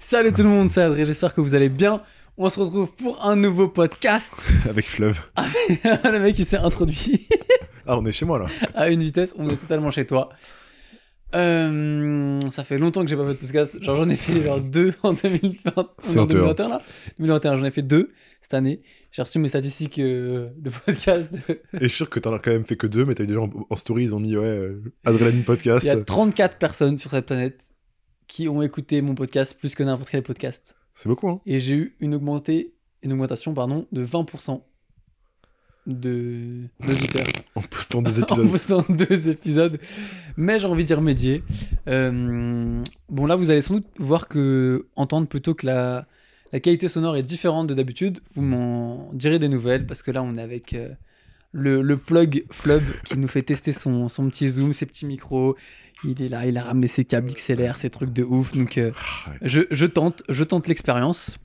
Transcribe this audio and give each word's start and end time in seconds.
Salut 0.00 0.32
tout 0.32 0.42
le 0.42 0.48
monde, 0.48 0.70
c'est 0.70 0.80
Adrien, 0.82 1.04
j'espère 1.04 1.34
que 1.34 1.40
vous 1.40 1.54
allez 1.54 1.68
bien. 1.68 2.02
On 2.36 2.48
se 2.48 2.58
retrouve 2.58 2.90
pour 2.96 3.24
un 3.24 3.36
nouveau 3.36 3.68
podcast. 3.68 4.32
Avec 4.68 4.88
Fleuve. 4.88 5.18
le 5.84 6.18
mec 6.18 6.38
il 6.38 6.44
s'est 6.46 6.56
introduit 6.56 7.28
Ah, 7.86 7.96
on 7.98 8.04
est 8.06 8.12
chez 8.12 8.24
moi 8.24 8.38
là. 8.38 8.46
à 8.74 8.88
une 8.88 9.02
vitesse, 9.02 9.34
on 9.36 9.48
est 9.50 9.56
totalement 9.56 9.90
chez 9.90 10.06
toi. 10.06 10.30
Euh, 11.34 12.40
ça 12.50 12.64
fait 12.64 12.78
longtemps 12.78 13.02
que 13.02 13.08
j'ai 13.08 13.16
pas 13.16 13.24
fait 13.26 13.34
de 13.34 13.38
podcast. 13.38 13.80
Genre 13.82 13.96
j'en 13.96 14.08
ai 14.08 14.16
fait 14.16 14.42
genre 14.42 14.60
deux 14.60 14.94
en 15.02 15.12
2020. 15.12 15.72
On 15.76 15.82
est 15.82 15.86
C'est 16.02 16.18
en 16.18 16.22
honteux, 16.22 16.38
hein. 16.38 16.54
2021 16.54 16.68
là 16.68 16.82
2021, 17.18 17.56
j'en 17.58 17.64
ai 17.64 17.70
fait 17.70 17.82
deux 17.82 18.10
cette 18.40 18.54
année. 18.54 18.80
J'ai 19.12 19.22
reçu 19.22 19.38
mes 19.38 19.48
statistiques 19.48 19.98
euh, 19.98 20.48
de 20.56 20.70
podcast. 20.70 21.30
Et 21.48 21.58
je 21.82 21.86
suis 21.88 21.96
sûr 21.98 22.10
que 22.10 22.18
t'en 22.18 22.34
as 22.34 22.38
quand 22.38 22.50
même 22.50 22.64
fait 22.64 22.76
que 22.76 22.86
deux, 22.86 23.04
mais 23.04 23.14
t'as 23.14 23.24
eu 23.24 23.28
des 23.28 23.34
gens 23.34 23.44
en, 23.44 23.66
en 23.68 23.76
story, 23.76 24.04
ils 24.04 24.14
ont 24.14 24.20
mis 24.20 24.36
ouais, 24.36 24.44
euh, 24.44 24.82
Podcast. 25.44 25.84
Il 25.84 25.88
y 25.88 25.90
a 25.90 26.02
34 26.02 26.56
personnes 26.58 26.98
sur 26.98 27.10
cette 27.10 27.26
planète 27.26 27.70
qui 28.30 28.48
ont 28.48 28.62
écouté 28.62 29.02
mon 29.02 29.16
podcast 29.16 29.56
plus 29.58 29.74
que 29.74 29.82
n'importe 29.82 30.08
quel 30.08 30.22
podcast. 30.22 30.76
C'est 30.94 31.08
beaucoup, 31.08 31.28
hein. 31.28 31.40
et 31.46 31.58
j'ai 31.58 31.74
eu 31.74 31.96
une, 31.98 32.14
augmentée, 32.14 32.72
une 33.02 33.12
augmentation 33.12 33.52
pardon, 33.54 33.86
de 33.90 34.06
20% 34.06 34.62
de 35.86 36.60
d'auditeurs 36.78 37.26
En 37.56 37.62
postant 37.62 37.98
en 38.04 38.04
épisodes. 38.04 38.50
postant 38.50 38.84
deux 38.88 39.28
épisodes. 39.28 39.80
Mais 40.36 40.60
j'ai 40.60 40.66
envie 40.68 40.84
d'y 40.84 40.94
remédier. 40.94 41.42
Euh, 41.88 42.80
bon, 43.08 43.26
là, 43.26 43.34
vous 43.34 43.50
allez 43.50 43.62
sans 43.62 43.74
doute 43.74 43.88
voir 43.98 44.28
que, 44.28 44.86
entendre 44.94 45.26
plutôt 45.26 45.54
que 45.54 45.66
la, 45.66 46.06
la 46.52 46.60
qualité 46.60 46.86
sonore 46.86 47.16
est 47.16 47.24
différente 47.24 47.66
de 47.66 47.74
d'habitude. 47.74 48.20
Vous 48.34 48.42
m'en 48.42 49.10
direz 49.12 49.40
des 49.40 49.48
nouvelles 49.48 49.86
parce 49.86 50.02
que 50.02 50.12
là, 50.12 50.22
on 50.22 50.36
est 50.36 50.42
avec 50.42 50.74
euh, 50.74 50.90
le, 51.50 51.82
le 51.82 51.96
plug 51.96 52.44
Flub 52.52 52.84
qui 53.04 53.18
nous 53.18 53.28
fait 53.28 53.42
tester 53.42 53.72
son, 53.72 54.08
son 54.08 54.28
petit 54.30 54.48
zoom, 54.50 54.72
ses 54.72 54.86
petits 54.86 55.06
micros. 55.06 55.56
Il 56.04 56.22
est 56.22 56.28
là, 56.28 56.46
il 56.46 56.56
a 56.56 56.62
ramené 56.62 56.88
ses 56.88 57.04
câbles 57.04 57.30
XLR, 57.30 57.76
ses 57.76 57.90
trucs 57.90 58.12
de 58.12 58.22
ouf. 58.22 58.52
Donc, 58.52 58.78
euh, 58.78 58.90
Ah, 59.26 59.32
je, 59.42 59.60
je 59.70 59.86
tente, 59.86 60.22
je 60.28 60.44
tente 60.44 60.66
l'expérience. 60.66 61.36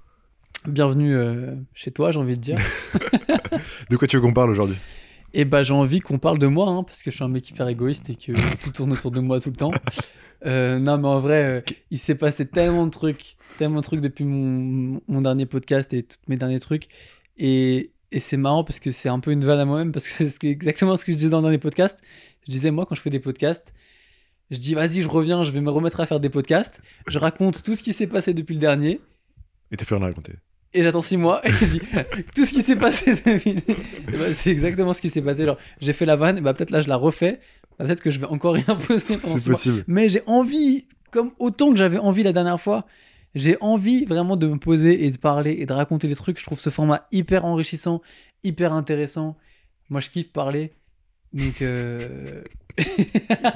Bienvenue 0.65 1.13
euh, 1.13 1.55
chez 1.73 1.91
toi, 1.91 2.11
j'ai 2.11 2.19
envie 2.19 2.37
de 2.37 2.41
dire. 2.41 2.57
De 3.89 3.97
quoi 3.97 4.07
tu 4.07 4.15
veux 4.15 4.21
qu'on 4.21 4.33
parle 4.33 4.49
aujourd'hui? 4.49 4.77
Et 5.33 5.43
bah 5.43 5.63
j'ai 5.63 5.73
envie 5.73 5.99
qu'on 5.99 6.17
parle 6.17 6.39
de 6.39 6.47
moi, 6.47 6.69
hein, 6.69 6.83
parce 6.83 7.03
que 7.03 7.11
je 7.11 7.15
suis 7.15 7.23
un 7.23 7.27
mec 7.27 7.49
hyper 7.49 7.67
égoïste 7.67 8.09
et 8.09 8.15
que 8.15 8.31
tout 8.63 8.71
tourne 8.71 8.93
autour 8.93 9.11
de 9.11 9.19
moi 9.19 9.39
tout 9.39 9.49
le 9.49 9.55
temps. 9.55 9.71
Euh, 10.45 10.77
non 10.77 10.99
mais 10.99 11.07
en 11.07 11.19
vrai, 11.19 11.43
euh, 11.43 11.61
il 11.89 11.97
s'est 11.97 12.13
passé 12.13 12.45
tellement 12.45 12.85
de 12.85 12.91
trucs, 12.91 13.35
tellement 13.57 13.77
de 13.77 13.83
trucs 13.83 14.01
depuis 14.01 14.25
mon, 14.25 15.01
mon 15.07 15.21
dernier 15.21 15.47
podcast 15.47 15.91
et 15.93 16.03
tous 16.03 16.17
mes 16.27 16.35
derniers 16.35 16.59
trucs. 16.59 16.87
Et, 17.37 17.89
et 18.11 18.19
c'est 18.19 18.37
marrant 18.37 18.63
parce 18.63 18.79
que 18.79 18.91
c'est 18.91 19.09
un 19.09 19.19
peu 19.19 19.31
une 19.31 19.43
vanne 19.43 19.59
à 19.59 19.65
moi-même, 19.65 19.91
parce 19.91 20.07
que 20.07 20.27
c'est 20.29 20.43
exactement 20.43 20.97
ce 20.97 21.05
que 21.05 21.13
je 21.13 21.17
disais 21.17 21.29
dans 21.31 21.39
le 21.39 21.43
dernier 21.43 21.57
podcast. 21.57 21.97
Je 22.45 22.51
disais, 22.51 22.69
moi 22.69 22.85
quand 22.85 22.93
je 22.93 23.01
fais 23.01 23.09
des 23.09 23.21
podcasts, 23.21 23.73
je 24.51 24.57
dis, 24.57 24.73
vas-y, 24.75 25.01
je 25.01 25.07
reviens, 25.07 25.43
je 25.43 25.51
vais 25.51 25.61
me 25.61 25.71
remettre 25.71 25.99
à 25.99 26.05
faire 26.05 26.19
des 26.19 26.29
podcasts. 26.29 26.81
Je 27.07 27.17
raconte 27.19 27.63
tout 27.63 27.75
ce 27.75 27.83
qui 27.83 27.93
s'est 27.93 28.07
passé 28.07 28.33
depuis 28.33 28.53
le 28.55 28.59
dernier. 28.61 29.01
Et 29.71 29.77
t'as 29.77 29.85
plus 29.85 29.95
rien 29.95 30.03
à 30.03 30.07
raconter. 30.07 30.33
Et 30.73 30.83
j'attends 30.83 31.01
six 31.01 31.17
mois 31.17 31.41
et 31.47 31.51
je 31.51 31.65
dis 31.65 31.81
tout 32.35 32.45
ce 32.45 32.51
qui 32.53 32.61
s'est 32.61 32.75
passé 32.75 33.13
depuis. 33.25 33.55
Bah, 34.11 34.33
c'est 34.33 34.51
exactement 34.51 34.93
ce 34.93 35.01
qui 35.01 35.09
s'est 35.09 35.21
passé. 35.21 35.45
Genre, 35.45 35.57
j'ai 35.79 35.93
fait 35.93 36.05
la 36.05 36.15
vanne, 36.15 36.37
et 36.37 36.41
bah, 36.41 36.53
peut-être 36.53 36.71
là 36.71 36.81
je 36.81 36.89
la 36.89 36.97
refais. 36.97 37.39
Bah, 37.79 37.85
peut-être 37.85 38.01
que 38.01 38.11
je 38.11 38.19
vais 38.19 38.25
encore 38.27 38.53
rien 38.55 38.75
poster 38.87 39.17
pendant 39.17 39.37
C'est 39.37 39.47
mois. 39.49 39.55
possible. 39.57 39.83
Mais 39.87 40.09
j'ai 40.09 40.21
envie, 40.27 40.85
comme 41.11 41.31
autant 41.39 41.71
que 41.71 41.77
j'avais 41.77 41.97
envie 41.97 42.23
la 42.23 42.33
dernière 42.33 42.59
fois, 42.59 42.85
j'ai 43.35 43.57
envie 43.61 44.05
vraiment 44.05 44.37
de 44.37 44.47
me 44.47 44.57
poser 44.57 45.05
et 45.05 45.11
de 45.11 45.17
parler 45.17 45.55
et 45.59 45.65
de 45.65 45.73
raconter 45.73 46.07
des 46.07 46.15
trucs. 46.15 46.39
Je 46.39 46.45
trouve 46.45 46.59
ce 46.59 46.69
format 46.69 47.07
hyper 47.11 47.45
enrichissant, 47.45 48.01
hyper 48.43 48.73
intéressant. 48.73 49.37
Moi 49.89 50.01
je 50.01 50.09
kiffe 50.09 50.31
parler. 50.31 50.73
Donc. 51.35 51.61
euh, 51.61 52.41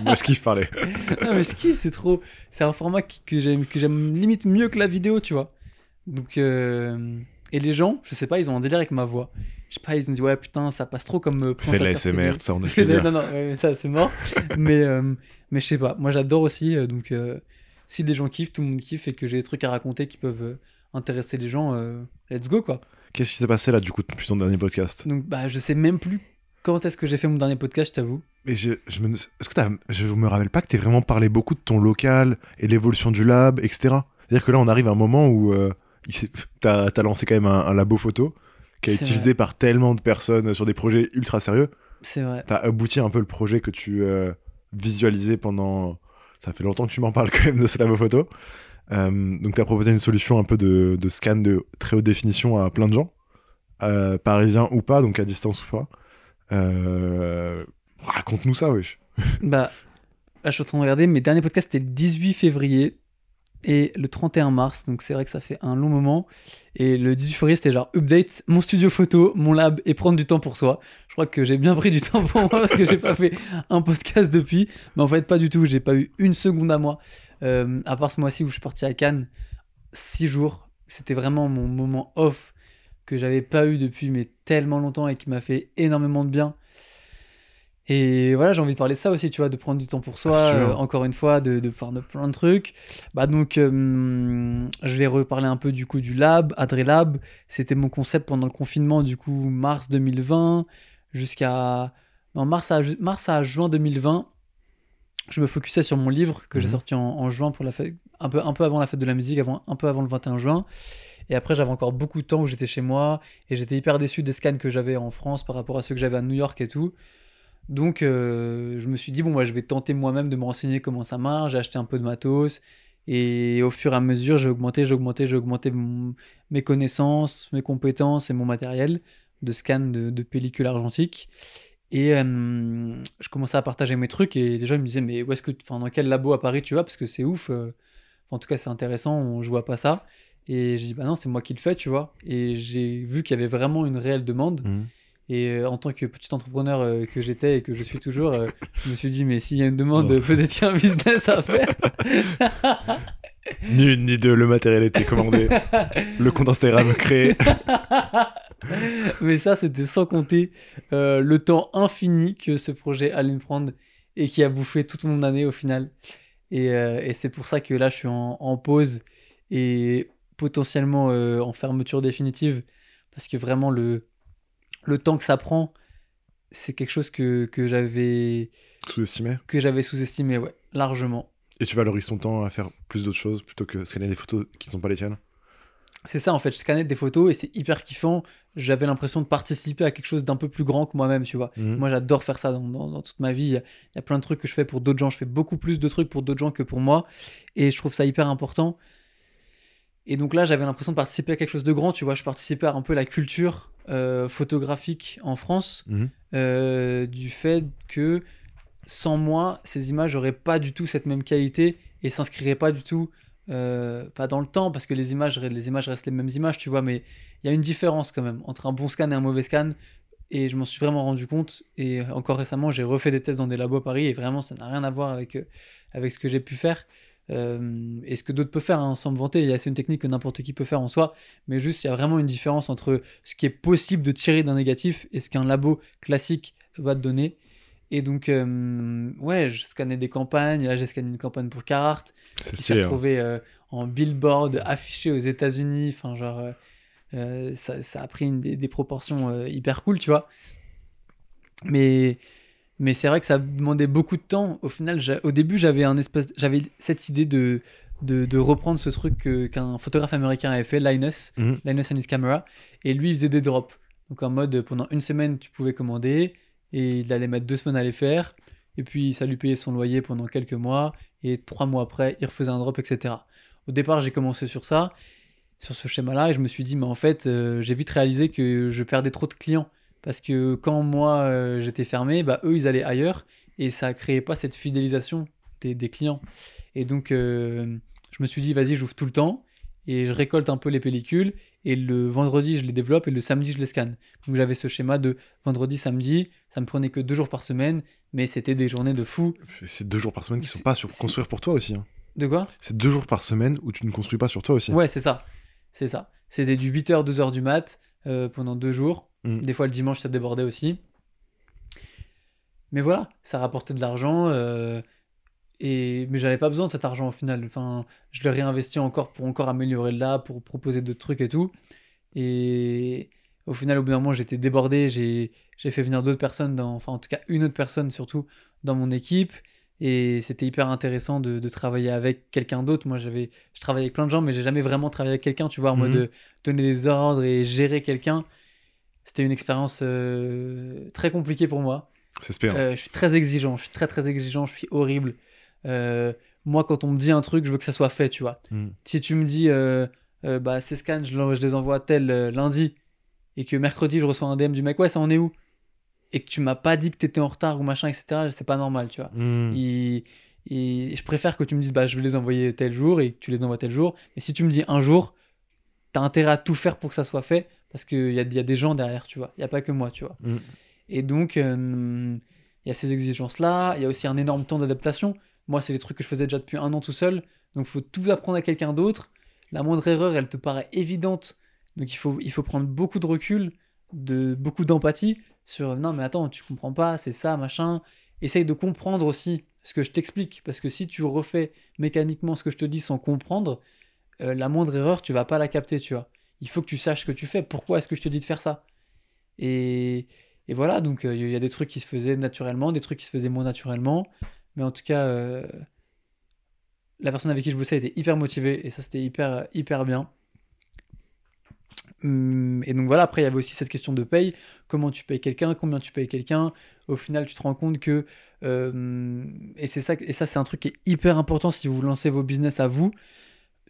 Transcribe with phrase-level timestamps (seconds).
[0.03, 0.67] Moi, je kiffe parler.
[1.21, 2.21] non mais je kiffe, c'est trop.
[2.51, 5.51] C'est un format que j'aime, que j'aime limite mieux que la vidéo, tu vois.
[6.07, 7.17] Donc euh,
[7.51, 9.31] et les gens, je sais pas, ils ont un délire avec ma voix.
[9.69, 11.43] Je sais pas, ils ont dit ouais putain, ça passe trop comme.
[11.43, 12.85] euh, Fais de la SMR, tout ça, on a fait.
[12.85, 14.09] Non non, ouais, ça c'est mort.
[14.57, 15.01] mais euh,
[15.51, 16.77] mais je sais pas, moi j'adore aussi.
[16.77, 17.39] euh, donc euh,
[17.87, 20.07] si les gens kiffent, tout le monde kiffe et que j'ai des trucs à raconter
[20.07, 20.59] qui peuvent euh,
[20.93, 22.79] intéresser les gens, euh, let's go quoi.
[23.11, 25.07] Qu'est-ce qui s'est passé là, du coup, depuis ton dernier podcast?
[25.07, 26.19] Donc bah je sais même plus
[26.63, 28.21] quand est-ce que j'ai fait mon dernier podcast, je t'avoue?
[28.45, 31.55] Mais je, je me, est-ce que je me rappelle pas que t'aies vraiment parlé beaucoup
[31.55, 33.95] de ton local et l'évolution du lab, etc.
[34.27, 35.71] C'est-à-dire que là, on arrive à un moment où euh,
[36.61, 38.33] t'as, t'as lancé quand même un, un labo photo
[38.81, 41.69] qui est C'est utilisé par tellement de personnes sur des projets ultra sérieux.
[42.01, 42.43] C'est vrai.
[42.47, 44.31] T'as abouti un peu le projet que tu euh,
[44.73, 45.99] visualisais pendant.
[46.39, 48.29] Ça fait longtemps que tu m'en parles quand même de ce labo photo.
[48.91, 52.63] Euh, donc, t'as proposé une solution un peu de, de scan de très haute définition
[52.63, 53.13] à plein de gens,
[53.83, 55.87] euh, parisiens ou pas, donc à distance ou pas.
[56.51, 57.63] Euh,
[58.01, 58.99] Raconte-nous ça, wesh.
[59.41, 59.71] Bah,
[60.43, 61.07] là, je suis en train de regarder.
[61.07, 62.97] Mes derniers podcasts, c'était le 18 février
[63.63, 64.85] et le 31 mars.
[64.85, 66.25] Donc, c'est vrai que ça fait un long moment.
[66.75, 70.25] Et le 18 février, c'était genre update mon studio photo, mon lab et prendre du
[70.25, 70.79] temps pour soi.
[71.09, 73.33] Je crois que j'ai bien pris du temps pour moi parce que j'ai pas fait
[73.69, 74.69] un podcast depuis.
[74.95, 75.65] Mais en fait, pas du tout.
[75.65, 76.99] J'ai pas eu une seconde à moi.
[77.43, 79.27] Euh, à part ce mois-ci où je suis parti à Cannes,
[79.91, 80.69] six jours.
[80.87, 82.53] C'était vraiment mon moment off
[83.09, 86.53] que j'avais pas eu depuis mais tellement longtemps et qui m'a fait énormément de bien.
[87.91, 89.99] Et voilà, j'ai envie de parler de ça aussi, tu vois, de prendre du temps
[89.99, 92.75] pour soi, Ah, euh, encore une fois, de, de faire de plein de trucs.
[93.15, 97.17] Bah donc, euh, je vais reparler un peu du coup du lab, Adrelab.
[97.47, 100.67] C'était mon concept pendant le confinement, du coup, mars 2020
[101.13, 101.91] jusqu'à...
[102.35, 104.27] Non, mars à, mars à juin 2020.
[105.31, 106.71] Je me focusais sur mon livre que j'ai Mhm.
[106.71, 109.05] sorti en, en juin pour la fête, un peu, un peu avant la fête de
[109.07, 110.63] la musique, avant, un peu avant le 21 juin.
[111.29, 113.19] Et après, j'avais encore beaucoup de temps où j'étais chez moi
[113.49, 116.01] et j'étais hyper déçu des scans que j'avais en France par rapport à ceux que
[116.01, 116.93] j'avais à New York et tout.
[117.69, 120.79] Donc, euh, je me suis dit, bon, bah, je vais tenter moi-même de me renseigner
[120.81, 121.51] comment ça marche.
[121.51, 122.61] J'ai acheté un peu de matos.
[123.07, 125.71] Et au fur et à mesure, j'ai augmenté, j'ai augmenté, j'ai augmenté
[126.51, 129.01] mes connaissances, mes compétences et mon matériel
[129.41, 131.29] de scan de, de pellicule argentique.
[131.91, 135.31] Et euh, je commençais à partager mes trucs et les gens me disaient, mais où
[135.31, 136.83] est-ce que, enfin, dans quel labo à Paris tu vas?
[136.83, 137.49] Parce que c'est ouf.
[137.49, 137.73] euh,
[138.31, 140.05] en tout cas, c'est intéressant, on, je vois pas ça.
[140.51, 142.15] Et j'ai dit, bah non, c'est moi qui le fais, tu vois.
[142.25, 144.61] Et j'ai vu qu'il y avait vraiment une réelle demande.
[145.31, 148.33] Et euh, en tant que petit entrepreneur euh, que j'étais et que je suis toujours,
[148.33, 148.47] euh,
[148.83, 150.19] je me suis dit, mais s'il y a une demande, Oh.
[150.25, 151.69] peut-être qu'il y a un business à faire.
[153.69, 155.47] Ni une ni deux, le matériel était commandé,
[156.19, 157.35] le compte Instagram créé.
[159.21, 160.51] mais ça, c'était sans compter
[160.91, 163.71] le temps infini que ce projet allait me prendre
[164.15, 165.89] et qui a bouffé toute mon année au final.
[166.51, 169.01] Et, et c'est pour ça que là, je suis en, en pause
[169.51, 170.09] et
[170.39, 172.63] potentiellement euh, en fermeture définitive.
[173.11, 174.07] Parce que vraiment, le,
[174.85, 175.73] le temps que ça prend,
[176.51, 178.49] c'est quelque chose que, que j'avais
[178.87, 179.37] Sous-estimé.
[179.47, 181.29] que j'avais sous-estimé, ouais, largement.
[181.59, 184.45] Et tu valorises ton temps à faire plus d'autres choses plutôt que scanner des photos
[184.59, 185.17] qui ne sont pas les tiennes?
[186.05, 186.53] C'est ça, en fait.
[186.53, 188.23] Je scannais des photos et c'est hyper kiffant.
[188.55, 191.51] J'avais l'impression de participer à quelque chose d'un peu plus grand que moi-même, tu vois.
[191.57, 191.75] Mhm.
[191.75, 193.43] Moi, j'adore faire ça dans, dans- dans toute ma vie.
[193.47, 195.09] Il y, a, il y a plein de trucs que je fais pour d'autres gens.
[195.09, 197.05] Je fais beaucoup plus de trucs pour d'autres gens que pour moi.
[197.57, 198.77] Et je trouve ça hyper important.
[200.05, 202.15] Et donc là, j'avais l'impression de participer à quelque chose de grand, tu vois.
[202.15, 205.83] Je participais à un peu la culture euh, photographique en France.
[205.87, 206.09] Mhm.
[206.35, 208.21] euh, du fait que
[208.85, 212.83] sans moi, ces images n'auraient pas du tout cette même qualité et s'inscriraient pas du
[212.83, 213.09] tout,
[213.49, 216.57] euh, pas dans le temps, parce que les images, les images restent les mêmes images,
[216.57, 217.03] tu vois, mais
[217.43, 219.71] il y a une différence quand même entre un bon scan et un mauvais scan.
[220.31, 221.63] Et je m'en suis vraiment rendu compte.
[221.77, 224.53] Et encore récemment, j'ai refait des tests dans des labos à Paris et vraiment, ça
[224.53, 225.35] n'a rien à voir avec,
[225.93, 226.85] avec ce que j'ai pu faire.
[227.29, 230.07] Euh, et ce que d'autres peuvent faire, hein, sans me vanter, c'est une technique que
[230.07, 231.13] n'importe qui peut faire en soi,
[231.47, 234.43] mais juste il y a vraiment une différence entre ce qui est possible de tirer
[234.43, 237.37] d'un négatif et ce qu'un labo classique va te donner.
[237.91, 240.67] Et donc, euh, ouais, je scannais des campagnes.
[240.67, 242.77] Là, j'ai scanné une campagne pour Carhartt qui s'est hein.
[242.77, 243.39] retrouvé euh,
[243.71, 245.89] en billboard affiché aux États-Unis.
[245.89, 246.51] Enfin, genre, euh,
[247.15, 250.27] euh, ça, ça a pris une, des, des proportions hyper cool, tu vois.
[251.63, 252.19] Mais,
[252.79, 254.59] mais c'est vrai que ça demandait beaucoup de temps.
[254.61, 257.61] Au final, au début, j'avais un espèce, j'avais cette idée de,
[258.01, 261.59] de, de reprendre ce truc qu'un photographe américain avait fait, Linus, Mhm.
[261.65, 262.45] Linus and his camera,
[262.83, 263.75] et lui, il faisait des drops.
[264.09, 266.33] Donc en mode, pendant une semaine, tu pouvais commander,
[266.73, 268.35] et il allait mettre deux semaines à les faire,
[268.77, 270.93] et puis ça lui payait son loyer pendant quelques mois,
[271.23, 273.15] et trois mois après, il refaisait un drop, etc.
[273.67, 274.93] Au départ, j'ai commencé sur ça,
[275.59, 278.29] sur ce schéma-là, et je me suis dit, mais en fait, euh, j'ai vite réalisé
[278.29, 279.67] que je perdais trop de clients.
[280.01, 283.25] Parce que quand moi, euh, j'étais fermé, bah, eux, ils allaient ailleurs,
[283.57, 285.25] et ça créait pas cette fidélisation
[285.61, 286.21] des, des clients.
[286.75, 287.77] Et donc, euh,
[288.11, 289.43] je me suis dit, vas-y, j'ouvre tout le temps,
[289.87, 291.33] et je récolte un peu les pellicules,
[291.65, 293.97] et le vendredi, je les développe, et le samedi, je les scanne.
[294.25, 297.81] Donc, j'avais ce schéma de vendredi, samedi, ça me prenait que deux jours par semaine,
[298.13, 299.33] mais c'était des journées de fou.
[299.67, 301.75] C'est deux jours par semaine qui sont pas sur construire pour toi aussi.
[301.75, 301.85] hein.
[302.15, 302.47] De quoi?
[302.59, 304.71] C'est deux jours par semaine où tu ne construis pas sur toi aussi.
[304.71, 305.25] Ouais, c'est ça.
[305.73, 306.09] C'est ça.
[306.29, 309.08] C'était du 8h, 2h du mat euh, pendant deux jours.
[309.23, 309.39] Mm.
[309.41, 310.79] Des fois, le dimanche, ça débordait aussi.
[312.71, 314.29] Mais voilà, ça rapportait de l'argent.
[314.29, 314.81] euh,
[315.59, 316.07] et...
[316.09, 317.43] Mais j'avais pas besoin de cet argent au final.
[317.45, 321.51] Enfin, je le réinvestis encore pour encore améliorer là, pour proposer d'autres trucs et tout.
[322.15, 323.09] Et
[323.45, 324.89] au final, au bout d'un moment, j'étais débordé.
[324.89, 325.31] J'ai
[325.71, 326.75] fait venir d'autres personnes, dans...
[326.75, 328.25] enfin, en tout cas, une autre personne surtout
[328.63, 329.33] dans mon équipe.
[329.81, 332.87] Et c'était hyper intéressant de, de travailler avec quelqu'un d'autre.
[332.87, 335.47] Moi, j'avais, je travaillais avec plein de gens, mais j'ai jamais vraiment travaillé avec quelqu'un,
[335.47, 335.95] tu vois, en mode Mhm.
[335.95, 336.11] de
[336.43, 338.25] donner des ordres et gérer quelqu'un.
[339.09, 341.89] C'était une expérience euh, très compliquée pour moi.
[342.21, 342.61] C'est spécial.
[342.61, 345.15] Euh, je suis très exigeant, je suis très très exigeant, je suis horrible.
[345.65, 346.13] Euh,
[346.45, 348.39] moi, quand on me dit un truc, je veux que ça soit fait, tu vois.
[348.51, 348.67] Mm.
[348.83, 349.87] Si tu me dis, euh,
[350.23, 352.75] bah, ces scans, je, les envoie tel lundi,
[353.35, 355.31] et que mercredi, je reçois un DM du mec, ouais, ça en est où?
[356.11, 358.57] Et que tu m'as pas dit que t'étais en retard ou machin, etc., c'est pas
[358.57, 359.09] normal, tu vois.
[359.15, 359.55] Mm.
[359.55, 360.03] Il-
[360.51, 363.13] et je préfère que tu me dises, bah, je vais les envoyer tel jour et
[363.13, 363.95] que tu les envoies tel jour.
[364.15, 365.15] Mais si tu me dis un jour,
[365.93, 368.39] t'as intérêt à tout faire pour que ça soit fait parce qu'il y a, y
[368.39, 369.33] a des gens derrière, tu vois.
[369.37, 370.17] Il n'y a pas que moi, tu vois.
[370.23, 370.37] Mm.
[370.89, 372.17] Et donc, euh,
[372.65, 373.75] il y a ces exigences-là.
[373.77, 375.15] Il y a aussi un énorme temps d'adaptation.
[375.47, 377.23] Moi, c'est des trucs que je faisais déjà depuis un an tout seul.
[377.55, 379.11] Donc, il faut tout apprendre à quelqu'un d'autre.
[379.51, 381.37] La moindre erreur, elle te paraît évidente.
[381.77, 383.53] Donc, il faut, il faut prendre beaucoup de recul,
[383.93, 387.81] de, beaucoup d'empathie sur non, mais attends, tu comprends pas, c'est ça, machin.
[388.21, 390.41] Essaye de comprendre aussi ce que je t'explique.
[390.43, 393.59] Parce que si tu refais mécaniquement ce que je te dis sans comprendre,
[394.21, 396.09] euh, la moindre erreur, tu vas pas la capter, tu vois.
[396.41, 397.43] Il faut que tu saches ce que tu fais.
[397.43, 398.65] Pourquoi est-ce que je te dis de faire ça?
[399.37, 400.07] Et,
[400.47, 402.99] et voilà, donc euh, il y a des trucs qui se faisaient naturellement, des trucs
[402.99, 404.07] qui se faisaient moins naturellement.
[404.55, 405.47] Mais en tout cas, euh,
[406.99, 410.09] la personne avec qui je bossais était hyper motivée et ça, c'était hyper, hyper bien.
[412.03, 414.33] Hum, Et donc voilà, après, il y avait aussi cette question de paye.
[414.67, 416.53] Comment tu payes quelqu'un, combien tu payes quelqu'un?
[416.87, 418.05] Au final, tu te rends compte que.
[418.43, 419.23] euh,
[419.57, 422.09] et, c'est ça, et ça, c'est un truc qui est hyper important si vous lancez
[422.09, 422.91] vos business à vous.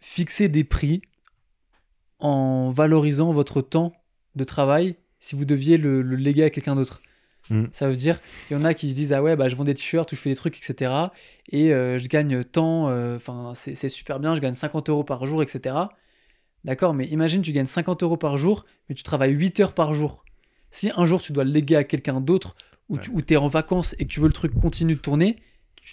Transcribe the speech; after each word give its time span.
Fixez 0.00 0.48
des 0.48 0.64
prix 0.64 1.02
en 2.20 2.70
valorisant 2.70 3.32
votre 3.32 3.60
temps 3.60 3.92
de 4.36 4.44
travail 4.44 4.96
si 5.18 5.36
vous 5.36 5.44
deviez 5.44 5.76
le, 5.76 6.02
le 6.02 6.16
léguer 6.16 6.44
à 6.44 6.50
quelqu'un 6.50 6.74
d'autre. 6.76 7.02
Mm. 7.50 7.64
Ça 7.72 7.88
veut 7.88 7.96
dire, 7.96 8.20
il 8.50 8.54
y 8.54 8.56
en 8.56 8.64
a 8.64 8.74
qui 8.74 8.88
se 8.90 8.94
disent 8.94 9.12
Ah 9.12 9.22
ouais, 9.22 9.36
bah, 9.36 9.48
je 9.48 9.56
vends 9.56 9.64
des 9.64 9.74
t-shirts 9.74 10.10
ou 10.12 10.16
je 10.16 10.20
fais 10.20 10.30
des 10.30 10.36
trucs, 10.36 10.56
etc. 10.56 10.92
Et 11.50 11.72
euh, 11.72 11.98
je 11.98 12.08
gagne 12.08 12.44
tant, 12.44 12.88
euh, 12.88 13.16
enfin, 13.16 13.52
c'est 13.54 13.74
c'est 13.74 13.88
super 13.88 14.20
bien, 14.20 14.34
je 14.34 14.40
gagne 14.40 14.54
50 14.54 14.88
euros 14.88 15.04
par 15.04 15.26
jour, 15.26 15.42
etc. 15.42 15.76
D'accord, 16.64 16.94
mais 16.94 17.06
imagine, 17.06 17.42
tu 17.42 17.52
gagnes 17.52 17.66
50 17.66 18.02
euros 18.02 18.16
par 18.16 18.38
jour, 18.38 18.64
mais 18.88 18.94
tu 18.94 19.02
travailles 19.02 19.32
8 19.32 19.60
heures 19.60 19.74
par 19.74 19.92
jour. 19.94 20.24
Si 20.70 20.90
un 20.94 21.06
jour 21.06 21.20
tu 21.20 21.32
dois 21.32 21.44
le 21.44 21.50
léguer 21.50 21.76
à 21.76 21.84
quelqu'un 21.84 22.20
d'autre, 22.20 22.54
ou 22.88 22.96
Ouais. 22.96 23.22
tu 23.26 23.34
es 23.34 23.36
en 23.36 23.46
vacances 23.46 23.94
et 23.98 24.04
que 24.04 24.10
tu 24.12 24.20
veux 24.20 24.26
le 24.26 24.32
truc 24.32 24.52
continue 24.54 24.94
de 24.94 25.00
tourner, 25.00 25.36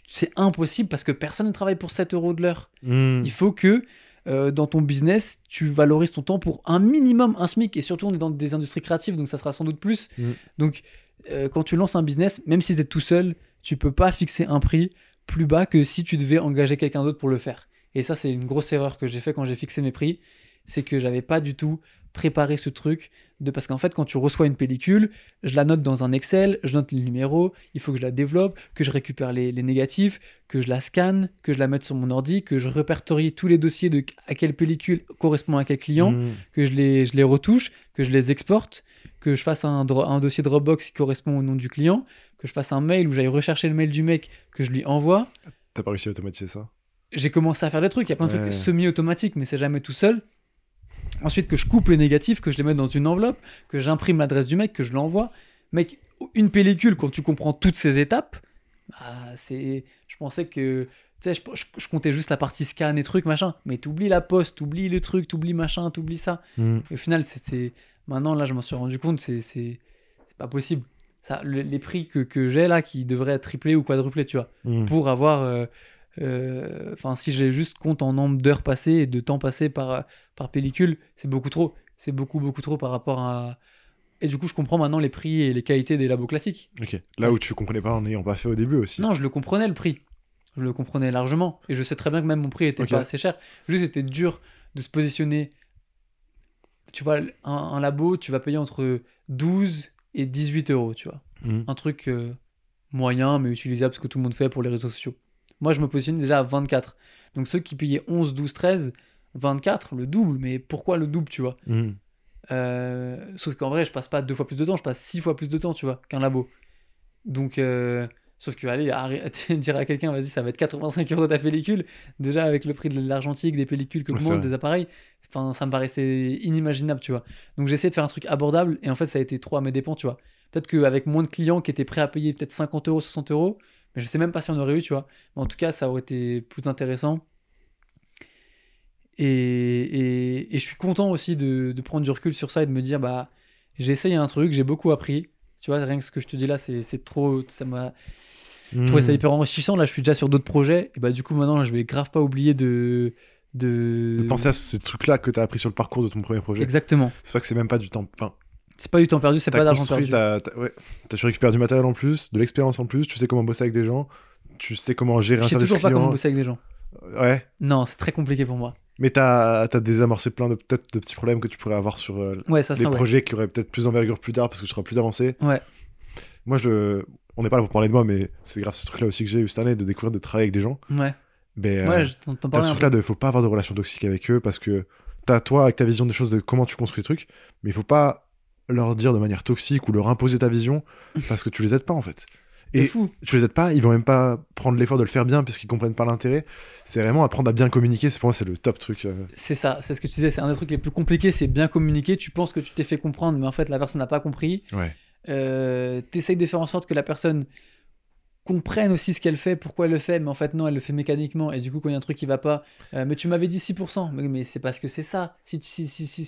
c'est 0.09 0.31
impossible 0.35 0.89
parce 0.89 1.03
que 1.03 1.11
personne 1.11 1.47
ne 1.47 1.51
travaille 1.51 1.75
pour 1.75 1.91
7 1.91 2.13
euros 2.13 2.33
de 2.33 2.41
l'heure. 2.41 2.69
Mm. 2.83 3.21
Il 3.23 3.31
faut 3.31 3.51
que 3.51 3.85
euh, 4.27 4.51
dans 4.51 4.67
ton 4.67 4.81
business, 4.81 5.39
tu 5.47 5.67
valorises 5.67 6.11
ton 6.11 6.21
temps 6.21 6.39
pour 6.39 6.61
un 6.65 6.79
minimum 6.79 7.35
un 7.39 7.47
SMIC. 7.47 7.77
Et 7.77 7.81
surtout, 7.81 8.07
on 8.07 8.13
est 8.13 8.17
dans 8.17 8.29
des 8.29 8.53
industries 8.53 8.81
créatives, 8.81 9.15
donc 9.15 9.29
ça 9.29 9.37
sera 9.37 9.53
sans 9.53 9.63
doute 9.63 9.79
plus. 9.79 10.09
Mm. 10.17 10.31
Donc, 10.57 10.83
euh, 11.31 11.49
quand 11.49 11.63
tu 11.63 11.75
lances 11.75 11.95
un 11.95 12.03
business, 12.03 12.41
même 12.45 12.61
si 12.61 12.75
tu 12.75 12.81
es 12.81 12.85
tout 12.85 12.99
seul, 12.99 13.35
tu 13.61 13.77
peux 13.77 13.91
pas 13.91 14.11
fixer 14.11 14.45
un 14.45 14.59
prix 14.59 14.91
plus 15.25 15.45
bas 15.45 15.65
que 15.65 15.83
si 15.83 16.03
tu 16.03 16.17
devais 16.17 16.39
engager 16.39 16.77
quelqu'un 16.77 17.03
d'autre 17.03 17.17
pour 17.17 17.29
le 17.29 17.37
faire. 17.37 17.67
Et 17.95 18.03
ça, 18.03 18.15
c'est 18.15 18.31
une 18.31 18.45
grosse 18.45 18.71
erreur 18.73 18.97
que 18.97 19.07
j'ai 19.07 19.19
fait 19.19 19.33
quand 19.33 19.45
j'ai 19.45 19.55
fixé 19.55 19.81
mes 19.81 19.91
prix. 19.91 20.19
C'est 20.65 20.83
que 20.83 20.99
j'avais 20.99 21.21
pas 21.21 21.39
du 21.39 21.55
tout 21.55 21.79
préparer 22.17 22.57
ce 22.57 22.69
truc 22.69 23.11
de 23.39 23.51
parce 23.51 23.67
qu'en 23.67 23.77
fait 23.77 23.93
quand 23.93 24.03
tu 24.05 24.17
reçois 24.17 24.47
une 24.47 24.55
pellicule, 24.55 25.11
je 25.43 25.55
la 25.55 25.63
note 25.63 25.83
dans 25.83 26.03
un 26.03 26.11
Excel, 26.11 26.57
je 26.63 26.73
note 26.73 26.91
les 26.91 27.01
numéros, 27.01 27.53
il 27.75 27.79
faut 27.79 27.91
que 27.91 27.99
je 27.99 28.01
la 28.03 28.09
développe, 28.11 28.59
que 28.73 28.83
je 28.83 28.89
récupère 28.91 29.31
les, 29.31 29.51
les 29.51 29.61
négatifs, 29.63 30.19
que 30.47 30.59
je 30.61 30.67
la 30.67 30.81
scanne, 30.81 31.29
que 31.43 31.53
je 31.53 31.59
la 31.59 31.67
mette 31.67 31.83
sur 31.83 31.93
mon 31.95 32.09
ordi, 32.09 32.41
que 32.41 32.57
je 32.57 32.67
répertorie 32.67 33.31
tous 33.33 33.47
les 33.47 33.57
dossiers 33.59 33.89
de 33.91 34.03
à 34.27 34.33
quelle 34.33 34.53
pellicule 34.55 35.03
correspond 35.19 35.57
à 35.57 35.63
quel 35.65 35.77
client, 35.77 36.11
Mm. 36.11 36.31
que 36.51 36.65
je 36.65 36.71
les, 36.73 37.05
je 37.05 37.15
les 37.15 37.23
retouche, 37.23 37.71
que 37.93 38.03
je 38.03 38.09
les 38.09 38.31
exporte, 38.31 38.83
que 39.19 39.35
je 39.35 39.43
fasse 39.43 39.63
un, 39.63 39.85
un 39.89 40.19
dossier 40.19 40.41
Dropbox 40.43 40.87
qui 40.87 40.93
correspond 40.93 41.37
au 41.37 41.43
nom 41.43 41.55
du 41.55 41.69
client, 41.69 42.05
que 42.39 42.47
je 42.47 42.53
fasse 42.53 42.71
un 42.71 42.81
mail 42.81 43.07
où 43.07 43.11
j'aille 43.13 43.27
rechercher 43.27 43.67
le 43.69 43.75
mail 43.75 43.91
du 43.91 44.01
mec, 44.03 44.29
que 44.51 44.63
je 44.63 44.71
lui 44.71 44.83
envoie. 44.85 45.27
T'as 45.75 45.83
pas 45.83 45.91
réussi 45.91 46.07
à 46.09 46.11
automatiser 46.11 46.47
ça 46.47 46.69
J'ai 47.11 47.29
commencé 47.29 47.65
à 47.65 47.69
faire 47.69 47.81
des 47.81 47.89
trucs, 47.89 48.09
il 48.09 48.11
y 48.11 48.13
a 48.13 48.15
plein 48.15 48.27
de 48.27 48.33
Ouais. 48.33 48.39
trucs 48.41 48.53
semi-automatiques, 48.53 49.35
mais 49.35 49.45
c'est 49.45 49.57
jamais 49.59 49.79
tout 49.81 49.93
seul. 49.93 50.21
Ensuite, 51.23 51.47
que 51.47 51.55
je 51.57 51.65
coupe 51.65 51.89
les 51.89 51.97
négatifs, 51.97 52.41
que 52.41 52.51
je 52.51 52.57
les 52.57 52.63
mette 52.63 52.77
dans 52.77 52.85
une 52.85 53.07
enveloppe, 53.07 53.37
que 53.67 53.79
j'imprime 53.79 54.19
l'adresse 54.19 54.47
du 54.47 54.55
mec, 54.55 54.73
que 54.73 54.83
je 54.83 54.93
l'envoie. 54.93 55.31
Mec, 55.71 55.99
une 56.33 56.49
pellicule, 56.49 56.95
quand 56.95 57.09
tu 57.09 57.21
comprends 57.21 57.53
toutes 57.53 57.75
ces 57.75 57.99
étapes, 57.99 58.37
bah, 58.89 58.95
c'est. 59.35 59.83
Je 60.07 60.17
pensais 60.17 60.45
que. 60.45 60.87
Tu 61.19 61.29
sais, 61.29 61.33
je, 61.33 61.41
je- 61.55 61.65
je 61.77 61.87
comptais 61.87 62.11
juste 62.11 62.29
la 62.29 62.37
partie 62.37 62.63
scan 62.63 62.95
et 62.95 63.03
trucs, 63.03 63.25
machin. 63.25 63.55
Mais 63.65 63.77
t'oublies 63.77 64.07
la 64.09 64.21
poste, 64.21 64.55
t'oublies 64.57 64.87
le 64.89 65.01
truc, 65.01 65.27
t'oublies 65.27 65.53
machin, 65.55 65.89
t'oublies 65.89 66.17
ça. 66.17 66.41
Mm. 66.57 66.79
Et 66.91 66.93
au 66.93 66.97
final, 66.97 67.23
c'est-. 67.23 67.73
Maintenant, 68.07 68.35
là, 68.35 68.45
je 68.45 68.53
m'en 68.53 68.61
suis 68.61 68.75
rendu 68.75 68.99
compte, 68.99 69.19
c'est. 69.19 69.41
C'est 69.41 69.79
c'est 70.27 70.37
pas 70.37 70.47
possible. 70.47 70.83
Ça, 71.23 71.41
le- 71.43 71.61
les 71.63 71.79
prix 71.79 72.07
que, 72.07 72.19
que 72.19 72.49
j'ai 72.49 72.67
là, 72.67 72.81
qui 72.81 73.03
devraient 73.03 73.33
être 73.33 73.41
triplés 73.43 73.75
ou 73.75 73.83
quadruplés, 73.83 74.25
tu 74.25 74.37
vois 74.37 74.49
Mm. 74.63 74.85
pour 74.85 75.09
avoir. 75.09 75.41
euh, 75.43 75.65
Enfin, 76.93 77.15
si 77.15 77.31
j'ai 77.31 77.51
juste 77.51 77.77
compte 77.77 78.01
en 78.01 78.13
nombre 78.13 78.41
d'heures 78.41 78.63
passées 78.63 78.93
et 78.93 79.07
de 79.07 79.19
temps 79.19 79.39
passé 79.39 79.69
par, 79.69 80.05
par 80.35 80.51
pellicule, 80.51 80.97
c'est 81.15 81.27
beaucoup 81.29 81.49
trop. 81.49 81.75
C'est 81.95 82.11
beaucoup, 82.11 82.39
beaucoup 82.39 82.61
trop 82.61 82.77
par 82.77 82.91
rapport 82.91 83.19
à. 83.19 83.59
Et 84.21 84.27
du 84.27 84.37
coup, 84.37 84.47
je 84.47 84.53
comprends 84.53 84.77
maintenant 84.77 84.99
les 84.99 85.09
prix 85.09 85.41
et 85.43 85.53
les 85.53 85.61
qualités 85.63 85.97
des 85.97 86.07
labos 86.07 86.27
classiques. 86.27 86.71
Ok. 86.81 86.93
Là 86.93 87.01
Parce 87.19 87.35
où 87.35 87.39
tu 87.39 87.53
comprenais 87.53 87.81
pas 87.81 87.93
en 87.93 88.01
n'ayant 88.01 88.23
pas 88.23 88.35
fait 88.35 88.49
au 88.49 88.55
début 88.55 88.75
aussi. 88.77 89.01
Non, 89.01 89.13
je 89.13 89.21
le 89.21 89.29
comprenais 89.29 89.67
le 89.67 89.73
prix. 89.75 89.99
Je 90.55 90.63
le 90.63 90.73
comprenais 90.73 91.11
largement. 91.11 91.59
Et 91.69 91.75
je 91.75 91.83
sais 91.83 91.95
très 91.95 92.09
bien 92.09 92.21
que 92.21 92.25
même 92.25 92.41
mon 92.41 92.49
prix 92.49 92.65
était 92.65 92.85
pas 92.85 92.99
assez 93.01 93.17
cher. 93.19 93.35
Juste, 93.67 93.83
c'était 93.83 94.01
dur 94.03 94.41
de 94.73 94.81
se 94.81 94.89
positionner. 94.89 95.51
Tu 96.93 97.03
vois, 97.03 97.17
un, 97.43 97.51
un 97.53 97.79
labo, 97.79 98.17
tu 98.17 98.31
vas 98.31 98.39
payer 98.39 98.57
entre 98.57 99.01
12 99.29 99.91
et 100.15 100.25
18 100.25 100.71
euros, 100.71 100.93
tu 100.93 101.09
vois 101.09 101.21
Mm. 101.43 101.61
un 101.67 101.75
truc 101.75 102.07
euh, 102.07 102.33
moyen 102.91 103.37
mais 103.37 103.51
utilisable 103.51 103.93
ce 103.93 103.99
que 103.99 104.07
tout 104.07 104.17
le 104.17 104.23
monde 104.23 104.33
fait 104.33 104.49
pour 104.49 104.63
les 104.63 104.69
réseaux 104.69 104.89
sociaux. 104.89 105.15
Moi, 105.61 105.73
je 105.73 105.81
me 105.81 105.87
positionne 105.87 106.19
déjà 106.19 106.39
à 106.39 106.43
24. 106.43 106.95
Donc 107.35 107.47
ceux 107.47 107.59
qui 107.59 107.75
payaient 107.75 108.03
11, 108.07 108.33
12, 108.33 108.53
13, 108.53 108.93
24, 109.35 109.95
le 109.95 110.07
double. 110.07 110.37
Mais 110.39 110.59
pourquoi 110.59 110.97
le 110.97 111.07
double, 111.07 111.29
tu 111.29 111.41
vois 111.41 111.57
Mm. 111.65 111.89
Euh, 112.51 113.33
Sauf 113.35 113.55
qu'en 113.55 113.69
vrai, 113.69 113.83
je 113.85 113.91
passe 113.91 114.07
pas 114.07 114.21
deux 114.21 114.35
fois 114.35 114.47
plus 114.47 114.55
de 114.57 114.65
temps, 114.65 114.77
je 114.77 114.83
passe 114.83 114.99
six 114.99 115.19
fois 115.19 115.35
plus 115.35 115.49
de 115.49 115.57
temps, 115.57 115.73
tu 115.73 115.85
vois, 115.85 116.01
qu'un 116.09 116.19
labo. 116.19 116.47
Donc, 117.25 117.57
euh, 117.57 118.07
sauf 118.37 118.55
que 118.55 118.67
arrête- 118.67 119.51
dire 119.59 119.75
à 119.75 119.85
quelqu'un, 119.85 120.11
vas-y, 120.11 120.27
ça 120.27 120.41
va 120.41 120.49
être 120.49 120.57
85 120.57 121.11
euros 121.11 121.27
ta 121.27 121.39
pellicule, 121.39 121.85
déjà 122.19 122.45
avec 122.45 122.63
le 122.65 122.73
prix 122.73 122.89
de 122.89 122.99
l'argentique, 123.01 123.55
des 123.55 123.65
pellicules 123.65 124.03
que 124.03 124.13
commande, 124.13 124.41
des 124.41 124.53
appareils, 124.53 124.87
enfin, 125.29 125.51
ça 125.53 125.65
me 125.65 125.71
paraissait 125.71 126.33
inimaginable, 126.41 127.01
tu 127.01 127.11
vois. 127.11 127.23
Donc, 127.57 127.67
j'ai 127.67 127.73
essayé 127.73 127.89
de 127.89 127.95
faire 127.95 128.03
un 128.05 128.07
truc 128.07 128.25
abordable, 128.27 128.79
et 128.81 128.89
en 128.89 128.95
fait, 128.95 129.07
ça 129.07 129.19
a 129.19 129.21
été 129.21 129.39
trop 129.39 129.57
à 129.57 129.61
mes 129.61 129.71
dépens, 129.73 129.95
tu 129.95 130.07
vois. 130.07 130.17
Peut-être 130.51 130.67
qu'avec 130.67 131.05
moins 131.05 131.23
de 131.23 131.27
clients 131.27 131.59
qui 131.59 131.71
étaient 131.71 131.83
prêts 131.83 131.99
à 132.01 132.07
payer 132.07 132.33
peut-être 132.33 132.53
50 132.53 132.87
euros, 132.87 133.01
60 133.01 133.31
euros, 133.31 133.57
mais 133.97 134.03
je 134.03 134.07
sais 134.07 134.19
même 134.19 134.31
pas 134.31 134.41
si 134.41 134.51
on 134.51 134.59
aurait 134.59 134.77
eu, 134.77 134.81
tu 134.83 134.93
vois. 134.93 135.07
Mais 135.35 135.41
en 135.41 135.47
tout 135.47 135.57
cas, 135.57 135.71
ça 135.71 135.89
aurait 135.89 136.01
été 136.01 136.39
plus 136.41 136.67
intéressant. 136.67 137.25
Et, 139.17 139.25
et, 139.25 140.55
et 140.55 140.59
je 140.59 140.63
suis 140.63 140.75
content 140.75 141.09
aussi 141.09 141.35
de, 141.35 141.71
de 141.75 141.81
prendre 141.81 142.03
du 142.03 142.11
recul 142.11 142.35
sur 142.35 142.51
ça 142.51 142.61
et 142.61 142.67
de 142.67 142.71
me 142.71 142.83
dire, 142.83 142.99
bah, 142.99 143.31
j'ai 143.79 143.91
essayé 143.91 144.13
un 144.13 144.27
truc, 144.27 144.53
j'ai 144.53 144.63
beaucoup 144.63 144.91
appris. 144.91 145.25
Tu 145.59 145.71
vois, 145.71 145.83
rien 145.83 145.97
que 145.97 146.03
ce 146.03 146.11
que 146.11 146.19
je 146.21 146.27
te 146.27 146.35
dis 146.35 146.45
là, 146.45 146.59
c'est 146.59 147.03
trop. 147.03 147.41
Ça 147.47 147.65
m'a. 147.65 147.95
Je 148.71 148.85
trouvais 148.85 149.01
ça 149.01 149.13
hyper 149.13 149.31
enrichissant. 149.31 149.75
Là, 149.75 149.85
je 149.85 149.91
suis 149.91 150.03
déjà 150.03 150.13
sur 150.13 150.29
d'autres 150.29 150.43
projets. 150.43 150.91
Et 150.95 150.99
bah, 150.99 151.09
du 151.09 151.23
coup, 151.23 151.33
maintenant, 151.33 151.63
je 151.63 151.73
vais 151.73 151.83
grave 151.83 152.11
pas 152.11 152.21
oublier 152.21 152.53
de. 152.53 153.15
De, 153.55 154.17
De 154.19 154.23
penser 154.27 154.49
à 154.49 154.53
ce 154.53 154.77
truc-là 154.77 155.17
que 155.17 155.31
t'as 155.31 155.41
appris 155.41 155.57
sur 155.57 155.69
le 155.69 155.73
parcours 155.73 156.03
de 156.03 156.09
ton 156.09 156.21
premier 156.21 156.41
projet. 156.41 156.61
Exactement. 156.61 157.11
C'est 157.23 157.33
pas 157.33 157.39
que 157.39 157.47
c'est 157.47 157.55
même 157.55 157.67
pas 157.67 157.79
du 157.79 157.89
temps. 157.89 158.07
Enfin, 158.13 158.35
C'est 158.77 158.91
pas 158.91 158.99
du 158.99 159.07
temps 159.07 159.19
perdu, 159.19 159.39
c'est 159.39 159.51
pas 159.51 159.63
d'argent 159.63 159.85
perdu. 159.85 160.07
t'as, 160.09 160.39
t'as- 160.39 160.55
ouais, 160.57 160.71
tu 161.09 161.25
récupères 161.25 161.51
du 161.51 161.57
matériel 161.57 161.85
en 161.85 161.93
plus, 161.93 162.31
de 162.31 162.39
l'expérience 162.39 162.79
en 162.79 162.85
plus, 162.85 163.07
tu 163.07 163.17
sais 163.17 163.27
comment 163.27 163.43
bosser 163.43 163.63
avec 163.63 163.73
des 163.73 163.83
gens, 163.85 164.07
tu 164.59 164.75
sais 164.75 164.93
comment 164.95 165.19
gérer 165.21 165.39
un 165.39 165.43
Je 165.43 165.47
sais 165.47 165.51
service 165.53 165.69
toujours 165.69 165.81
pas 165.81 165.91
comment 165.91 166.09
bosser 166.09 166.27
avec 166.27 166.35
des 166.37 166.43
gens. 166.43 166.57
Ouais, 167.19 167.45
Non, 167.59 167.85
c'est 167.85 167.97
très 167.97 168.11
compliqué 168.11 168.45
pour 168.45 168.55
moi. 168.57 168.73
mais 168.99 169.09
t'as, 169.09 169.61
as 169.63 169.79
désamorcé 169.79 170.29
plein 170.29 170.47
de 170.49 170.55
peut-être 170.55 170.93
de 170.93 170.99
petits 170.99 171.15
problèmes 171.15 171.39
que 171.39 171.47
tu 171.47 171.57
pourrais 171.57 171.75
avoir 171.75 171.97
sur 171.97 172.19
euh, 172.21 172.41
Ouais, 172.47 172.63
ça, 172.63 172.75
des 172.75 172.83
ça, 172.83 172.89
ouais. 172.89 172.95
projets 172.95 173.23
qui 173.23 173.35
auraient 173.35 173.47
peut-être 173.47 173.71
plus 173.71 173.83
d'envergure 173.85 174.19
plus 174.19 174.33
tard 174.33 174.49
parce 174.49 174.61
que 174.61 174.65
tu 174.65 174.71
seras 174.71 174.83
plus 174.83 174.97
avancé. 174.99 175.35
Ouais. 175.41 175.61
Moi, 176.45 176.57
je, 176.57 177.03
on 177.35 177.43
n'est 177.43 177.49
pas 177.49 177.57
là 177.57 177.63
pour 177.63 177.71
parler 177.71 177.87
de 177.87 177.93
moi, 177.93 178.03
mais 178.03 178.29
c'est 178.43 178.61
grave 178.61 178.73
ce 178.73 178.85
truc-là 178.85 179.07
aussi 179.07 179.23
que 179.25 179.29
j'ai 179.29 179.39
eu 179.39 179.47
cette 179.47 179.59
année 179.59 179.75
de 179.75 179.83
découvrir 179.85 180.11
de 180.11 180.17
travailler 180.19 180.45
avec 180.45 180.53
des 180.53 180.61
gens. 180.61 180.79
Ouais, 180.89 181.13
Mais, 181.55 181.79
euh, 181.79 181.87
ouais, 181.89 182.05
je 182.05 182.13
t'en 182.35 182.49
T'as 182.49 182.61
ce 182.63 182.69
truc-là 182.69 182.89
de 182.89 183.01
faut 183.01 183.15
pas 183.15 183.27
avoir 183.27 183.43
de 183.43 183.47
relations 183.47 183.75
toxiques 183.75 184.05
avec 184.05 184.29
eux 184.31 184.39
parce 184.39 184.59
que 184.59 184.85
t'as 185.25 185.39
toi 185.41 185.63
avec 185.63 185.75
ta 185.75 185.85
vision 185.85 186.05
des 186.05 186.13
choses 186.13 186.29
de 186.31 186.39
comment 186.39 186.65
tu 186.65 186.75
construis 186.77 187.01
le 187.01 187.05
truc, 187.05 187.27
mais 187.63 187.69
il 187.71 187.73
faut 187.73 187.83
pas 187.83 188.26
leur 188.69 188.95
dire 188.95 189.13
de 189.13 189.19
manière 189.19 189.43
toxique 189.43 189.87
ou 189.87 189.91
leur 189.91 190.07
imposer 190.09 190.39
ta 190.39 190.49
vision 190.49 190.83
parce 191.29 191.43
que 191.43 191.49
tu 191.49 191.61
les 191.61 191.73
aides 191.73 191.83
pas 191.85 191.93
en 191.93 192.01
fait. 192.01 192.25
C'est 192.73 192.81
Et 192.81 192.85
fou. 192.85 193.09
tu 193.25 193.37
les 193.37 193.45
aides 193.45 193.53
pas, 193.53 193.71
ils 193.73 193.81
vont 193.81 193.91
même 193.91 194.03
pas 194.03 194.43
prendre 194.53 194.77
l'effort 194.77 194.97
de 194.97 195.03
le 195.03 195.07
faire 195.09 195.23
bien 195.25 195.41
puisqu'ils 195.43 195.67
comprennent 195.67 195.95
pas 195.95 196.03
l'intérêt. 196.03 196.45
C'est 196.83 197.01
vraiment 197.01 197.23
apprendre 197.23 197.49
à 197.49 197.53
bien 197.53 197.69
communiquer, 197.69 198.09
c'est 198.09 198.19
pour 198.19 198.27
moi 198.27 198.33
c'est 198.33 198.43
le 198.47 198.57
top 198.57 198.77
truc. 198.77 199.05
euh. 199.05 199.13
C'est 199.35 199.55
ça, 199.55 199.79
c'est 199.81 199.95
ce 199.95 200.01
que 200.01 200.07
tu 200.07 200.15
disais, 200.15 200.31
c'est 200.31 200.41
un 200.41 200.49
des 200.49 200.55
trucs 200.55 200.69
les 200.71 200.77
plus 200.77 200.91
compliqués, 200.91 201.31
c'est 201.31 201.47
bien 201.47 201.69
communiquer. 201.69 202.17
Tu 202.17 202.29
penses 202.29 202.51
que 202.51 202.59
tu 202.59 202.71
t'es 202.71 202.83
fait 202.83 202.97
comprendre, 202.97 203.39
mais 203.39 203.47
en 203.47 203.53
fait 203.53 203.69
la 203.69 203.79
personne 203.79 203.99
n'a 203.99 204.07
pas 204.07 204.19
compris. 204.19 204.63
Ouais. 204.73 204.93
Euh, 205.29 206.01
T'essayes 206.11 206.35
de 206.37 206.45
faire 206.45 206.59
en 206.59 206.65
sorte 206.65 206.87
que 206.87 206.93
la 206.93 207.03
personne 207.03 207.45
comprenne 208.47 208.91
aussi 208.91 209.13
ce 209.13 209.21
qu'elle 209.21 209.37
fait, 209.37 209.55
pourquoi 209.55 209.85
elle 209.85 209.91
le 209.91 209.99
fait, 209.99 210.19
mais 210.19 210.29
en 210.29 210.33
fait 210.33 210.53
non, 210.55 210.67
elle 210.67 210.73
le 210.73 210.79
fait 210.79 210.93
mécaniquement. 210.93 211.51
Et 211.51 211.59
du 211.59 211.71
coup, 211.71 211.79
quand 211.79 211.89
il 211.89 211.91
y 211.91 211.95
a 211.95 211.97
un 211.97 212.01
truc 212.01 212.17
qui 212.17 212.25
va 212.25 212.37
pas, 212.39 212.63
euh, 212.93 213.05
mais 213.05 213.15
tu 213.15 213.27
m'avais 213.27 213.47
dit 213.47 213.59
6%, 213.59 214.11
mais, 214.13 214.27
mais 214.27 214.43
c'est 214.43 214.59
parce 214.59 214.79
que 214.79 214.87
c'est 214.87 215.03
ça. 215.03 215.37
Si, 215.43 215.59
tu- 215.59 215.67
si, 215.67 215.87
si, 215.87 216.07
si, 216.07 216.25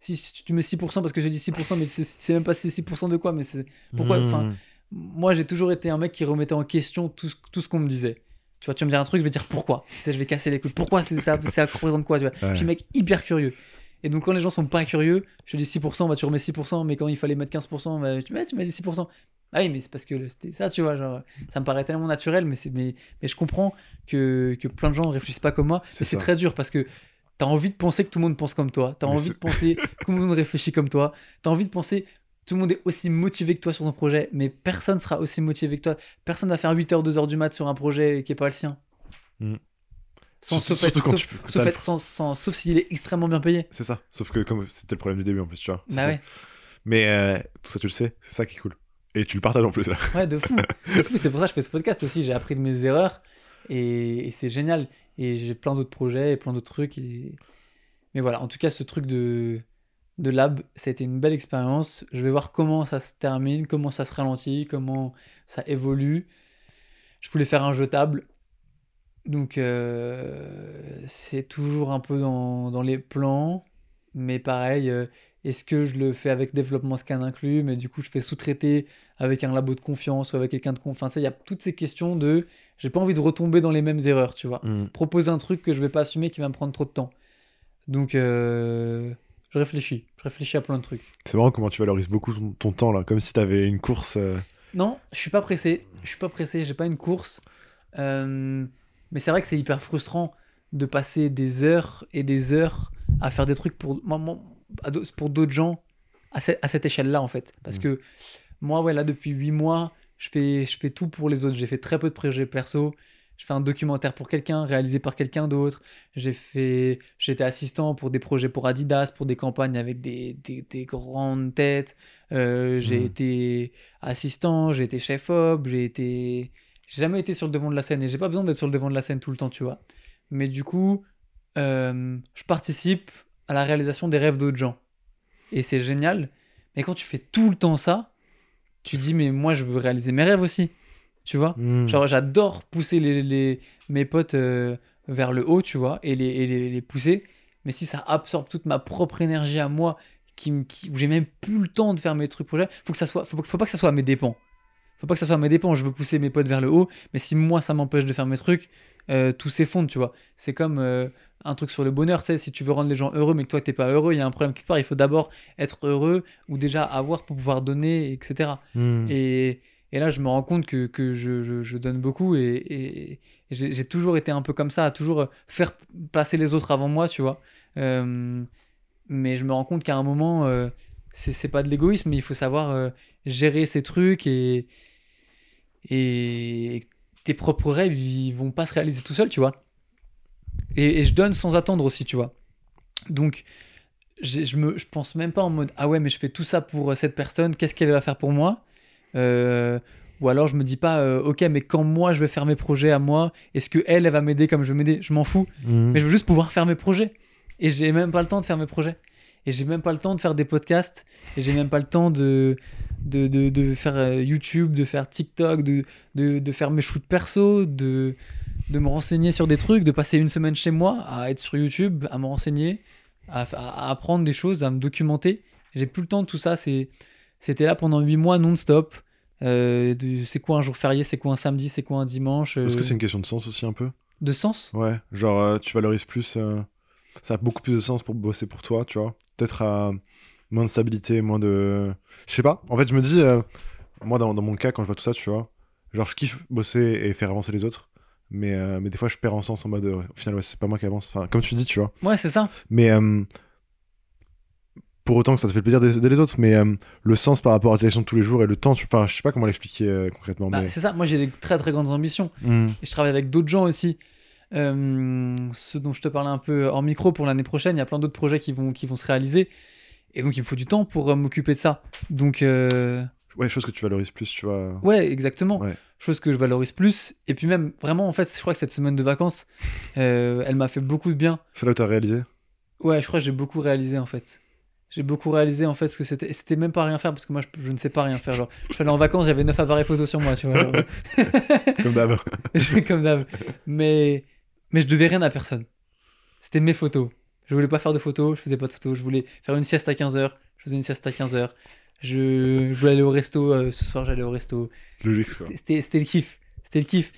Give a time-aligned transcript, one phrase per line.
[0.00, 2.70] si, tu mets 6% parce que j'ai dit 6%, mais c'est c'est même pas c'est
[2.70, 3.66] 6% de quoi, mais c'est
[3.96, 4.18] pourquoi.
[4.18, 4.56] Enfin, Mmh.
[4.92, 7.78] moi j'ai toujours été un mec qui remettait en question tout ce, tout ce qu'on
[7.80, 8.22] me disait.
[8.60, 9.84] Tu vois, tu vas me dire un truc, je vais dire pourquoi.
[10.06, 10.72] Je vais casser les couilles.
[10.72, 12.34] Pourquoi c'est ça, ça représente quoi, tu vois.
[12.42, 12.50] Ouais.
[12.50, 13.54] Je suis un mec hyper curieux.
[14.02, 16.86] Et donc quand les gens sont pas curieux, je dis 6%, bah tu remets 6%,
[16.86, 19.06] mais quand il fallait mettre 15%, bah, tu, ouais, tu dit 6%.
[19.52, 22.06] Ah oui, mais c'est parce que c'était ça, tu vois, genre, ça me paraît tellement
[22.06, 23.74] naturel, mais, mais, mais je comprends
[24.06, 25.82] que, que plein de gens réfléchissent pas comme moi.
[25.88, 26.86] C'est Mais c'est très dur parce que
[27.36, 29.34] t'as envie de penser que tout le monde pense comme toi, t'as Mais envie de
[29.34, 32.06] penser que tout le monde réfléchit comme toi, t'as envie de penser
[32.46, 35.40] tout le monde est aussi motivé que toi sur son projet, mais personne sera aussi
[35.40, 35.96] motivé que toi.
[36.24, 38.76] Personne va faire 8h, 2h du mat sur un projet qui est pas le sien.
[39.38, 39.54] Mm.
[40.42, 40.94] Sans, sauf, sauf-
[41.48, 43.66] sauf le- sans- sans- sauf s'il est extrêmement bien payé.
[43.70, 44.00] C'est ça.
[44.10, 45.84] Sauf que comme c'était le problème du début en plus, tu vois.
[45.90, 46.20] Bah ouais.
[46.86, 48.74] Mais euh, tout ça tu le sais, c'est ça qui est cool.
[49.14, 49.96] Et tu le partages en plus là.
[50.14, 50.56] Ouais, de fou.
[50.96, 51.16] De fou.
[51.18, 52.22] C'est pour ça que je fais ce podcast aussi.
[52.22, 53.20] J'ai appris de mes erreurs
[53.68, 54.88] et, et c'est génial.
[55.18, 56.96] Et j'ai plein d'autres projets et plein d'autres trucs.
[56.96, 57.34] Et...
[58.14, 59.60] Mais voilà, en tout cas, ce truc de,
[60.18, 62.04] de lab, ça a été une belle expérience.
[62.12, 65.12] Je vais voir comment ça se termine, comment ça se ralentit, comment
[65.46, 66.28] ça évolue.
[67.20, 68.26] Je voulais faire un jetable.
[69.30, 70.48] Donc, euh,
[71.06, 73.64] c'est toujours un peu dans, dans les plans.
[74.12, 75.06] Mais pareil, euh,
[75.44, 78.86] est-ce que je le fais avec développement scan inclus Mais du coup, je fais sous-traiter
[79.18, 81.14] avec un labo de confiance ou avec quelqu'un de confiance.
[81.14, 84.00] Il y a toutes ces questions de j'ai pas envie de retomber dans les mêmes
[84.04, 84.60] erreurs, tu vois.
[84.64, 84.88] Mm.
[84.88, 87.10] Proposer un truc que je vais pas assumer qui va me prendre trop de temps.
[87.86, 89.14] Donc, euh,
[89.50, 90.06] je réfléchis.
[90.16, 91.04] Je réfléchis à plein de trucs.
[91.24, 94.16] C'est marrant comment tu valorises beaucoup ton, ton temps là, comme si t'avais une course.
[94.16, 94.34] euh,
[94.74, 95.86] Non, je suis pas pressé.
[96.02, 96.64] Je suis pas pressé.
[96.64, 97.40] J'ai pas une course.
[97.98, 98.64] Euh,
[99.12, 100.32] mais c'est vrai que c'est hyper frustrant
[100.72, 104.00] de passer des heures et des heures à faire des trucs pour.
[105.16, 105.82] Pour d'autres gens
[106.32, 107.52] à, ce- à cette échelle-là, en fait.
[107.64, 107.80] Parce Mm.
[107.80, 108.00] que
[108.60, 111.56] moi, ouais, là, depuis 8 mois, je fais, je fais tout pour les autres.
[111.56, 112.94] J'ai fait très peu de projets perso.
[113.36, 115.82] Je fais un documentaire pour quelqu'un, réalisé par quelqu'un d'autre.
[116.14, 120.62] J'ai fait, j'étais assistant pour des projets pour Adidas, pour des campagnes avec des, des,
[120.62, 121.96] des grandes têtes.
[122.32, 123.06] Euh, j'ai Mhm.
[123.06, 126.52] été assistant, j'ai été chef op, j'ai été,
[126.90, 128.66] j'ai jamais été sur le devant de la scène et j'ai pas besoin d'être sur
[128.66, 129.80] le devant de la scène tout le temps, tu vois.
[130.32, 131.04] Mais du coup,
[131.56, 133.12] euh, je participe
[133.46, 134.76] à la réalisation des rêves d'autres gens
[135.52, 136.30] et c'est génial.
[136.76, 138.12] Mais quand tu fais tout le temps ça,
[138.82, 140.70] tu te dis mais moi je veux réaliser mes rêves aussi,
[141.24, 141.54] tu vois?
[141.56, 141.86] Hmm.
[141.88, 146.26] Genre, j'adore pousser les, les- mes potes euh, vers le haut, tu vois, et les,
[146.26, 147.24] et les, les pousser.
[147.64, 149.96] Mais si ça absorbe toute ma propre énergie à moi,
[150.34, 152.92] qui, me- qui- où j'ai même plus le temps de faire mes trucs projets, faut
[152.92, 154.36] que ça soit, faut, faut pas que ça soit à mes dépens.
[155.00, 155.74] Faut pas que ça soit à mes dépens.
[155.74, 158.26] Je veux pousser mes potes vers le haut, mais si moi ça m'empêche de faire
[158.26, 158.68] mes trucs,
[159.10, 160.12] euh, tout s'effondre, tu vois.
[160.36, 161.08] C'est comme euh,
[161.44, 163.44] un truc sur le bonheur, tu sais, si tu veux rendre les gens heureux, mais
[163.44, 164.78] que toi t'es pas heureux, il y a un problème quelque part.
[164.78, 168.52] Il faut d'abord être heureux ou déjà avoir pour pouvoir donner, etc.
[168.74, 169.06] Hmm.
[169.08, 169.60] Et,
[169.92, 173.12] et là, je me rends compte que, que je, je- je donne beaucoup et, et-
[173.12, 173.18] et
[173.50, 175.72] j'ai toujours été un peu comme ça, à toujours faire
[176.12, 177.40] passer les autres avant moi, tu vois.
[177.78, 178.44] Euh,
[179.08, 180.48] mais je me rends compte qu'à un moment,
[181.12, 182.92] c'est pas de l'égoïsme, mais il faut savoir
[183.26, 184.68] gérer ces trucs et,
[185.88, 186.80] et
[187.24, 189.64] tes propres rêves, ils vont pas se réaliser tout seuls, tu vois.
[190.76, 192.34] Et, et je donne sans attendre aussi, tu vois.
[193.08, 193.44] Donc,
[194.22, 196.60] je me je pense même pas en mode ah ouais mais je fais tout ça
[196.60, 198.64] pour euh, cette personne qu'est-ce qu'elle va faire pour moi?
[199.14, 199.78] Euh,
[200.20, 202.54] ou alors je me dis pas euh, ok mais quand moi je vais faire mes
[202.54, 204.98] projets à moi est-ce que elle elle va m'aider comme je veux m'aider?
[205.00, 205.92] Je m'en fous Hmm.
[205.92, 207.14] mais je veux juste pouvoir faire mes projets
[207.60, 208.98] et j'ai même pas le temps de faire mes projets
[209.46, 211.06] et j'ai même pas le temps de faire des podcasts
[211.38, 212.56] et j'ai même pas le temps de
[213.00, 217.06] de, de, de faire euh, YouTube de faire TikTok de, de, de faire mes shoots
[217.06, 218.14] perso de
[218.68, 221.56] de me renseigner sur des trucs de passer une semaine chez moi à être sur
[221.56, 222.82] YouTube à me renseigner
[223.28, 225.42] à, à apprendre des choses, à me documenter.
[225.74, 226.56] J'ai plus le temps de tout ça.
[226.56, 228.94] C'était là pendant 8 mois non-stop.
[229.42, 229.94] Euh,
[230.26, 232.56] c'est quoi un jour férié, c'est quoi un samedi, c'est quoi un dimanche.
[232.56, 233.90] Est-ce que euh, c'est une question de sens aussi un peu?
[234.20, 234.70] de sens?
[234.74, 236.36] Ouais, genre euh, tu valorises plus.
[237.22, 239.16] Ça a beaucoup plus de sens pour bosser pour toi, tu vois.
[239.36, 239.92] Peut-être à
[240.50, 241.92] moins de stabilité, moins de.
[242.26, 242.62] Je sais pas.
[242.68, 243.40] En fait, je me dis, euh,
[244.02, 245.50] moi dans, dans mon cas, quand je vois tout ça, tu vois,
[245.92, 247.88] genre je kiffe bosser et faire avancer les autres.
[248.30, 250.42] Mais, euh, mais des fois, je perds en sens en mode, euh, au final, ouais,
[250.42, 251.10] c'est pas moi qui avance.
[251.12, 251.92] Enfin, comme tu dis, tu vois.
[252.02, 252.48] Ouais, c'est ça.
[252.70, 252.90] Mais
[255.04, 257.50] pour autant que ça te fait plaisir d'aider les autres, mais euh, le sens par
[257.50, 258.86] rapport à tes actions de tous les jours et le temps, tu...
[258.86, 260.50] enfin, je sais pas comment l'expliquer euh, concrètement.
[260.50, 260.68] Bah, mais...
[260.68, 260.92] c'est ça.
[260.92, 262.30] Moi, j'ai des très très grandes ambitions.
[262.42, 262.68] Hmm.
[262.80, 263.98] Et je travaille avec d'autres gens aussi.
[264.52, 267.82] Euh, ce dont je te parlais un peu hors micro pour l'année prochaine, il y
[267.82, 269.48] a plein d'autres projets qui vont, qui vont se réaliser.
[270.14, 271.82] Et donc, il me faut du temps pour euh, m'occuper de ça.
[272.10, 273.04] Donc, euh,
[273.36, 274.78] Ouais, chose que tu valorises plus, tu vois.
[274.82, 275.58] Ouais, exactement.
[275.60, 275.74] Ouais.
[275.98, 277.14] Chose que je valorise plus.
[277.28, 279.46] Et puis même, vraiment, en fait, je crois que cette semaine de vacances,
[279.96, 281.38] euh, elle m'a fait beaucoup de bien.
[281.54, 282.22] C'est là où t'as réalisé?
[282.80, 284.40] Ouais, je crois que j'ai beaucoup réalisé, en fait.
[284.88, 286.28] J'ai beaucoup réalisé, en fait, ce que c'était.
[286.28, 288.18] et C'était même pas rien faire, parce que moi, je, je ne sais pas rien
[288.18, 288.34] faire.
[288.34, 290.58] Genre, je suis allé en vacances, j'avais 9 appareils photo sur moi, tu vois.
[290.58, 290.72] genre.
[291.82, 292.16] Comme d'hab.
[292.88, 293.26] Comme d'hab.
[293.66, 294.24] Mais,
[294.72, 295.64] mais je devais rien à personne.
[296.40, 297.10] C'était mes photos.
[297.50, 298.96] Je voulais pas faire de photos, je faisais pas de photos.
[298.96, 301.50] Je voulais faire une sieste à 15h, je faisais une sieste à 15h.
[302.00, 304.70] Je, je voulais aller au resto, euh, ce soir j'allais au resto.
[305.02, 306.38] C'était le kiff.
[306.64, 307.12] C'était le kiff.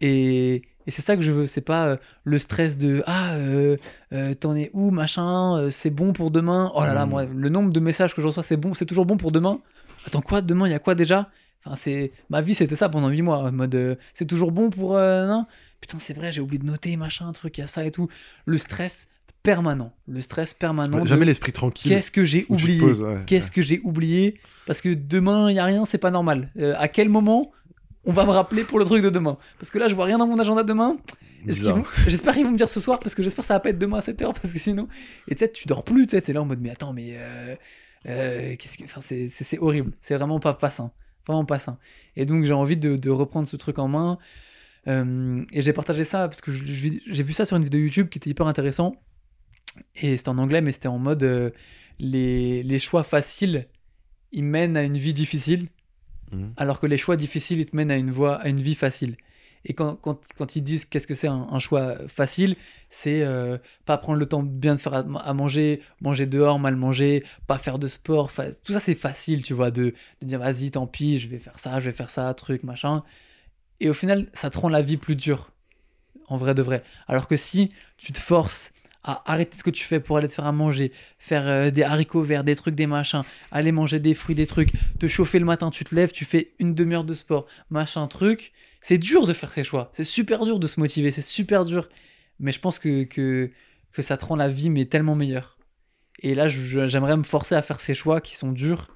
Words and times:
Et, 0.00 0.54
et 0.86 0.90
c'est 0.90 1.02
ça 1.02 1.16
que 1.16 1.22
je 1.22 1.30
veux. 1.32 1.46
C'est 1.46 1.60
pas 1.60 1.86
euh, 1.88 1.96
le 2.24 2.38
stress 2.38 2.78
de 2.78 3.02
Ah, 3.06 3.34
euh, 3.34 3.76
euh, 4.12 4.34
t'en 4.34 4.56
es 4.56 4.70
où, 4.72 4.90
machin, 4.90 5.68
c'est 5.70 5.90
bon 5.90 6.12
pour 6.12 6.30
demain. 6.30 6.72
Oh 6.74 6.80
là 6.80 6.94
là, 6.94 7.06
Mm. 7.06 7.10
moi, 7.10 7.24
le 7.26 7.48
nombre 7.48 7.70
de 7.72 7.80
messages 7.80 8.14
que 8.14 8.22
je 8.22 8.26
reçois, 8.26 8.42
c'est 8.42 8.56
bon, 8.56 8.74
c'est 8.74 8.86
toujours 8.86 9.06
bon 9.06 9.16
pour 9.16 9.32
demain. 9.32 9.60
Attends, 10.06 10.22
quoi, 10.22 10.40
demain, 10.40 10.66
il 10.66 10.70
y 10.70 10.74
a 10.74 10.78
quoi 10.78 10.94
déjà? 10.94 11.30
Enfin, 11.64 11.76
c'est 11.76 12.12
Ma 12.30 12.40
vie, 12.40 12.54
c'était 12.54 12.76
ça 12.76 12.88
pendant 12.88 13.08
8 13.08 13.22
mois. 13.22 13.38
En 13.38 13.52
mode 13.52 13.98
C'est 14.14 14.26
toujours 14.26 14.50
bon 14.52 14.70
pour. 14.70 14.92
non? 14.94 15.46
Putain, 15.80 15.98
c'est 16.00 16.14
vrai, 16.14 16.32
j'ai 16.32 16.40
oublié 16.40 16.58
de 16.58 16.66
noter, 16.66 16.96
machin, 16.96 17.30
truc, 17.32 17.58
il 17.58 17.60
y 17.60 17.64
a 17.64 17.68
ça 17.68 17.84
et 17.84 17.90
tout. 17.92 18.08
Le 18.46 18.58
stress 18.58 19.08
permanent. 19.42 19.92
Le 20.06 20.20
stress 20.20 20.54
permanent. 20.54 21.04
Jamais 21.06 21.24
l'esprit 21.24 21.52
tranquille. 21.52 21.90
Qu'est-ce 21.90 22.10
que 22.10 22.24
j'ai 22.24 22.44
oublié 22.48 22.82
ouais. 22.82 23.22
Qu'est-ce 23.26 23.50
que 23.50 23.62
j'ai 23.62 23.80
oublié 23.84 24.40
Parce 24.66 24.80
que 24.80 24.92
demain, 24.94 25.50
il 25.50 25.54
n'y 25.54 25.60
a 25.60 25.64
rien, 25.64 25.84
c'est 25.84 25.98
pas 25.98 26.10
normal. 26.10 26.50
Euh, 26.58 26.74
à 26.78 26.88
quel 26.88 27.08
moment 27.08 27.52
on 28.04 28.12
va 28.12 28.24
me 28.24 28.30
rappeler 28.30 28.64
pour 28.64 28.78
le 28.78 28.84
truc 28.84 29.02
de 29.02 29.10
demain? 29.10 29.38
Parce 29.58 29.70
que 29.70 29.78
là, 29.78 29.88
je 29.88 29.94
vois 29.94 30.04
rien 30.06 30.18
dans 30.18 30.26
mon 30.26 30.38
agenda 30.38 30.62
demain. 30.62 30.96
Vont- 31.76 31.84
J'espère 32.08 32.34
qu'ils 32.34 32.44
vont 32.44 32.50
me 32.50 32.56
dire 32.56 32.68
ce 32.68 32.80
soir, 32.80 32.98
parce 32.98 33.14
que 33.14 33.22
j'espère 33.22 33.42
que 33.42 33.46
ça 33.46 33.54
va 33.54 33.60
pas 33.60 33.70
être 33.70 33.78
demain 33.78 33.98
à 33.98 34.00
7h, 34.00 34.32
parce 34.34 34.52
que 34.52 34.58
sinon. 34.58 34.88
Et 35.28 35.34
tu 35.34 35.40
sais, 35.44 35.50
tu 35.52 35.66
dors 35.68 35.84
plus, 35.84 36.06
tu 36.06 36.16
sais, 36.16 36.20
t'es 36.22 36.32
là 36.32 36.42
en 36.42 36.44
mode, 36.46 36.60
mais 36.60 36.70
attends, 36.70 36.92
mais. 36.92 37.10
euh, 37.16 37.54
euh, 38.06 38.56
qu'est-ce 38.58 38.76
que. 38.78 38.84
Enfin, 38.84 39.00
c'est- 39.02 39.58
horrible. 39.58 39.92
C'est 40.00 40.16
vraiment 40.16 40.40
pas, 40.40 40.54
pas 40.54 40.70
sain. 40.70 40.90
Vraiment 41.26 41.44
pas 41.44 41.58
sain. 41.58 41.78
Et 42.16 42.24
donc, 42.26 42.44
j'ai 42.44 42.52
envie 42.54 42.76
de, 42.76 42.96
de 42.96 43.10
reprendre 43.10 43.46
ce 43.46 43.56
truc 43.56 43.78
en 43.78 43.86
main. 43.88 44.18
Euh, 44.86 45.42
et 45.52 45.60
j'ai 45.60 45.72
partagé 45.72 46.04
ça, 46.04 46.28
parce 46.28 46.40
que 46.40 46.50
j'ai 46.52 47.22
vu 47.22 47.32
ça 47.32 47.44
sur 47.44 47.56
une 47.56 47.64
vidéo 47.64 47.80
YouTube 47.80 48.08
qui 48.08 48.18
était 48.18 48.30
hyper 48.30 48.46
intéressant. 48.46 48.96
Et 49.96 50.16
c'était 50.16 50.28
en 50.28 50.38
anglais, 50.38 50.60
mais 50.60 50.72
c'était 50.72 50.88
en 50.88 50.98
mode. 50.98 51.22
euh, 51.22 51.50
les, 52.00 52.62
les 52.62 52.78
choix 52.78 53.02
faciles, 53.02 53.66
ils 54.32 54.44
mènent 54.44 54.76
à 54.76 54.82
une 54.84 54.98
vie 54.98 55.14
difficile 55.14 55.68
Mhm. 56.30 56.52
alors 56.58 56.78
que 56.78 56.86
les 56.86 56.98
choix 56.98 57.16
difficiles 57.16 57.58
ils 57.58 57.64
te 57.64 57.74
mènent 57.74 57.90
à 57.90 57.96
une 57.96 58.10
voie 58.10 58.34
à 58.36 58.48
une 58.48 58.60
vie 58.60 58.74
facile 58.74 59.16
et 59.64 59.72
quand, 59.72 59.96
quand, 59.96 60.20
quand 60.36 60.56
ils 60.56 60.62
disent 60.62 60.84
qu'est-ce 60.84 61.06
que 61.06 61.14
c'est 61.14 61.26
un, 61.26 61.46
un 61.50 61.58
choix 61.58 61.96
facile 62.06 62.54
c'est 62.90 63.22
euh, 63.22 63.56
pas 63.86 63.96
prendre 63.96 64.18
le 64.18 64.26
temps 64.26 64.42
bien 64.42 64.74
de 64.74 64.78
faire 64.78 64.92
à, 64.92 64.98
à 64.98 65.32
manger 65.32 65.80
manger 66.02 66.26
dehors 66.26 66.58
mal 66.58 66.76
manger 66.76 67.24
pas 67.46 67.56
faire 67.56 67.78
de 67.78 67.88
sport 67.88 68.30
tout 68.62 68.74
ça 68.74 68.78
c'est 68.78 68.94
facile 68.94 69.42
tu 69.42 69.54
vois 69.54 69.70
de, 69.70 69.94
de 70.20 70.26
dire 70.26 70.38
vas-y 70.38 70.70
tant 70.70 70.86
pis 70.86 71.18
je 71.18 71.28
vais 71.28 71.38
faire 71.38 71.58
ça 71.58 71.80
je 71.80 71.86
vais 71.88 71.96
faire 71.96 72.10
ça 72.10 72.32
truc 72.34 72.62
machin 72.62 73.02
et 73.80 73.88
au 73.88 73.94
final 73.94 74.28
ça 74.34 74.50
te 74.50 74.58
rend 74.58 74.68
la 74.68 74.82
vie 74.82 74.98
plus 74.98 75.16
dure 75.16 75.50
en 76.26 76.36
vrai 76.36 76.54
de 76.54 76.60
vrai 76.60 76.82
alors 77.06 77.26
que 77.26 77.36
si 77.36 77.72
tu 77.96 78.12
te 78.12 78.18
forces 78.18 78.70
à 79.08 79.22
arrêter 79.24 79.56
ce 79.56 79.62
que 79.62 79.70
tu 79.70 79.84
fais 79.84 80.00
pour 80.00 80.18
aller 80.18 80.28
te 80.28 80.34
faire 80.34 80.44
à 80.44 80.52
manger, 80.52 80.92
faire 81.18 81.48
euh, 81.48 81.70
des 81.70 81.82
haricots 81.82 82.22
verts, 82.22 82.44
des 82.44 82.54
trucs, 82.54 82.74
des 82.74 82.86
machins, 82.86 83.22
aller 83.50 83.72
manger 83.72 84.00
des 84.00 84.12
fruits, 84.12 84.34
des 84.34 84.46
trucs, 84.46 84.72
te 84.98 85.06
chauffer 85.06 85.38
le 85.38 85.46
matin, 85.46 85.70
tu 85.70 85.82
te 85.84 85.94
lèves, 85.94 86.12
tu 86.12 86.26
fais 86.26 86.52
une 86.58 86.74
demi-heure 86.74 87.04
de 87.04 87.14
sport, 87.14 87.46
machin, 87.70 88.06
truc. 88.06 88.52
C'est 88.82 88.98
dur 88.98 89.26
de 89.26 89.32
faire 89.32 89.50
ces 89.50 89.64
choix. 89.64 89.88
C'est 89.92 90.04
super 90.04 90.44
dur 90.44 90.58
de 90.58 90.66
se 90.66 90.78
motiver, 90.78 91.10
c'est 91.10 91.22
super 91.22 91.64
dur. 91.64 91.88
Mais 92.38 92.52
je 92.52 92.60
pense 92.60 92.78
que, 92.78 93.04
que, 93.04 93.50
que 93.92 94.02
ça 94.02 94.18
te 94.18 94.26
rend 94.26 94.36
la 94.36 94.48
vie 94.48 94.68
mais 94.68 94.84
tellement 94.84 95.14
meilleure. 95.14 95.56
Et 96.20 96.34
là, 96.34 96.46
j'aimerais 96.48 97.16
me 97.16 97.22
forcer 97.22 97.54
à 97.54 97.62
faire 97.62 97.80
ces 97.80 97.94
choix 97.94 98.20
qui 98.20 98.36
sont 98.36 98.52
durs. 98.52 98.94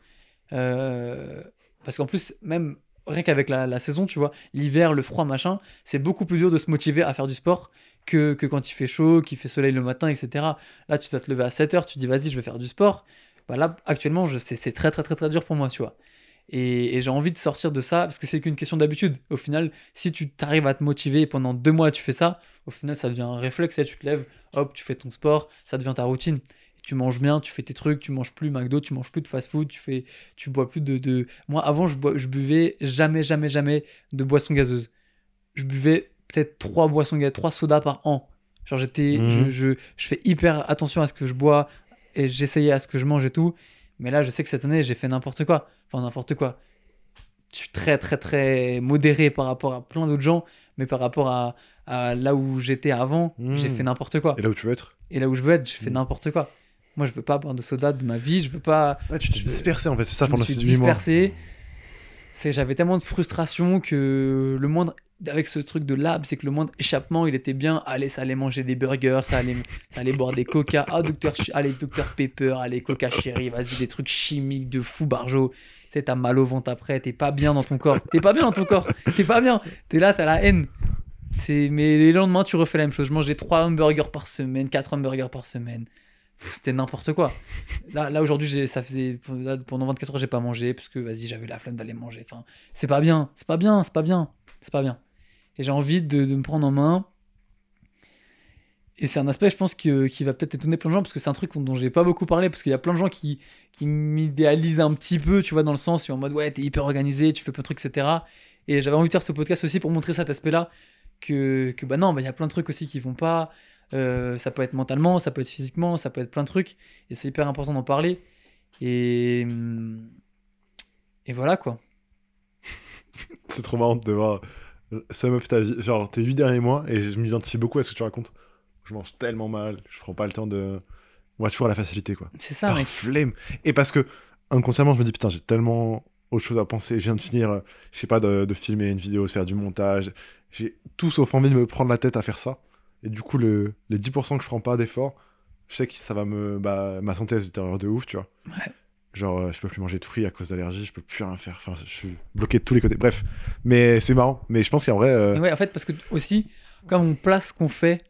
Euh, 0.52 1.42
parce 1.84 1.96
qu'en 1.96 2.06
plus, 2.06 2.34
même 2.42 2.76
rien 3.06 3.22
qu'avec 3.22 3.48
la, 3.48 3.66
la 3.66 3.78
saison, 3.78 4.04
tu 4.04 4.18
vois, 4.18 4.32
l'hiver, 4.52 4.92
le 4.92 5.00
froid, 5.00 5.24
machin, 5.24 5.58
c'est 5.84 5.98
beaucoup 5.98 6.26
plus 6.26 6.38
dur 6.38 6.50
de 6.50 6.58
se 6.58 6.70
motiver 6.70 7.02
à 7.02 7.14
faire 7.14 7.26
du 7.26 7.34
sport 7.34 7.70
que, 8.06 8.34
que 8.34 8.46
quand 8.46 8.68
il 8.70 8.72
fait 8.72 8.86
chaud, 8.86 9.22
qu'il 9.22 9.38
fait 9.38 9.48
soleil 9.48 9.72
le 9.72 9.82
matin, 9.82 10.08
etc. 10.08 10.56
Là, 10.88 10.98
tu 10.98 11.08
dois 11.10 11.20
te 11.20 11.30
lever 11.30 11.44
à 11.44 11.50
7h, 11.50 11.86
tu 11.86 11.94
te 11.94 11.98
dis, 12.00 12.06
vas-y, 12.06 12.30
je 12.30 12.36
vais 12.36 12.42
faire 12.42 12.58
du 12.58 12.66
sport. 12.66 13.04
Bah 13.48 13.56
là, 13.56 13.76
actuellement, 13.86 14.28
c'est 14.38 14.72
très, 14.72 14.90
très, 14.90 15.02
très, 15.02 15.16
très 15.16 15.30
dur 15.30 15.44
pour 15.44 15.56
moi, 15.56 15.68
tu 15.68 15.82
vois. 15.82 15.96
Et, 16.48 17.00
j'ai 17.00 17.10
envie 17.10 17.32
de 17.32 17.38
sortir 17.38 17.72
de 17.72 17.80
ça 17.80 18.02
parce 18.02 18.18
que 18.18 18.26
c'est 18.26 18.40
qu'une 18.40 18.56
question 18.56 18.76
d'habitude. 18.76 19.16
Au 19.30 19.36
final, 19.36 19.70
si 19.94 20.12
tu 20.12 20.30
t'arrives 20.30 20.66
à 20.66 20.74
te 20.74 20.84
motiver 20.84 21.26
pendant 21.26 21.54
deux 21.54 21.72
mois 21.72 21.90
tu 21.90 22.02
fais 22.02 22.12
ça, 22.12 22.40
au 22.66 22.70
final 22.70 22.96
ça 22.96 23.08
devient 23.08 23.22
un 23.22 23.38
réflexe. 23.38 23.78
et 23.78 23.84
Tu 23.84 23.96
te 23.96 24.04
lèves, 24.06 24.26
hop, 24.52 24.74
tu 24.74 24.84
fais 24.84 24.94
ton 24.94 25.10
sport, 25.10 25.48
ça 25.64 25.78
devient 25.78 25.94
ta 25.96 26.04
routine. 26.04 26.40
Tu 26.82 26.94
manges 26.94 27.20
bien, 27.20 27.40
tu 27.40 27.52
fais 27.52 27.62
tes 27.62 27.74
trucs, 27.74 28.00
tu 28.00 28.12
manges 28.12 28.32
plus 28.32 28.50
McDo, 28.50 28.80
tu 28.80 28.92
manges 28.92 29.12
plus 29.12 29.22
de 29.22 29.28
fast-food, 29.28 29.68
tu 29.68 29.78
fais, 29.78 30.04
tu 30.36 30.50
bois 30.50 30.68
plus 30.68 30.80
de, 30.80 30.98
de... 30.98 31.26
Moi, 31.48 31.64
avant, 31.64 31.86
je, 31.86 31.96
bois, 31.96 32.16
je 32.16 32.26
buvais 32.26 32.76
jamais, 32.80 33.22
jamais, 33.22 33.48
jamais 33.48 33.84
de 34.12 34.24
boissons 34.24 34.52
gazeuses. 34.54 34.90
Je 35.54 35.64
buvais 35.64 36.11
peut-être 36.32 36.58
trois 36.58 36.88
boissons 36.88 37.16
gazeuses, 37.16 37.32
trois 37.32 37.50
sodas 37.50 37.80
par 37.80 38.00
an. 38.04 38.28
Genre 38.64 38.78
j'étais, 38.78 39.18
Mhm. 39.18 39.44
je, 39.46 39.50
je, 39.50 39.74
je 39.96 40.06
fais 40.08 40.20
hyper 40.24 40.68
attention 40.70 41.02
à 41.02 41.06
ce 41.06 41.12
que 41.12 41.26
je 41.26 41.34
bois 41.34 41.68
et 42.14 42.28
j'essayais 42.28 42.72
à 42.72 42.78
ce 42.78 42.86
que 42.86 42.98
je 42.98 43.04
mange 43.04 43.24
et 43.24 43.30
tout. 43.30 43.54
Mais 43.98 44.10
là, 44.10 44.22
je 44.22 44.30
sais 44.30 44.42
que 44.42 44.48
cette 44.48 44.64
année, 44.64 44.82
j'ai 44.82 44.94
fait 44.94 45.08
n'importe 45.08 45.44
quoi. 45.44 45.68
Enfin, 45.90 46.02
n'importe 46.02 46.34
quoi. 46.34 46.58
Je 47.52 47.58
suis 47.58 47.68
très, 47.68 47.98
très, 47.98 48.16
très 48.16 48.80
modéré 48.80 49.30
par 49.30 49.46
rapport 49.46 49.74
à 49.74 49.86
plein 49.86 50.06
d'autres 50.06 50.22
gens, 50.22 50.44
mais 50.78 50.86
par 50.86 51.00
rapport 51.00 51.28
à, 51.28 51.54
à 51.86 52.14
là 52.14 52.34
où 52.34 52.58
j'étais 52.60 52.90
avant, 52.92 53.34
Mhm. 53.38 53.56
j'ai 53.56 53.68
fait 53.68 53.82
n'importe 53.82 54.20
quoi. 54.20 54.34
Et 54.38 54.42
là 54.42 54.48
où 54.48 54.54
tu 54.54 54.66
veux 54.66 54.72
être? 54.72 54.96
Et 55.10 55.20
là 55.20 55.28
où 55.28 55.34
je 55.34 55.42
veux 55.42 55.52
être, 55.52 55.68
je 55.68 55.74
fais 55.74 55.86
Mhm. 55.90 55.94
n'importe 55.94 56.30
quoi. 56.30 56.50
Moi, 56.96 57.06
je 57.06 57.12
veux 57.12 57.22
pas 57.22 57.38
boire 57.38 57.54
de 57.54 57.62
soda 57.62 57.92
de 57.92 58.04
ma 58.04 58.16
vie, 58.18 58.40
je 58.40 58.48
veux 58.50 58.60
pas. 58.60 58.98
Ouais, 59.10 59.18
tu 59.18 59.30
t'es 59.30 59.40
dispersé 59.40 59.88
en 59.88 59.96
fait, 59.96 60.04
c'est 60.06 60.14
ça 60.14 60.26
je 60.26 60.30
me 60.30 60.32
pendant 60.32 60.44
suis 60.44 60.54
ces 60.54 60.60
8 60.60 60.76
mois. 60.78 60.88
dispersé. 60.94 61.34
J'avais 62.52 62.74
tellement 62.74 62.96
de 62.96 63.02
frustration 63.02 63.80
que 63.80 64.56
le 64.58 64.68
moindre, 64.68 64.96
avec 65.28 65.48
ce 65.48 65.58
truc 65.58 65.84
de 65.84 65.94
lab, 65.94 66.24
c'est 66.24 66.36
que 66.36 66.46
le 66.46 66.52
moindre 66.52 66.72
échappement, 66.78 67.26
il 67.26 67.34
était 67.34 67.52
bien. 67.52 67.82
Allez, 67.86 68.08
ça 68.08 68.22
allait 68.22 68.34
manger 68.34 68.64
des 68.64 68.74
burgers, 68.74 69.20
ça 69.22 69.38
allait, 69.38 69.56
ça 69.90 70.00
allait 70.00 70.12
boire 70.12 70.32
des 70.32 70.44
coca. 70.44 70.84
Ah, 70.88 71.02
docteur, 71.02 71.34
allez, 71.54 71.72
docteur 71.72 72.14
Pepper, 72.14 72.56
allez, 72.60 72.82
coca 72.82 73.10
chéri, 73.10 73.48
vas-y, 73.48 73.76
des 73.78 73.88
trucs 73.88 74.08
chimiques 74.08 74.68
de 74.68 74.80
fou 74.80 75.06
barjo. 75.06 75.48
Tu 75.48 75.58
sais, 75.90 76.02
t'as 76.02 76.14
mal 76.14 76.38
au 76.38 76.44
ventre 76.44 76.70
après, 76.70 77.00
t'es 77.00 77.12
pas 77.12 77.30
bien 77.30 77.54
dans 77.54 77.64
ton 77.64 77.78
corps. 77.78 78.00
T'es 78.10 78.20
pas 78.20 78.32
bien 78.32 78.42
dans 78.42 78.52
ton 78.52 78.64
corps, 78.64 78.88
t'es 79.16 79.24
pas 79.24 79.40
bien. 79.40 79.60
T'es 79.88 79.98
là, 79.98 80.12
t'as 80.14 80.24
la 80.24 80.42
haine. 80.42 80.66
C'est, 81.30 81.68
mais 81.70 81.96
les 81.98 82.12
lendemains, 82.12 82.44
tu 82.44 82.56
refais 82.56 82.78
la 82.78 82.84
même 82.84 82.92
chose. 82.92 83.08
Je 83.08 83.12
mangeais 83.12 83.34
3 83.34 83.64
hamburgers 83.64 84.10
par 84.12 84.26
semaine, 84.26 84.68
4 84.68 84.92
hamburgers 84.94 85.30
par 85.30 85.46
semaine. 85.46 85.86
C'était 86.36 86.72
n'importe 86.72 87.12
quoi. 87.12 87.32
Là, 87.92 88.10
là 88.10 88.22
aujourd'hui, 88.22 88.68
ça 88.68 88.82
faisait 88.82 89.18
là, 89.32 89.56
pendant 89.56 89.86
24 89.86 90.10
heures, 90.10 90.18
j'ai 90.18 90.26
pas 90.26 90.40
mangé 90.40 90.74
parce 90.74 90.88
que 90.88 90.98
vas-y, 90.98 91.26
j'avais 91.26 91.46
la 91.46 91.58
flemme 91.58 91.76
d'aller 91.76 91.94
manger. 91.94 92.24
Enfin, 92.30 92.44
c'est 92.74 92.86
pas 92.86 93.00
bien, 93.00 93.30
c'est 93.34 93.46
pas 93.46 93.56
bien, 93.56 93.82
c'est 93.82 93.92
pas 93.92 94.02
bien, 94.02 94.28
c'est 94.60 94.72
pas 94.72 94.82
bien. 94.82 94.98
Et 95.58 95.62
j'ai 95.62 95.70
envie 95.72 96.02
de, 96.02 96.24
de 96.24 96.34
me 96.36 96.42
prendre 96.42 96.66
en 96.66 96.70
main. 96.70 97.06
Et 98.98 99.06
c'est 99.06 99.18
un 99.20 99.26
aspect, 99.28 99.50
je 99.50 99.56
pense, 99.56 99.74
que- 99.74 100.06
qui 100.06 100.22
va 100.24 100.34
peut-être 100.34 100.54
étonner 100.54 100.76
plein 100.76 100.90
de 100.90 100.94
gens 100.94 101.02
parce 101.02 101.12
que 101.12 101.18
c'est 101.20 101.30
un 101.30 101.32
truc 101.32 101.52
dont 101.56 101.74
j'ai 101.74 101.90
pas 101.90 102.04
beaucoup 102.04 102.26
parlé 102.26 102.50
parce 102.50 102.62
qu'il 102.62 102.70
y 102.70 102.74
a 102.74 102.78
plein 102.78 102.92
de 102.92 102.98
gens 102.98 103.08
qui, 103.08 103.40
qui 103.72 103.86
m'idéalisent 103.86 104.80
un 104.80 104.92
petit 104.94 105.18
peu, 105.18 105.42
tu 105.42 105.54
vois, 105.54 105.62
dans 105.62 105.72
le 105.72 105.78
sens 105.78 106.08
où 106.08 106.12
en 106.12 106.16
mode 106.18 106.32
ouais, 106.32 106.50
t'es 106.50 106.62
hyper 106.62 106.84
organisé, 106.84 107.32
tu 107.32 107.42
fais 107.42 107.52
plein 107.52 107.62
de 107.62 107.64
trucs, 107.64 107.84
etc. 107.84 108.06
Et 108.68 108.80
j'avais 108.82 108.96
envie 108.96 109.08
de 109.08 109.12
faire 109.12 109.22
ce 109.22 109.32
podcast 109.32 109.64
aussi 109.64 109.80
pour 109.80 109.90
montrer 109.90 110.12
cet 110.12 110.30
aspect-là 110.30 110.70
que, 111.20 111.72
que 111.76 111.86
bah 111.86 111.96
non, 111.96 112.12
bah, 112.12 112.20
il 112.20 112.24
y 112.24 112.28
a 112.28 112.32
plein 112.32 112.46
de 112.46 112.50
trucs 112.52 112.68
aussi 112.68 112.86
qui 112.86 113.00
vont 113.00 113.14
pas. 113.14 113.50
Euh, 113.94 114.38
ça 114.38 114.50
peut 114.50 114.62
être 114.62 114.72
mentalement, 114.74 115.18
ça 115.18 115.30
peut 115.30 115.40
être 115.40 115.48
physiquement, 115.48 115.96
ça 115.96 116.10
peut 116.10 116.20
être 116.20 116.30
plein 116.30 116.42
de 116.44 116.48
trucs. 116.48 116.76
Et 117.10 117.14
c'est 117.14 117.28
hyper 117.28 117.48
important 117.48 117.72
d'en 117.74 117.82
parler. 117.82 118.22
Et, 118.80 119.42
hum, 119.46 120.08
et 121.26 121.32
voilà 121.32 121.56
quoi. 121.56 121.78
C'est 123.48 123.62
trop 123.62 123.76
marrant 123.76 123.96
de 123.96 124.12
voir 124.12 124.40
sum 125.10 125.34
up 125.34 125.46
ta 125.48 125.60
vie, 125.60 125.74
genre 125.82 126.10
tes 126.10 126.22
8 126.22 126.34
derniers 126.34 126.60
mois, 126.60 126.84
et 126.88 127.00
je 127.00 127.18
m'identifie 127.18 127.58
beaucoup 127.58 127.78
à 127.78 127.82
ce 127.84 127.90
que 127.90 127.94
tu 127.96 128.02
racontes. 128.02 128.32
Je 128.84 128.94
mange 128.94 129.12
tellement 129.18 129.48
mal, 129.48 129.80
je 129.90 129.98
prends 130.00 130.14
pas 130.14 130.26
le 130.26 130.32
temps 130.32 130.46
de. 130.46 130.78
Moi, 131.38 131.50
toujours 131.50 131.68
la 131.68 131.74
facilité, 131.74 132.14
quoi. 132.14 132.30
C'est 132.38 132.54
ça, 132.54 132.68
Par 132.68 132.76
mec. 132.76 132.86
flemme. 132.86 133.32
Et 133.64 133.72
parce 133.72 133.90
que, 133.90 134.06
inconsciemment, 134.50 134.94
je 134.94 134.98
me 134.98 135.04
dis, 135.04 135.12
putain, 135.12 135.28
j'ai 135.28 135.40
tellement 135.40 136.04
autre 136.30 136.44
chose 136.44 136.58
à 136.58 136.64
penser. 136.64 136.98
Je 136.98 137.04
viens 137.04 137.16
de 137.16 137.20
finir, 137.20 137.50
euh, 137.50 137.60
je 137.90 137.98
sais 138.00 138.06
pas, 138.06 138.20
de, 138.20 138.44
de 138.44 138.54
filmer 138.54 138.90
une 138.90 138.98
vidéo, 138.98 139.24
de 139.24 139.30
faire 139.30 139.44
du 139.44 139.54
montage. 139.54 140.12
J'ai 140.50 140.76
tout 140.96 141.10
sauf 141.10 141.34
envie 141.34 141.48
de 141.50 141.54
me 141.54 141.66
prendre 141.66 141.90
la 141.90 141.98
tête 141.98 142.16
à 142.16 142.22
faire 142.22 142.38
ça. 142.38 142.58
Et 143.02 143.08
du 143.08 143.22
coup, 143.22 143.38
le, 143.38 143.74
les 143.88 143.98
10% 143.98 144.36
que 144.36 144.42
je 144.42 144.48
prends 144.48 144.60
pas 144.60 144.76
d'effort, 144.76 145.14
je 145.68 145.76
sais 145.76 145.86
que 145.86 145.94
ça 145.94 146.12
va 146.14 146.24
me. 146.24 146.58
Bah, 146.58 147.00
ma 147.02 147.14
santé, 147.14 147.34
elle 147.36 147.40
se 147.42 147.46
détériore 147.46 147.78
de 147.78 147.88
ouf, 147.88 148.04
tu 148.06 148.16
vois. 148.16 148.26
Ouais. 148.48 148.72
Genre, 149.14 149.38
euh, 149.40 149.52
je 149.52 149.60
peux 149.60 149.68
plus 149.68 149.80
manger 149.80 149.98
de 149.98 150.04
fruits 150.04 150.24
à 150.24 150.30
cause 150.30 150.48
d'allergies, 150.48 150.86
je 150.86 150.92
peux 150.92 151.02
plus 151.02 151.22
rien 151.22 151.36
faire. 151.36 151.58
Enfin, 151.58 151.74
je 151.84 151.90
suis 151.90 152.16
bloqué 152.34 152.58
de 152.58 152.64
tous 152.64 152.74
les 152.74 152.80
côtés. 152.80 152.96
Bref, 152.96 153.24
mais 153.64 154.00
c'est 154.00 154.14
marrant. 154.14 154.42
Mais 154.48 154.62
je 154.62 154.70
pense 154.70 154.86
qu'en 154.86 154.96
vrai, 154.96 155.10
euh, 155.10 155.38
ouais, 155.38 155.52
en 155.52 155.56
fait, 155.56 155.72
parce 155.72 155.84
que 155.84 155.92
aussi, 156.10 156.48
comme 156.86 157.02
on 157.02 157.14
place 157.14 157.48
ce 157.48 157.52
qu'on 157.52 157.68
fait, 157.68 158.02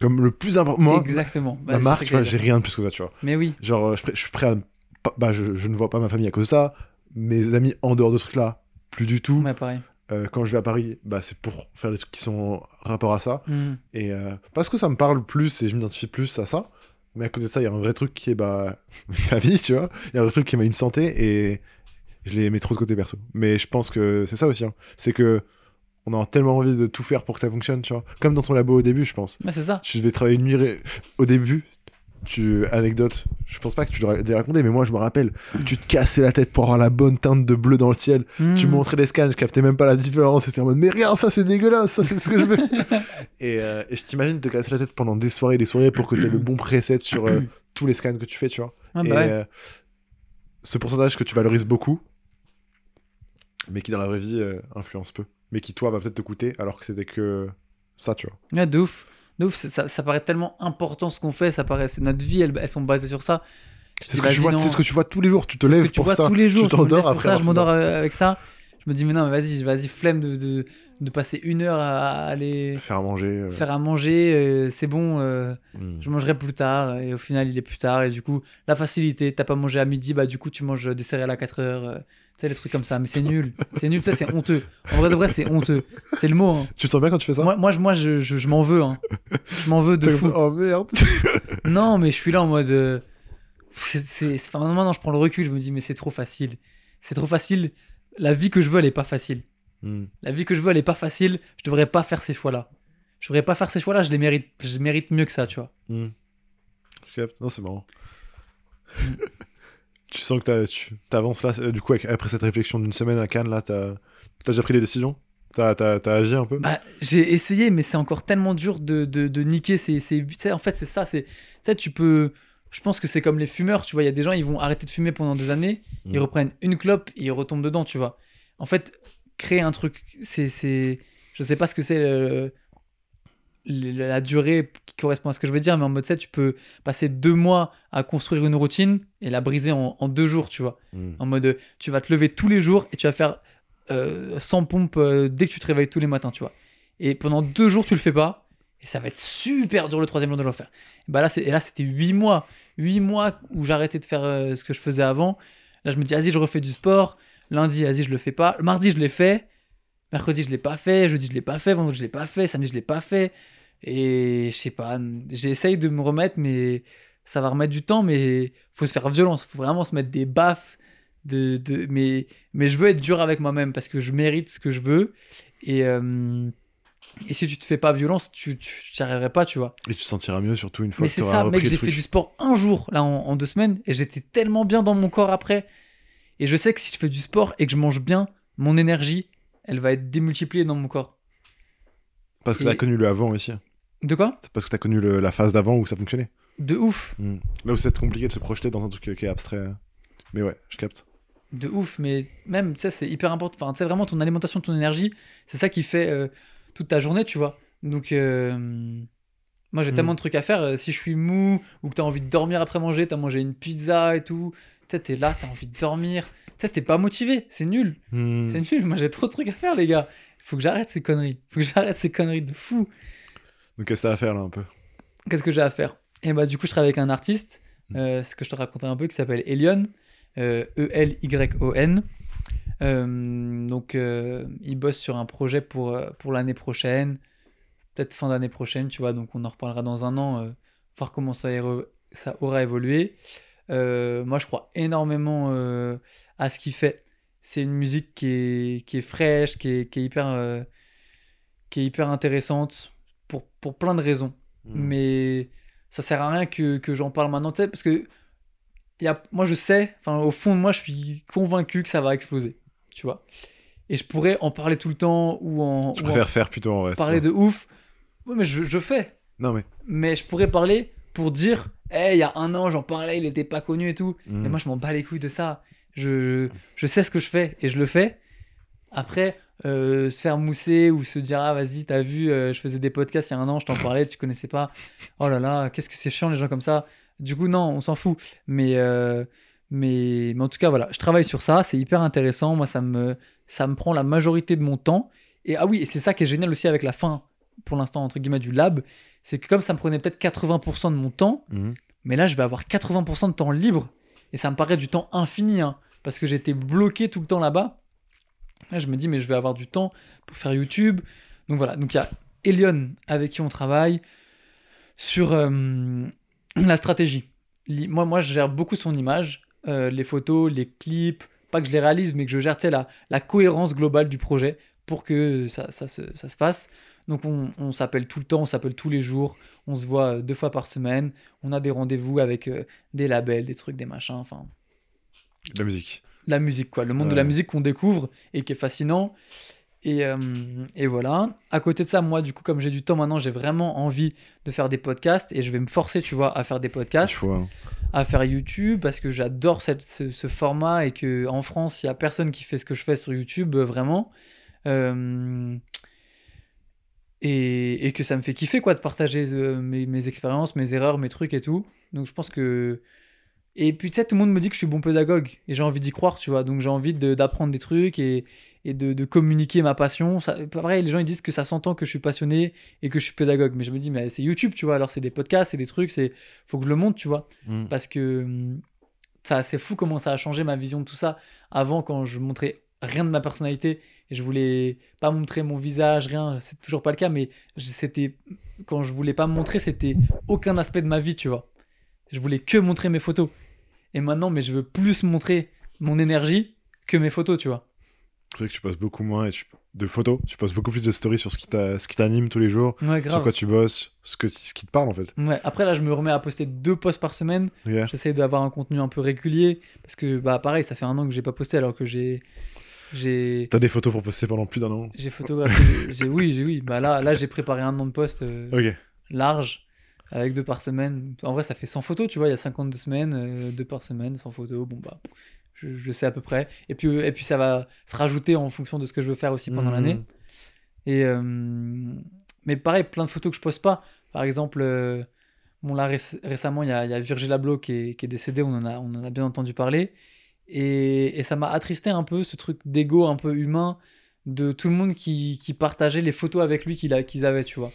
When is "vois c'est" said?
397.48-398.38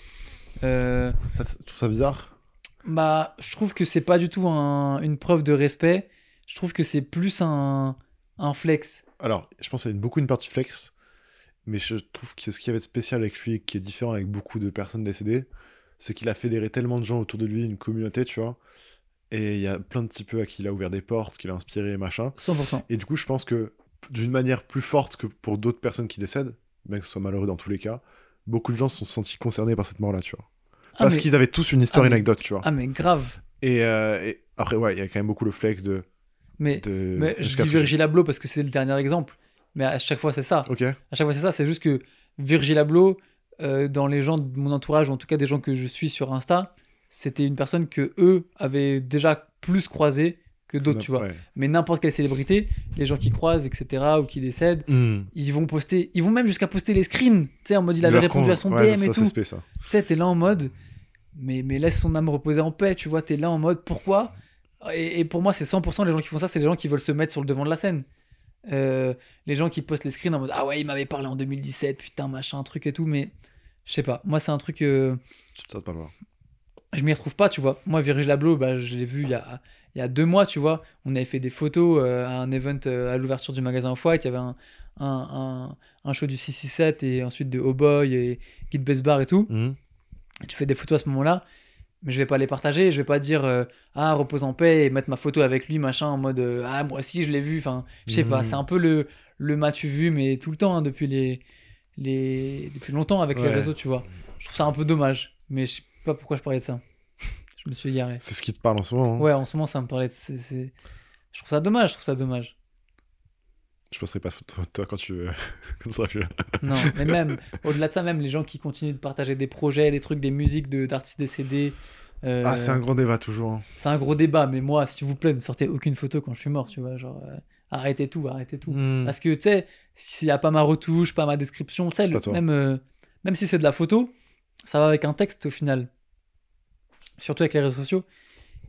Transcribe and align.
Euh, 0.63 1.11
Ça, 1.31 1.45
tu 1.45 1.63
trouves 1.63 1.77
ça 1.79 1.87
bizarre? 1.87 2.37
Bah, 2.85 3.35
je 3.39 3.51
trouve 3.55 3.73
que 3.73 3.85
c'est 3.85 4.01
pas 4.01 4.17
du 4.17 4.29
tout 4.29 4.47
un- 4.47 5.01
une 5.01 5.17
preuve 5.17 5.43
de 5.43 5.53
respect. 5.53 6.09
Je 6.47 6.55
trouve 6.55 6.73
que 6.73 6.83
c'est 6.83 7.01
plus 7.01 7.41
un, 7.41 7.95
un 8.37 8.53
flex. 8.53 9.03
Alors, 9.19 9.49
je 9.59 9.69
pense 9.69 9.83
qu'il 9.83 9.91
y 9.91 9.95
a 9.95 9.97
beaucoup 9.97 10.19
une 10.19 10.27
partie 10.27 10.49
flex, 10.49 10.93
mais 11.65 11.77
je 11.77 11.97
trouve 11.97 12.33
que 12.35 12.51
ce 12.51 12.59
qu'il 12.59 12.67
y 12.67 12.69
avait 12.71 12.79
de 12.79 12.83
spécial 12.83 13.21
avec 13.21 13.37
lui, 13.41 13.61
qui 13.61 13.77
est 13.77 13.81
différent 13.81 14.13
avec 14.13 14.27
beaucoup 14.27 14.59
de 14.59 14.69
personnes 14.69 15.03
décédées, 15.03 15.45
c'est 15.99 16.13
qu'il 16.13 16.29
a 16.29 16.33
fédéré 16.33 16.69
tellement 16.69 16.99
de 16.99 17.03
gens 17.05 17.19
autour 17.19 17.37
de 17.37 17.45
lui, 17.45 17.63
une 17.63 17.77
communauté, 17.77 18.25
tu 18.25 18.39
vois. 18.39 18.57
Et 19.31 19.55
il 19.55 19.61
y 19.61 19.67
a 19.67 19.77
plein 19.79 20.01
de 20.03 20.07
types 20.07 20.33
à 20.35 20.45
qui 20.45 20.63
il 20.63 20.67
a 20.67 20.73
ouvert 20.73 20.89
des 20.89 21.01
portes, 21.01 21.37
qu'il 21.37 21.49
a 21.51 21.53
inspiré, 21.53 21.97
machin. 21.97 22.33
100%. 22.37 22.81
Et 22.89 22.97
du 22.97 23.05
coup, 23.05 23.15
je 23.15 23.25
pense 23.25 23.45
que 23.45 23.73
d'une 24.09 24.31
manière 24.31 24.63
plus 24.63 24.81
forte 24.81 25.17
que 25.17 25.27
pour 25.27 25.57
d'autres 25.57 25.79
personnes 25.79 26.07
qui 26.07 26.19
décèdent, 26.19 26.55
bien 26.87 26.99
que 26.99 27.05
ce 27.05 27.11
soit 27.11 27.21
malheureux 27.21 27.45
dans 27.45 27.55
tous 27.57 27.69
les 27.69 27.77
cas, 27.77 28.01
beaucoup 28.47 28.71
de 28.71 28.77
gens 28.77 28.87
se 28.87 28.97
sont 28.97 29.05
sentis 29.05 29.37
concernés 29.37 29.75
par 29.75 29.85
cette 29.85 29.99
mort-là, 29.99 30.21
tu 30.21 30.35
vois. 30.35 30.45
Ah, 30.93 31.03
Parce 31.03 31.15
mais- 31.15 31.21
qu'ils 31.21 31.35
avaient 31.35 31.47
tous 31.47 31.71
une 31.71 31.81
histoire, 31.81 32.03
Ah, 32.03 32.07
une 32.07 32.11
mais- 32.11 32.15
anecdote, 32.15 32.39
tu 32.39 32.53
vois. 32.53 32.61
Ah, 32.65 32.71
mais 32.71 32.87
grave. 32.87 33.39
Et, 33.61 33.83
euh, 33.83 34.19
et 34.25 34.41
après, 34.57 34.75
ouais, 34.77 34.95
il 34.95 34.99
y 34.99 35.01
a 35.01 35.07
quand 35.07 35.19
même 35.19 35.27
beaucoup 35.27 35.45
le 35.45 35.51
flex 35.51 35.83
de. 35.83 36.03
Mais, 36.57 36.79
de 36.79 37.15
mais 37.19 37.35
je 37.39 37.55
dis. 37.55 37.63
Virgil 37.69 38.01
Abloh 38.01 38.23
parce 38.23 38.39
que 38.39 38.47
c'est 38.47 38.63
le 38.63 38.69
dernier 38.69 38.95
exemple. 38.97 39.37
Mais 39.75 39.85
à 39.85 39.99
chaque 39.99 40.17
fois, 40.19 40.33
c'est 40.33 40.41
ça. 40.41 40.65
Ok. 40.69 40.81
À 40.81 40.95
chaque 41.13 41.25
fois, 41.27 41.33
c'est 41.33 41.39
ça. 41.41 41.51
C'est 41.51 41.67
juste 41.67 41.81
que 41.83 41.99
Virgil 42.39 42.77
Abloh, 42.79 43.17
euh, 43.61 43.87
dans 43.87 44.07
les 44.07 44.21
gens 44.23 44.37
de 44.39 44.57
mon 44.57 44.71
entourage, 44.71 45.07
ou 45.09 45.11
en 45.13 45.17
tout 45.17 45.27
cas 45.27 45.37
des 45.37 45.45
gens 45.45 45.59
que 45.59 45.75
je 45.75 45.85
suis 45.87 46.09
sur 46.09 46.33
Insta, 46.33 46.75
c'était 47.09 47.45
une 47.45 47.55
personne 47.55 47.87
que 47.87 48.13
eux 48.17 48.47
avaient 48.55 49.01
déjà 49.01 49.49
plus 49.61 49.87
croisé 49.87 50.39
que 50.67 50.77
d'autres, 50.77 50.99
tu 50.99 51.09
vois. 51.09 51.21
Ouais. 51.21 51.35
Mais 51.55 51.67
n'importe 51.67 51.99
quelle 52.01 52.11
célébrité, 52.11 52.69
les 52.95 53.05
gens 53.07 53.17
qui 53.17 53.31
croisent, 53.31 53.65
etc., 53.65 54.05
ou 54.21 54.23
qui 54.25 54.39
décèdent, 54.39 54.83
Hmm. 54.87 55.21
ils 55.33 55.51
vont 55.51 55.65
poster, 55.65 56.11
ils 56.13 56.21
vont 56.21 56.29
même 56.29 56.45
jusqu'à 56.45 56.67
poster 56.67 56.93
les 56.93 57.03
screens, 57.03 57.47
tu 57.47 57.53
sais, 57.65 57.75
en 57.75 57.81
mode 57.81 57.97
il 57.97 58.05
avait 58.05 58.19
répondu 58.19 58.51
à 58.51 58.55
son 58.55 58.71
ouais, 58.71 58.83
DM 58.83 58.95
ça, 58.97 59.05
et 59.05 59.13
c'est 59.13 59.21
tout. 59.25 59.31
Tu 59.41 59.89
sais, 59.89 60.03
t'es 60.03 60.15
là 60.15 60.27
en 60.27 60.35
mode, 60.35 60.69
mais, 61.35 61.63
mais 61.63 61.79
laisse 61.79 61.99
son 61.99 62.13
âme 62.13 62.29
reposer 62.29 62.61
en 62.61 62.71
paix, 62.71 62.93
tu 62.93 63.09
vois, 63.09 63.23
t'es 63.23 63.35
là 63.35 63.49
en 63.49 63.57
mode, 63.57 63.83
pourquoi? 63.83 64.33
Et, 64.93 65.19
et 65.19 65.25
pour 65.25 65.41
moi, 65.41 65.53
c'est 65.53 65.65
100% 65.65 66.05
les 66.05 66.11
gens 66.11 66.19
qui 66.19 66.27
font 66.27 66.39
ça, 66.39 66.47
c'est 66.47 66.59
les 66.59 66.65
gens 66.65 66.75
qui 66.75 66.87
veulent 66.87 66.99
se 66.99 67.11
mettre 67.11 67.31
sur 67.31 67.41
le 67.41 67.47
devant 67.47 67.65
de 67.65 67.69
la 67.69 67.75
scène. 67.75 68.03
Euh, 68.71 69.13
les 69.47 69.55
gens 69.55 69.69
qui 69.69 69.81
postent 69.81 70.03
les 70.03 70.11
screens 70.11 70.35
en 70.35 70.39
mode, 70.39 70.51
ah 70.53 70.65
ouais, 70.67 70.79
il 70.79 70.85
m'avait 70.85 71.05
parlé 71.05 71.25
en 71.25 71.35
2017, 71.35 71.97
putain, 71.97 72.27
machin, 72.27 72.61
truc 72.61 72.85
et 72.85 72.93
tout, 72.93 73.05
mais 73.05 73.31
je 73.85 73.93
sais 73.93 74.03
pas, 74.03 74.21
moi, 74.23 74.39
c'est 74.39 74.51
un 74.51 74.57
truc, 74.59 74.83
euh, 74.83 75.15
peux 75.71 75.81
pas 75.81 75.93
le 75.93 75.97
voir. 75.97 76.11
Je 76.93 77.03
m'y 77.03 77.13
retrouve 77.13 77.35
pas, 77.35 77.49
tu 77.49 77.61
vois. 77.61 77.79
Moi, 77.85 78.01
Virgil 78.01 78.29
Abloh, 78.31 78.57
bah, 78.57 78.77
je 78.77 78.97
l'ai 78.97 79.05
vu 79.05 79.23
il 79.23 79.29
y 79.29 79.33
a, 79.33 79.61
il 79.95 79.99
y 79.99 80.01
a 80.01 80.07
deux 80.07 80.25
mois, 80.25 80.45
tu 80.45 80.59
vois. 80.59 80.81
On 81.05 81.15
avait 81.15 81.25
fait 81.25 81.39
des 81.39 81.49
photos 81.49 82.01
euh, 82.03 82.25
à 82.25 82.39
un 82.39 82.51
event 82.51 82.79
euh, 82.85 83.13
à 83.13 83.17
l'ouverture 83.17 83.53
du 83.53 83.61
magasin 83.61 83.95
Fight. 83.95 84.23
Il 84.23 84.27
y 84.27 84.29
avait 84.29 84.37
un, 84.37 84.55
un, 84.99 85.27
un, 85.31 85.75
un 86.09 86.13
show 86.13 86.25
du 86.25 86.37
667 86.37 87.03
et 87.03 87.23
ensuite 87.23 87.49
de 87.49 87.59
Oh 87.59 87.73
Boy 87.73 88.13
et 88.13 88.39
Guide 88.71 88.83
Best 88.83 89.03
Bar 89.03 89.21
et 89.21 89.25
tout. 89.25 89.47
Et 90.43 90.47
tu 90.47 90.55
fais 90.55 90.65
des 90.65 90.73
photos 90.73 91.01
à 91.01 91.03
ce 91.03 91.09
moment-là, 91.09 91.43
mais 92.03 92.11
je 92.11 92.17
vais 92.17 92.25
pas 92.25 92.37
les 92.37 92.47
partager. 92.47 92.91
Je 92.91 92.97
vais 92.97 93.03
pas 93.05 93.19
dire 93.19 93.43
euh, 93.45 93.65
Ah, 93.93 94.13
repose 94.13 94.43
en 94.43 94.53
paix 94.53 94.85
et 94.85 94.89
mettre 94.89 95.09
ma 95.09 95.17
photo 95.17 95.41
avec 95.41 95.67
lui, 95.67 95.77
machin, 95.79 96.07
en 96.07 96.17
mode 96.17 96.39
Ah, 96.65 96.83
moi 96.83 96.99
aussi, 96.99 97.23
je 97.23 97.29
l'ai 97.29 97.41
vu. 97.41 97.59
Enfin, 97.59 97.85
je 98.07 98.13
sais 98.13 98.23
pas. 98.23 98.37
Mhm. 98.39 98.43
C'est 98.43 98.55
un 98.55 98.63
peu 98.63 98.77
le, 98.77 99.07
le 99.37 99.55
m'as-tu 99.57 99.87
vu, 99.87 100.09
mais 100.11 100.37
tout 100.37 100.49
le 100.51 100.57
temps, 100.57 100.75
hein, 100.75 100.81
depuis, 100.81 101.07
les, 101.07 101.39
les, 101.97 102.71
depuis 102.73 102.93
longtemps 102.93 103.21
avec 103.21 103.37
les 103.37 103.49
réseaux, 103.55 103.73
tu 103.73 103.87
vois. 103.87 104.03
Je 104.39 104.45
trouve 104.45 104.55
ça 104.55 104.65
un 104.65 104.71
peu 104.71 104.85
dommage, 104.85 105.35
mais 105.49 105.65
je 105.65 105.73
sais 105.75 105.81
pas 106.13 106.17
pourquoi 106.17 106.37
je 106.37 106.41
parlais 106.41 106.59
de 106.59 106.63
ça. 106.63 106.79
Je 107.63 107.69
me 107.69 107.73
suis 107.75 107.89
égaré. 107.89 108.17
C'est 108.19 108.33
ce 108.33 108.41
qui 108.41 108.53
te 108.53 108.59
parle 108.59 108.79
en 108.79 108.83
ce 108.83 108.95
moment. 108.95 109.15
hein. 109.15 109.19
Ouais, 109.19 109.33
en 109.33 109.45
ce 109.45 109.55
moment, 109.57 109.65
ça 109.65 109.81
me 109.81 109.87
parlait 109.87 110.07
de. 110.07 110.13
Je 111.31 111.39
trouve 111.39 111.49
ça 111.49 111.59
dommage, 111.59 111.89
je 111.89 111.93
trouve 111.95 112.05
ça 112.05 112.15
dommage. 112.15 112.57
Je 113.91 113.99
passerai 113.99 114.19
pas 114.19 114.29
toi 114.71 114.85
quand 114.85 114.97
tu, 114.97 115.25
quand 115.83 115.91
seras 115.91 116.07
plus 116.07 116.19
là. 116.21 116.27
Non, 116.61 116.75
mais 116.95 117.05
même, 117.05 117.37
au-delà 117.63 117.87
de 117.87 117.93
ça, 117.93 118.03
même 118.03 118.19
les 118.21 118.29
gens 118.29 118.43
qui 118.43 118.59
continuent 118.59 118.93
de 118.93 118.97
partager 118.97 119.35
des 119.35 119.47
projets, 119.47 119.89
des 119.91 119.99
trucs, 119.99 120.19
des 120.19 120.29
musiques 120.31 120.69
de- 120.69 120.85
d'artistes 120.85 121.17
décédés. 121.19 121.73
euh, 122.23 122.43
Ah, 122.45 122.55
c'est 122.55 122.69
un 122.71 122.79
grand 122.79 122.93
débat 122.95 123.17
toujours. 123.17 123.51
hein. 123.53 123.61
c'est 123.77 123.89
un 123.89 123.97
gros 123.97 124.13
débat, 124.15 124.45
mais 124.47 124.61
moi, 124.61 124.85
s'il 124.85 125.07
vous 125.07 125.15
plaît, 125.15 125.33
ne 125.33 125.39
sortez 125.39 125.67
aucune 125.67 125.95
photo 125.95 126.21
quand 126.21 126.33
je 126.35 126.39
suis 126.39 126.49
mort, 126.51 126.67
tu 126.67 126.81
vois. 126.81 126.97
Genre, 126.97 127.19
euh, 127.25 127.35
arrêtez 127.71 128.07
tout, 128.07 128.27
arrêtez 128.27 128.59
tout. 128.59 128.71
Hmm. 128.71 129.05
Parce 129.05 129.19
que, 129.19 129.33
tu 129.33 129.41
sais, 129.41 129.65
s'il 129.95 130.27
n'y 130.27 130.31
a 130.31 130.37
pas 130.37 130.51
ma 130.51 130.61
retouche, 130.61 131.13
pas 131.15 131.25
ma 131.25 131.35
description, 131.35 131.89
tu 131.89 131.95
sais, 132.03 132.31
même, 132.31 132.49
euh, 132.51 132.77
même 133.23 133.33
si 133.35 133.47
c'est 133.47 133.57
de 133.57 133.63
la 133.63 133.71
photo, 133.71 134.13
ça 134.65 134.79
va 134.79 134.87
avec 134.87 135.03
un 135.03 135.13
texte 135.13 135.47
au 135.47 135.51
final. 135.51 135.89
Surtout 137.19 137.43
avec 137.43 137.53
les 137.53 137.61
réseaux 137.61 137.75
sociaux. 137.75 138.03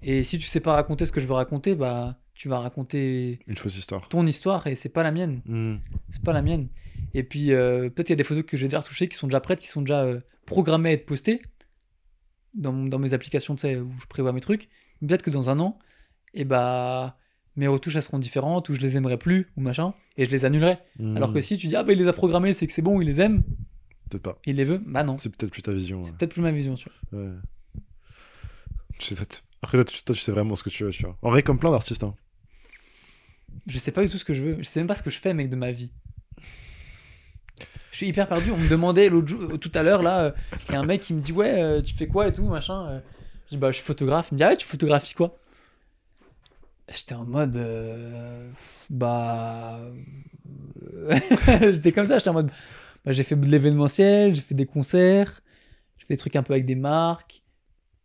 Et 0.03 0.23
si 0.23 0.39
tu 0.39 0.47
sais 0.47 0.61
pas 0.61 0.73
raconter 0.75 1.07
ce 1.07 1.13
que 1.13 1.21
je 1.21 1.27
veux 1.27 1.35
raconter, 1.35 1.75
bah, 1.75 2.19
tu 2.35 2.49
vas 2.49 2.59
raconter 2.61 3.39
Une 3.47 3.57
fausse 3.57 3.77
histoire. 3.77 4.09
ton 4.09 4.27
histoire 4.27 4.67
et 4.67 4.75
c'est 4.75 4.89
pas 4.89 5.03
la 5.03 5.11
mienne. 5.11 5.43
Hmm. 5.45 5.77
C'est 6.09 6.23
pas 6.23 6.33
la 6.33 6.43
mienne. 6.43 6.69
Et 7.13 7.23
puis, 7.23 7.53
euh, 7.53 7.91
peut-être 7.91 8.07
qu'il 8.07 8.13
y 8.13 8.13
a 8.15 8.17
des 8.17 8.25
photos 8.25 8.45
que 8.45 8.57
j'ai 8.57 8.67
déjà 8.67 8.81
retouchées 8.81 9.09
qui 9.09 9.17
sont 9.17 9.27
déjà 9.27 9.41
prêtes, 9.41 9.59
qui 9.59 9.67
sont 9.67 9.83
déjà 9.83 10.03
euh, 10.05 10.21
programmées 10.47 10.91
à 10.91 10.93
être 10.93 11.07
postées 11.07 11.43
dans, 12.55 12.73
dans 12.73 12.99
mes 12.99 13.13
applications, 13.15 13.55
tu 13.57 13.63
sais, 13.63 13.77
où 13.77 13.91
je 14.01 14.07
prévois 14.07 14.33
mes 14.33 14.41
trucs. 14.41 14.69
Peut-être 15.07 15.23
que 15.23 15.31
dans 15.31 15.51
un 15.51 15.61
an, 15.61 15.79
et 16.35 16.45
bah, 16.45 17.19
mes 17.57 17.67
retouches 17.67 17.97
elles 17.97 18.03
seront 18.03 18.19
différentes, 18.19 18.69
ou 18.69 18.75
je 18.75 18.81
les 18.81 18.97
aimerai 18.97 19.19
plus, 19.19 19.49
ou 19.57 19.61
machin, 19.61 19.93
et 20.17 20.25
je 20.25 20.31
les 20.31 20.45
annulerai. 20.45 20.79
Hmm. 20.99 21.17
Alors 21.17 21.33
que 21.33 21.41
si 21.41 21.59
tu 21.59 21.67
dis, 21.67 21.77
ah 21.77 21.83
bah 21.83 21.93
il 21.93 21.99
les 21.99 22.09
a 22.09 22.13
programmés, 22.13 22.53
c'est 22.53 22.67
que 22.67 22.73
c'est 22.73 22.83
bon, 22.83 23.01
il 23.01 23.07
les 23.07 23.21
aime, 23.21 23.43
Peut-être 24.09 24.23
pas. 24.23 24.39
il 24.47 24.57
les 24.57 24.65
veut, 24.65 24.81
bah 24.85 25.03
non. 25.05 25.19
C'est 25.19 25.29
peut-être 25.31 25.53
plus 25.53 25.63
ta 25.63 25.73
vision. 25.73 26.03
C'est 26.05 26.11
ouais. 26.11 26.17
peut-être 26.19 26.33
plus 26.33 26.43
ma 26.43 26.53
vision, 26.53 26.75
tu 26.75 26.89
vois. 27.11 27.21
Ouais. 27.21 27.31
Tu 29.01 29.15
sais, 29.15 29.23
Après, 29.63 29.79
toi 29.79 29.85
tu, 29.85 30.03
toi, 30.03 30.15
tu 30.15 30.21
sais 30.21 30.31
vraiment 30.33 30.55
ce 30.57 30.63
que 30.63 30.69
tu 30.71 30.85
veux, 30.85 30.91
tu 30.91 31.05
vois. 31.05 31.17
En 31.23 31.31
vrai, 31.31 31.43
comme 31.43 31.59
plein 31.59 31.71
d'artistes. 31.71 32.05
hein. 32.05 32.15
Je 33.67 33.79
sais 33.79 33.93
pas 33.93 34.03
du 34.03 34.09
tout 34.11 34.19
ce 34.19 34.25
que 34.25 34.35
je 34.35 34.43
veux. 34.43 34.57
Je 34.59 34.63
sais 34.69 34.79
même 34.81 34.87
pas 34.87 34.95
ce 34.95 35.03
que 35.03 35.11
je 35.11 35.19
fais, 35.19 35.33
mec, 35.35 35.49
de 35.49 35.57
ma 35.57 35.71
vie. 35.71 35.91
Je 37.91 37.97
suis 37.97 38.07
hyper 38.09 38.29
perdu. 38.29 38.51
On 38.53 38.57
me 38.59 38.69
demandait 38.69 39.09
l'autre 39.09 39.29
jour, 39.29 39.59
tout 39.59 39.73
à 39.75 39.83
l'heure, 39.83 40.03
là, 40.03 40.35
il 40.69 40.73
y 40.73 40.77
a 40.77 40.81
un 40.81 40.85
mec 40.87 41.01
qui 41.01 41.15
me 41.15 41.21
dit, 41.21 41.33
ouais, 41.33 41.61
euh, 41.63 41.83
tu 41.83 41.95
fais 41.97 42.07
quoi 42.07 42.29
et 42.29 42.33
tout, 42.33 42.45
machin. 42.45 42.87
euh. 42.89 43.01
Je 43.47 43.51
dis, 43.53 43.57
bah, 43.57 43.71
je 43.71 43.77
suis 43.77 43.85
photographe. 43.85 44.29
Il 44.31 44.35
me 44.35 44.39
dit, 44.39 44.45
ah 44.45 44.49
ouais, 44.51 44.57
tu 44.57 44.67
photographies 44.67 45.15
quoi? 45.15 45.37
J'étais 46.93 47.15
en 47.15 47.25
mode, 47.25 47.57
euh, 47.57 48.51
bah. 48.91 49.81
euh, 49.81 51.19
j'étais 51.73 51.93
comme 51.93 52.07
ça, 52.07 52.19
j'étais 52.19 52.31
en 52.31 52.35
mode, 52.35 52.51
bah, 53.05 53.13
j'ai 53.13 53.23
fait 53.23 53.37
de 53.37 53.47
l'événementiel, 53.47 54.35
j'ai 54.35 54.43
fait 54.43 54.55
des 54.57 54.67
concerts, 54.67 55.41
je 55.99 56.05
fais 56.07 56.15
des 56.15 56.19
trucs 56.19 56.35
un 56.37 56.43
peu 56.43 56.53
avec 56.53 56.67
des 56.67 56.75
marques, 56.75 57.43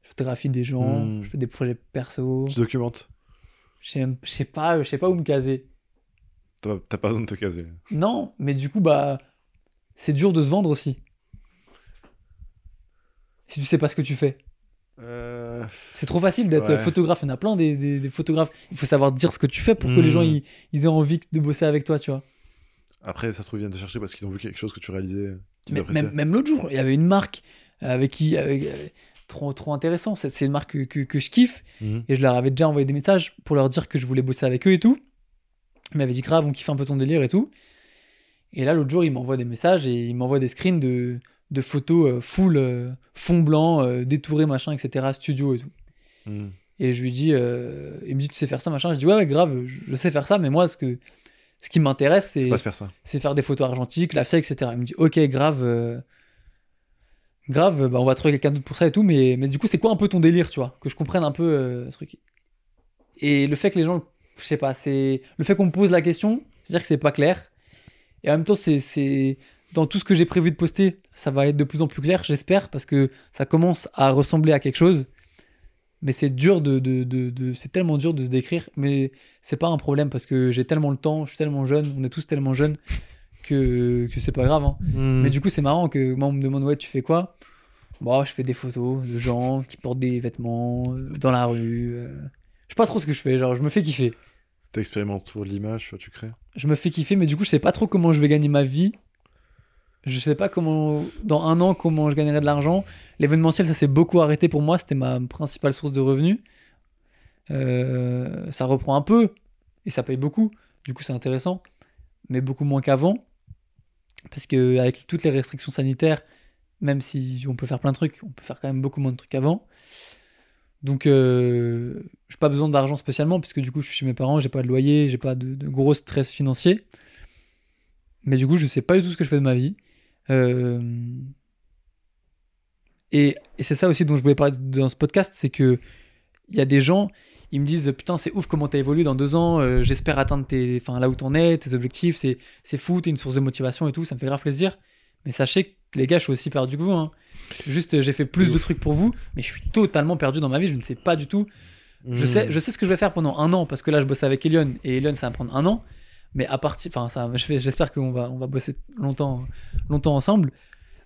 je 0.05 0.09
photographie 0.09 0.49
des 0.49 0.63
gens, 0.63 1.03
Hmm. 1.03 1.23
je 1.23 1.29
fais 1.29 1.37
des 1.37 1.47
projets 1.47 1.75
perso. 1.75 2.45
Tu 2.49 2.55
documentes. 2.59 3.09
Je 3.81 4.07
sais 4.23 4.45
pas, 4.45 4.81
je 4.81 4.87
sais 4.87 4.97
pas 4.97 5.09
où 5.09 5.15
me 5.15 5.23
caser. 5.23 5.67
T'as 6.61 6.97
pas 6.97 7.09
besoin 7.09 7.21
de 7.21 7.25
te 7.27 7.35
caser. 7.35 7.65
Non, 7.91 8.33
mais 8.39 8.53
du 8.55 8.69
coup, 8.69 8.79
bah, 8.79 9.19
c'est 9.95 10.13
dur 10.13 10.31
de 10.33 10.41
se 10.43 10.49
vendre 10.49 10.69
aussi. 10.69 10.99
Si 13.47 13.59
tu 13.59 13.65
sais 13.65 13.77
pas 13.77 13.87
ce 13.87 13.95
que 13.95 14.01
tu 14.01 14.15
fais. 14.15 14.37
Euh... 14.99 15.63
C'est 15.93 16.05
trop 16.05 16.19
facile 16.19 16.49
d'être 16.49 16.69
Ouais. 16.69 16.77
photographe. 16.77 17.19
Il 17.21 17.25
y 17.27 17.31
en 17.31 17.33
a 17.33 17.37
plein 17.37 17.55
des, 17.55 17.75
des- 17.77 17.99
des 17.99 18.09
photographes. 18.09 18.49
Il 18.71 18.77
faut 18.77 18.85
savoir 18.85 19.11
dire 19.11 19.31
ce 19.33 19.37
que 19.39 19.45
tu 19.47 19.61
fais 19.61 19.75
pour 19.75 19.89
que 19.89 19.95
Hmm. 19.99 20.01
les 20.03 20.11
gens 20.11 20.21
ils, 20.21 20.43
ils 20.71 20.85
aient 20.85 20.87
envie 20.87 21.19
de 21.31 21.39
bosser 21.39 21.65
avec 21.65 21.83
toi, 21.83 21.99
tu 21.99 22.11
vois. 22.11 22.23
Après, 23.03 23.31
ça 23.33 23.43
se 23.43 23.47
trouve, 23.49 23.59
ils 23.59 23.63
viennent 23.63 23.73
te 23.73 23.77
chercher 23.77 23.99
parce 23.99 24.15
qu'ils 24.15 24.25
ont 24.25 24.31
vu 24.31 24.39
quelque 24.39 24.57
chose 24.57 24.73
que 24.73 24.79
tu 24.79 24.89
réalisais. 24.91 25.35
Mais- 25.71 25.83
même 25.83 26.11
même 26.11 26.33
l'autre 26.33 26.47
jour, 26.47 26.67
il 26.71 26.75
y 26.75 26.79
avait 26.79 26.93
une 26.95 27.05
marque 27.05 27.43
avec 27.81 28.11
qui. 28.11 28.37
avec- 28.37 28.63
euh, 28.63 28.87
trop, 29.27 29.51
trop 29.53 29.73
intéressant. 29.73 30.15
C'est 30.15 30.41
une 30.41 30.51
marque 30.51 30.71
que, 30.71 30.83
que- 30.83 30.99
que 31.01 31.19
je 31.19 31.29
kiffe. 31.29 31.63
Mhm. 31.81 32.03
Et 32.09 32.15
je 32.15 32.21
leur 32.21 32.35
avais 32.35 32.51
déjà 32.51 32.67
envoyé 32.69 32.85
des 32.85 32.93
messages 32.93 33.35
pour 33.43 33.55
leur 33.55 33.69
dire 33.69 33.87
que 33.87 33.97
je 33.97 34.05
voulais 34.05 34.21
bosser 34.21 34.45
avec 34.45 34.65
eux 34.67 34.73
et 34.73 34.79
tout. 34.79 34.97
Ils 35.93 35.97
m'avaient 35.99 36.13
dit 36.13 36.21
grave, 36.21 36.45
on 36.45 36.51
kiffe 36.51 36.69
un 36.69 36.75
peu 36.75 36.85
ton 36.85 36.95
délire 36.95 37.21
et 37.23 37.29
tout. 37.29 37.51
Et 38.53 38.63
là, 38.65 38.73
l'autre 38.73 38.89
jour, 38.89 39.03
ils 39.03 39.11
m'envoient 39.11 39.37
des 39.37 39.45
messages 39.45 39.85
et 39.87 40.05
ils 40.05 40.15
m'envoient 40.15 40.39
des 40.39 40.47
screens 40.47 40.79
de, 40.79 41.19
de 41.51 41.61
photos 41.61 42.11
euh, 42.13 42.21
full 42.21 42.57
euh, 42.57 42.91
fond 43.13 43.39
blanc, 43.41 43.81
euh, 43.83 44.03
détouré, 44.05 44.45
machin, 44.45 44.71
etc., 44.71 45.07
studio 45.13 45.55
et 45.55 45.59
tout. 45.59 45.71
Mhm. 46.25 46.51
Et 46.79 46.93
je 46.93 47.01
lui 47.01 47.11
dis, 47.11 47.29
il 47.29 47.35
me 48.15 48.19
dit, 48.19 48.27
tu 48.27 48.35
sais 48.35 48.47
faire 48.47 48.59
ça, 48.61 48.69
machin. 48.69 48.93
Je 48.93 48.97
dis, 48.99 49.05
ouais, 49.05 49.15
ouais, 49.15 49.25
grave, 49.25 49.63
je, 49.65 49.79
je 49.87 49.95
sais 49.95 50.11
faire 50.11 50.27
ça, 50.27 50.37
mais 50.37 50.49
moi, 50.49 50.67
ce, 50.67 50.75
que, 50.75 50.97
ce 51.61 51.69
qui 51.69 51.79
m'intéresse, 51.79 52.31
c'est 52.31 52.49
faire 53.05 53.21
faire 53.21 53.33
des 53.35 53.41
photos 53.41 53.67
argentiques, 53.67 54.11
la 54.13 54.25
FIA, 54.25 54.39
etc. 54.39 54.71
Il 54.73 54.79
me 54.79 54.83
dit, 54.83 54.93
ok, 54.97 55.17
grave, 55.29 55.63
grave, 57.49 57.87
bah, 57.87 57.99
on 57.99 58.05
va 58.05 58.15
trouver 58.15 58.33
quelqu'un 58.33 58.51
d'autre 58.51 58.65
pour 58.65 58.77
ça 58.77 58.87
et 58.87 58.91
tout, 58.91 59.03
mais, 59.03 59.35
mais 59.37 59.47
du 59.47 59.57
coup, 59.59 59.67
c'est 59.67 59.77
quoi 59.77 59.91
un 59.91 59.95
peu 59.95 60.07
ton 60.07 60.19
délire, 60.19 60.49
tu 60.49 60.59
vois? 60.59 60.77
Que 60.81 60.89
je 60.89 60.95
comprenne 60.95 61.23
un 61.23 61.31
peu 61.31 61.43
euh, 61.43 61.85
ce 61.91 61.95
truc. 61.95 62.17
Et 63.17 63.47
le 63.47 63.55
fait 63.55 63.69
que 63.69 63.79
les 63.79 63.85
gens, 63.85 64.03
je 64.37 64.43
sais 64.43 64.57
pas, 64.57 64.73
c'est 64.73 65.21
le 65.37 65.43
fait 65.43 65.55
qu'on 65.55 65.67
me 65.67 65.71
pose 65.71 65.91
la 65.91 66.01
question, 66.01 66.43
c'est-à-dire 66.63 66.81
que 66.81 66.87
c'est 66.87 66.97
pas 66.97 67.11
clair. 67.11 67.51
Et 68.23 68.29
en 68.29 68.33
même 68.33 68.43
temps, 68.43 68.55
c'est, 68.55 69.37
dans 69.73 69.85
tout 69.85 69.99
ce 69.99 70.03
que 70.03 70.15
j'ai 70.15 70.25
prévu 70.25 70.51
de 70.51 70.55
poster, 70.55 70.99
ça 71.13 71.31
va 71.31 71.47
être 71.47 71.57
de 71.57 71.63
plus 71.63 71.81
en 71.81 71.87
plus 71.87 72.01
clair, 72.01 72.23
j'espère, 72.23 72.69
parce 72.69 72.85
que 72.85 73.11
ça 73.31 73.45
commence 73.45 73.87
à 73.93 74.11
ressembler 74.11 74.51
à 74.51 74.59
quelque 74.59 74.77
chose. 74.77 75.05
Mais 76.01 76.11
c'est 76.11 76.29
dur 76.29 76.61
de, 76.61 76.79
de, 76.79 77.03
de, 77.03 77.29
de- 77.29 77.53
c'est 77.53 77.71
tellement 77.71 77.97
dur 77.97 78.13
de 78.13 78.23
se 78.23 78.29
décrire, 78.29 78.69
mais 78.75 79.11
c'est 79.41 79.57
pas 79.57 79.67
un 79.67 79.77
problème 79.77 80.09
parce 80.09 80.25
que 80.25 80.51
j'ai 80.51 80.65
tellement 80.65 80.91
le 80.91 80.97
temps, 80.97 81.25
je 81.25 81.29
suis 81.31 81.37
tellement 81.37 81.65
jeune, 81.65 81.95
on 81.97 82.03
est 82.03 82.09
tous 82.09 82.27
tellement 82.27 82.53
jeunes 82.53 82.77
que, 83.45 84.07
que 84.13 84.19
c'est 84.19 84.31
pas 84.31 84.43
grave. 84.45 84.63
hein. 84.63 84.77
Mhm. 84.81 85.21
Mais 85.23 85.29
du 85.29 85.41
coup, 85.41 85.49
c'est 85.49 85.61
marrant 85.61 85.87
que 85.89 86.13
moi, 86.13 86.27
on 86.27 86.31
me 86.31 86.41
demande, 86.41 86.63
ouais, 86.63 86.75
tu 86.75 86.87
fais 86.89 87.01
quoi? 87.01 87.37
Bon, 88.01 88.23
je 88.25 88.31
fais 88.33 88.43
des 88.43 88.53
photos 88.53 89.05
de 89.07 89.17
gens 89.17 89.63
qui 89.63 89.77
portent 89.77 89.99
des 89.99 90.19
vêtements 90.19 90.83
euh, 90.91 91.09
dans 91.17 91.31
la 91.31 91.45
rue. 91.45 91.93
euh. 91.95 92.07
Je 92.67 92.73
sais 92.73 92.75
pas 92.75 92.85
trop 92.85 92.99
ce 92.99 93.05
que 93.05 93.13
je 93.13 93.21
fais, 93.21 93.37
genre 93.37 93.55
je 93.55 93.61
me 93.61 93.69
fais 93.69 93.81
kiffer. 93.81 94.13
T'expérimentes 94.73 95.37
de 95.37 95.43
l'image, 95.43 95.95
tu 95.99 96.11
crées. 96.11 96.31
Je 96.55 96.67
me 96.67 96.75
fais 96.75 96.89
kiffer, 96.89 97.15
mais 97.15 97.25
du 97.25 97.37
coup, 97.37 97.45
je 97.45 97.49
sais 97.49 97.59
pas 97.59 97.71
trop 97.71 97.87
comment 97.87 98.11
je 98.11 98.19
vais 98.19 98.27
gagner 98.27 98.49
ma 98.49 98.63
vie. 98.63 98.91
Je 100.05 100.19
sais 100.19 100.35
pas 100.35 100.49
comment, 100.49 101.01
dans 101.23 101.41
un 101.43 101.59
an, 101.61 101.73
comment 101.73 102.09
je 102.11 102.15
gagnerai 102.15 102.39
de 102.41 102.45
l'argent. 102.45 102.83
L'événementiel, 103.17 103.65
ça 103.65 103.73
s'est 103.73 103.87
beaucoup 103.87 104.19
arrêté 104.21 104.49
pour 104.49 104.61
moi. 104.61 104.77
C'était 104.77 104.93
ma 104.95 105.19
principale 105.21 105.73
source 105.73 105.93
de 105.93 106.01
revenus. 106.01 106.39
Euh, 107.51 108.51
ça 108.51 108.65
reprend 108.65 108.95
un 108.95 109.01
peu 109.01 109.29
et 109.85 109.89
ça 109.89 110.03
paye 110.03 110.17
beaucoup. 110.17 110.51
Du 110.83 110.93
coup, 110.93 111.03
c'est 111.03 111.13
intéressant, 111.13 111.61
mais 112.29 112.41
beaucoup 112.41 112.65
moins 112.65 112.81
qu'avant. 112.81 113.25
Parce 114.29 114.47
que 114.47 114.77
avec 114.79 115.05
toutes 115.07 115.23
les 115.23 115.29
restrictions 115.31 115.71
sanitaires, 115.71 116.21
même 116.81 117.01
si 117.01 117.45
on 117.47 117.55
peut 117.55 117.65
faire 117.65 117.79
plein 117.79 117.91
de 117.91 117.95
trucs, 117.97 118.19
on 118.23 118.29
peut 118.29 118.43
faire 118.43 118.59
quand 118.59 118.67
même 118.67 118.81
beaucoup 118.81 118.99
moins 118.99 119.11
de 119.11 119.17
trucs 119.17 119.29
qu'avant. 119.29 119.67
Donc, 120.83 121.07
euh, 121.07 122.03
j'ai 122.29 122.37
pas 122.37 122.49
besoin 122.49 122.69
d'argent 122.69 122.95
spécialement, 122.97 123.39
puisque 123.39 123.59
du 123.59 123.71
coup, 123.71 123.81
je 123.81 123.87
suis 123.87 123.95
chez 123.95 124.05
mes 124.05 124.13
parents, 124.13 124.39
j'ai 124.39 124.49
pas 124.49 124.61
de 124.61 124.67
loyer, 124.67 125.07
j'ai 125.07 125.17
pas 125.17 125.33
de, 125.35 125.67
gros 125.67 125.93
stress 125.93 126.31
financier. 126.31 126.85
Mais 128.23 128.37
du 128.37 128.47
coup, 128.47 128.57
je 128.57 128.67
sais 128.67 128.81
pas 128.81 128.95
du 128.95 129.01
tout 129.01 129.09
ce 129.09 129.17
que 129.17 129.23
je 129.23 129.29
fais 129.29 129.37
de 129.37 129.41
ma 129.41 129.55
vie. 129.55 129.75
Euh, 130.29 130.81
Et, 133.11 133.35
et 133.57 133.63
c'est 133.63 133.75
ça 133.75 133.87
aussi 133.87 134.05
dont 134.05 134.17
je 134.17 134.21
voulais 134.21 134.35
parler 134.35 134.55
dans 134.59 134.89
ce 134.89 134.95
podcast, 134.95 135.33
c'est 135.35 135.49
que 135.49 135.79
il 136.49 136.57
y 136.57 136.61
a 136.61 136.65
des 136.65 136.79
gens, 136.79 137.09
ils 137.55 137.61
me 137.61 137.65
disent 137.65 137.93
putain 137.97 138.17
c'est 138.17 138.31
ouf 138.33 138.47
comment 138.47 138.67
t'as 138.67 138.77
évolué 138.77 139.03
dans 139.03 139.15
deux 139.15 139.35
ans, 139.35 139.59
euh, 139.59 139.81
j'espère 139.83 140.19
atteindre 140.19 140.45
tes, 140.45 140.77
enfin 140.81 140.99
là 140.99 141.09
où 141.09 141.15
t'en 141.15 141.33
es, 141.33 141.57
tes 141.57 141.73
objectifs, 141.73 142.15
c'est 142.17 142.37
c'est 142.63 142.77
fou, 142.77 143.01
t'es 143.01 143.09
une 143.09 143.17
source 143.17 143.35
de 143.35 143.39
motivation 143.39 143.87
et 143.87 143.91
tout, 143.91 144.05
ça 144.05 144.15
me 144.15 144.19
fait 144.19 144.25
grave 144.27 144.41
plaisir. 144.41 144.77
Mais 145.25 145.31
sachez 145.31 145.63
que 145.91 145.99
les 145.99 146.05
gars, 146.07 146.19
je 146.19 146.23
suis 146.23 146.33
aussi 146.33 146.49
perdu 146.49 146.77
que 146.77 146.83
vous. 146.83 146.91
hein. 146.91 147.11
Juste, 147.67 148.01
j'ai 148.01 148.13
fait 148.13 148.25
plus 148.25 148.51
De 148.51 148.57
trucs 148.59 148.79
pour 148.79 148.93
vous, 148.93 149.13
mais 149.35 149.41
je 149.41 149.47
suis 149.47 149.61
totalement 149.71 150.17
perdu 150.17 150.39
dans 150.39 150.49
ma 150.49 150.59
vie. 150.59 150.67
Je 150.67 150.73
ne 150.75 150.81
sais 150.81 150.95
pas 150.95 151.15
du 151.15 151.25
tout. 151.27 151.47
Je 152.07 152.23
Hmm. 152.25 152.27
sais, 152.27 152.45
je 152.51 152.59
sais 152.59 152.71
ce 152.71 152.77
que 152.77 152.85
je 152.85 152.91
vais 152.91 152.97
faire 152.97 153.13
pendant 153.13 153.37
un 153.39 153.51
an 153.53 153.65
parce 153.65 153.81
que 153.81 153.89
là, 153.89 153.99
je 153.99 154.05
bosse 154.05 154.21
avec 154.23 154.45
Elion 154.45 154.75
et 154.83 154.97
Elion, 154.97 155.15
ça 155.15 155.25
va 155.27 155.29
me 155.31 155.33
prendre 155.35 155.55
un 155.55 155.65
an. 155.65 155.83
Mais 156.35 156.45
à 156.45 156.57
partir, 156.59 156.91
enfin, 156.93 157.09
ça, 157.09 157.31
j'espère 157.33 157.91
qu'on 157.91 158.11
va, 158.11 158.29
on 158.29 158.37
va 158.37 158.45
bosser 158.45 158.75
longtemps, 158.97 159.45
longtemps 159.89 160.15
ensemble. 160.15 160.51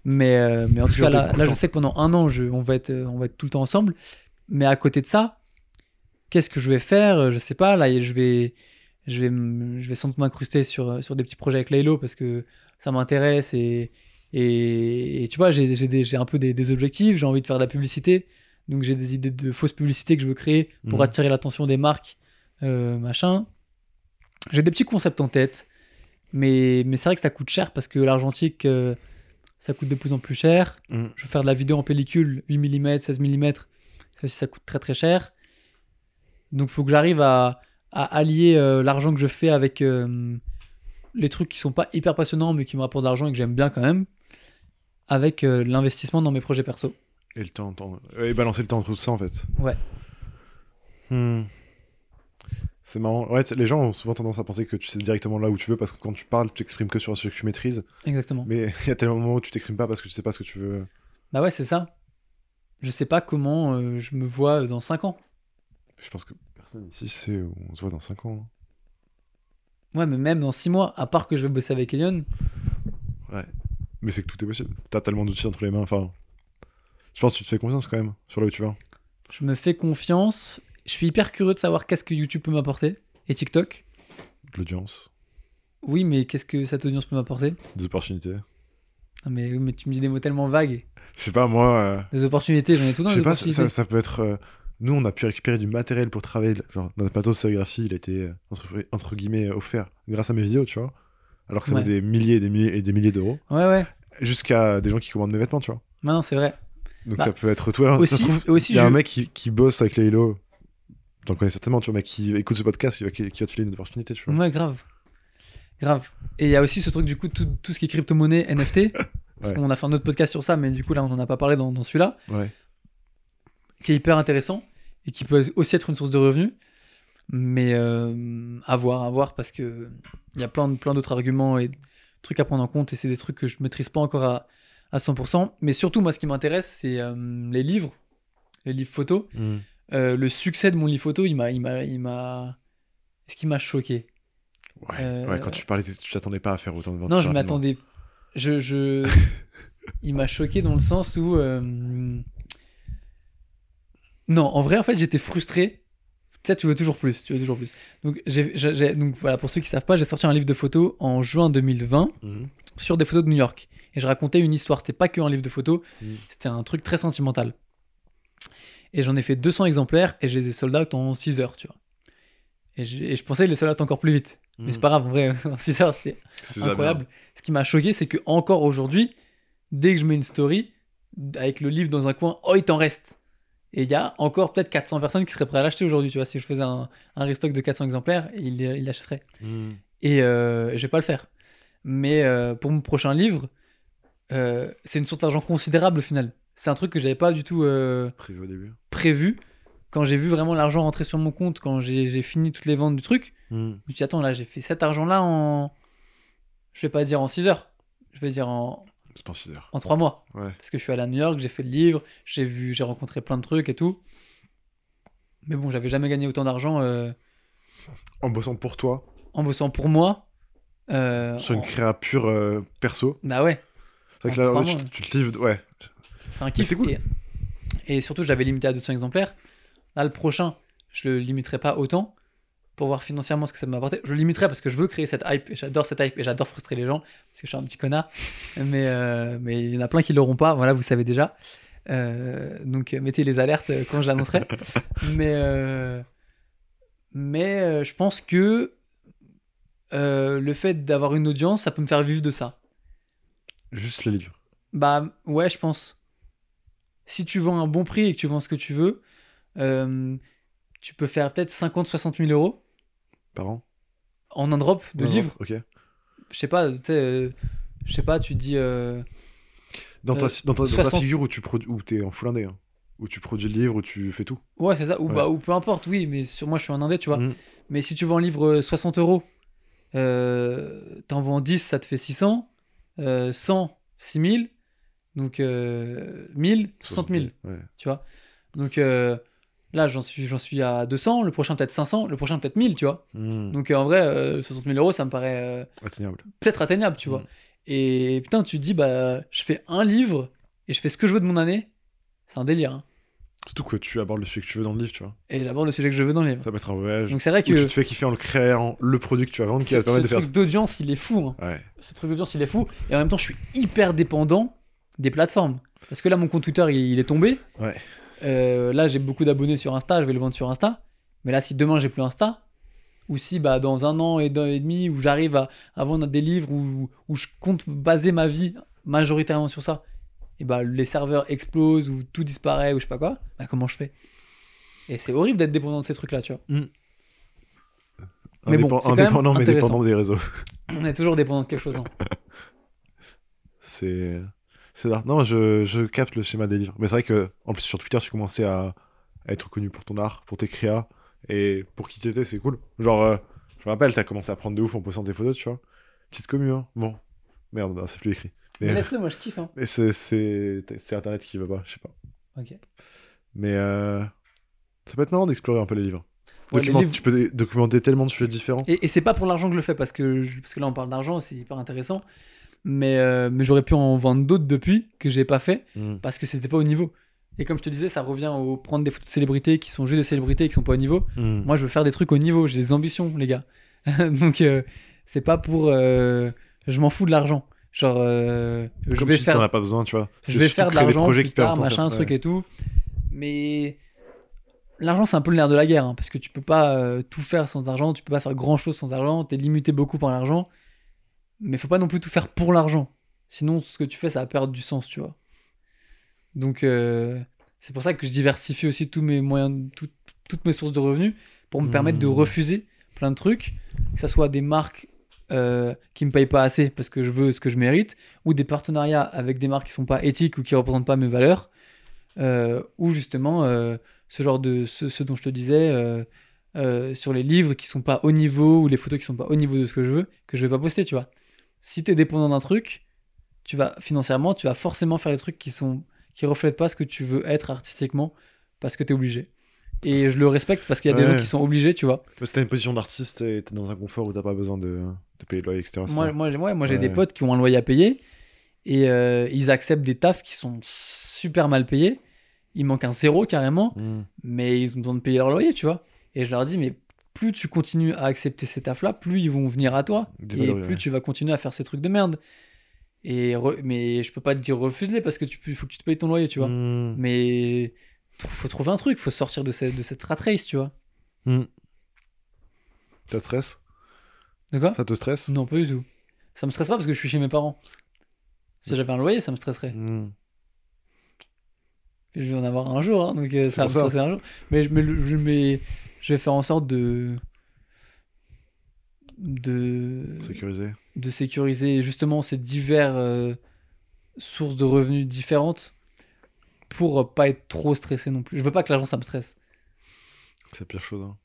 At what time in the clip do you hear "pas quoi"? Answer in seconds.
332.90-333.20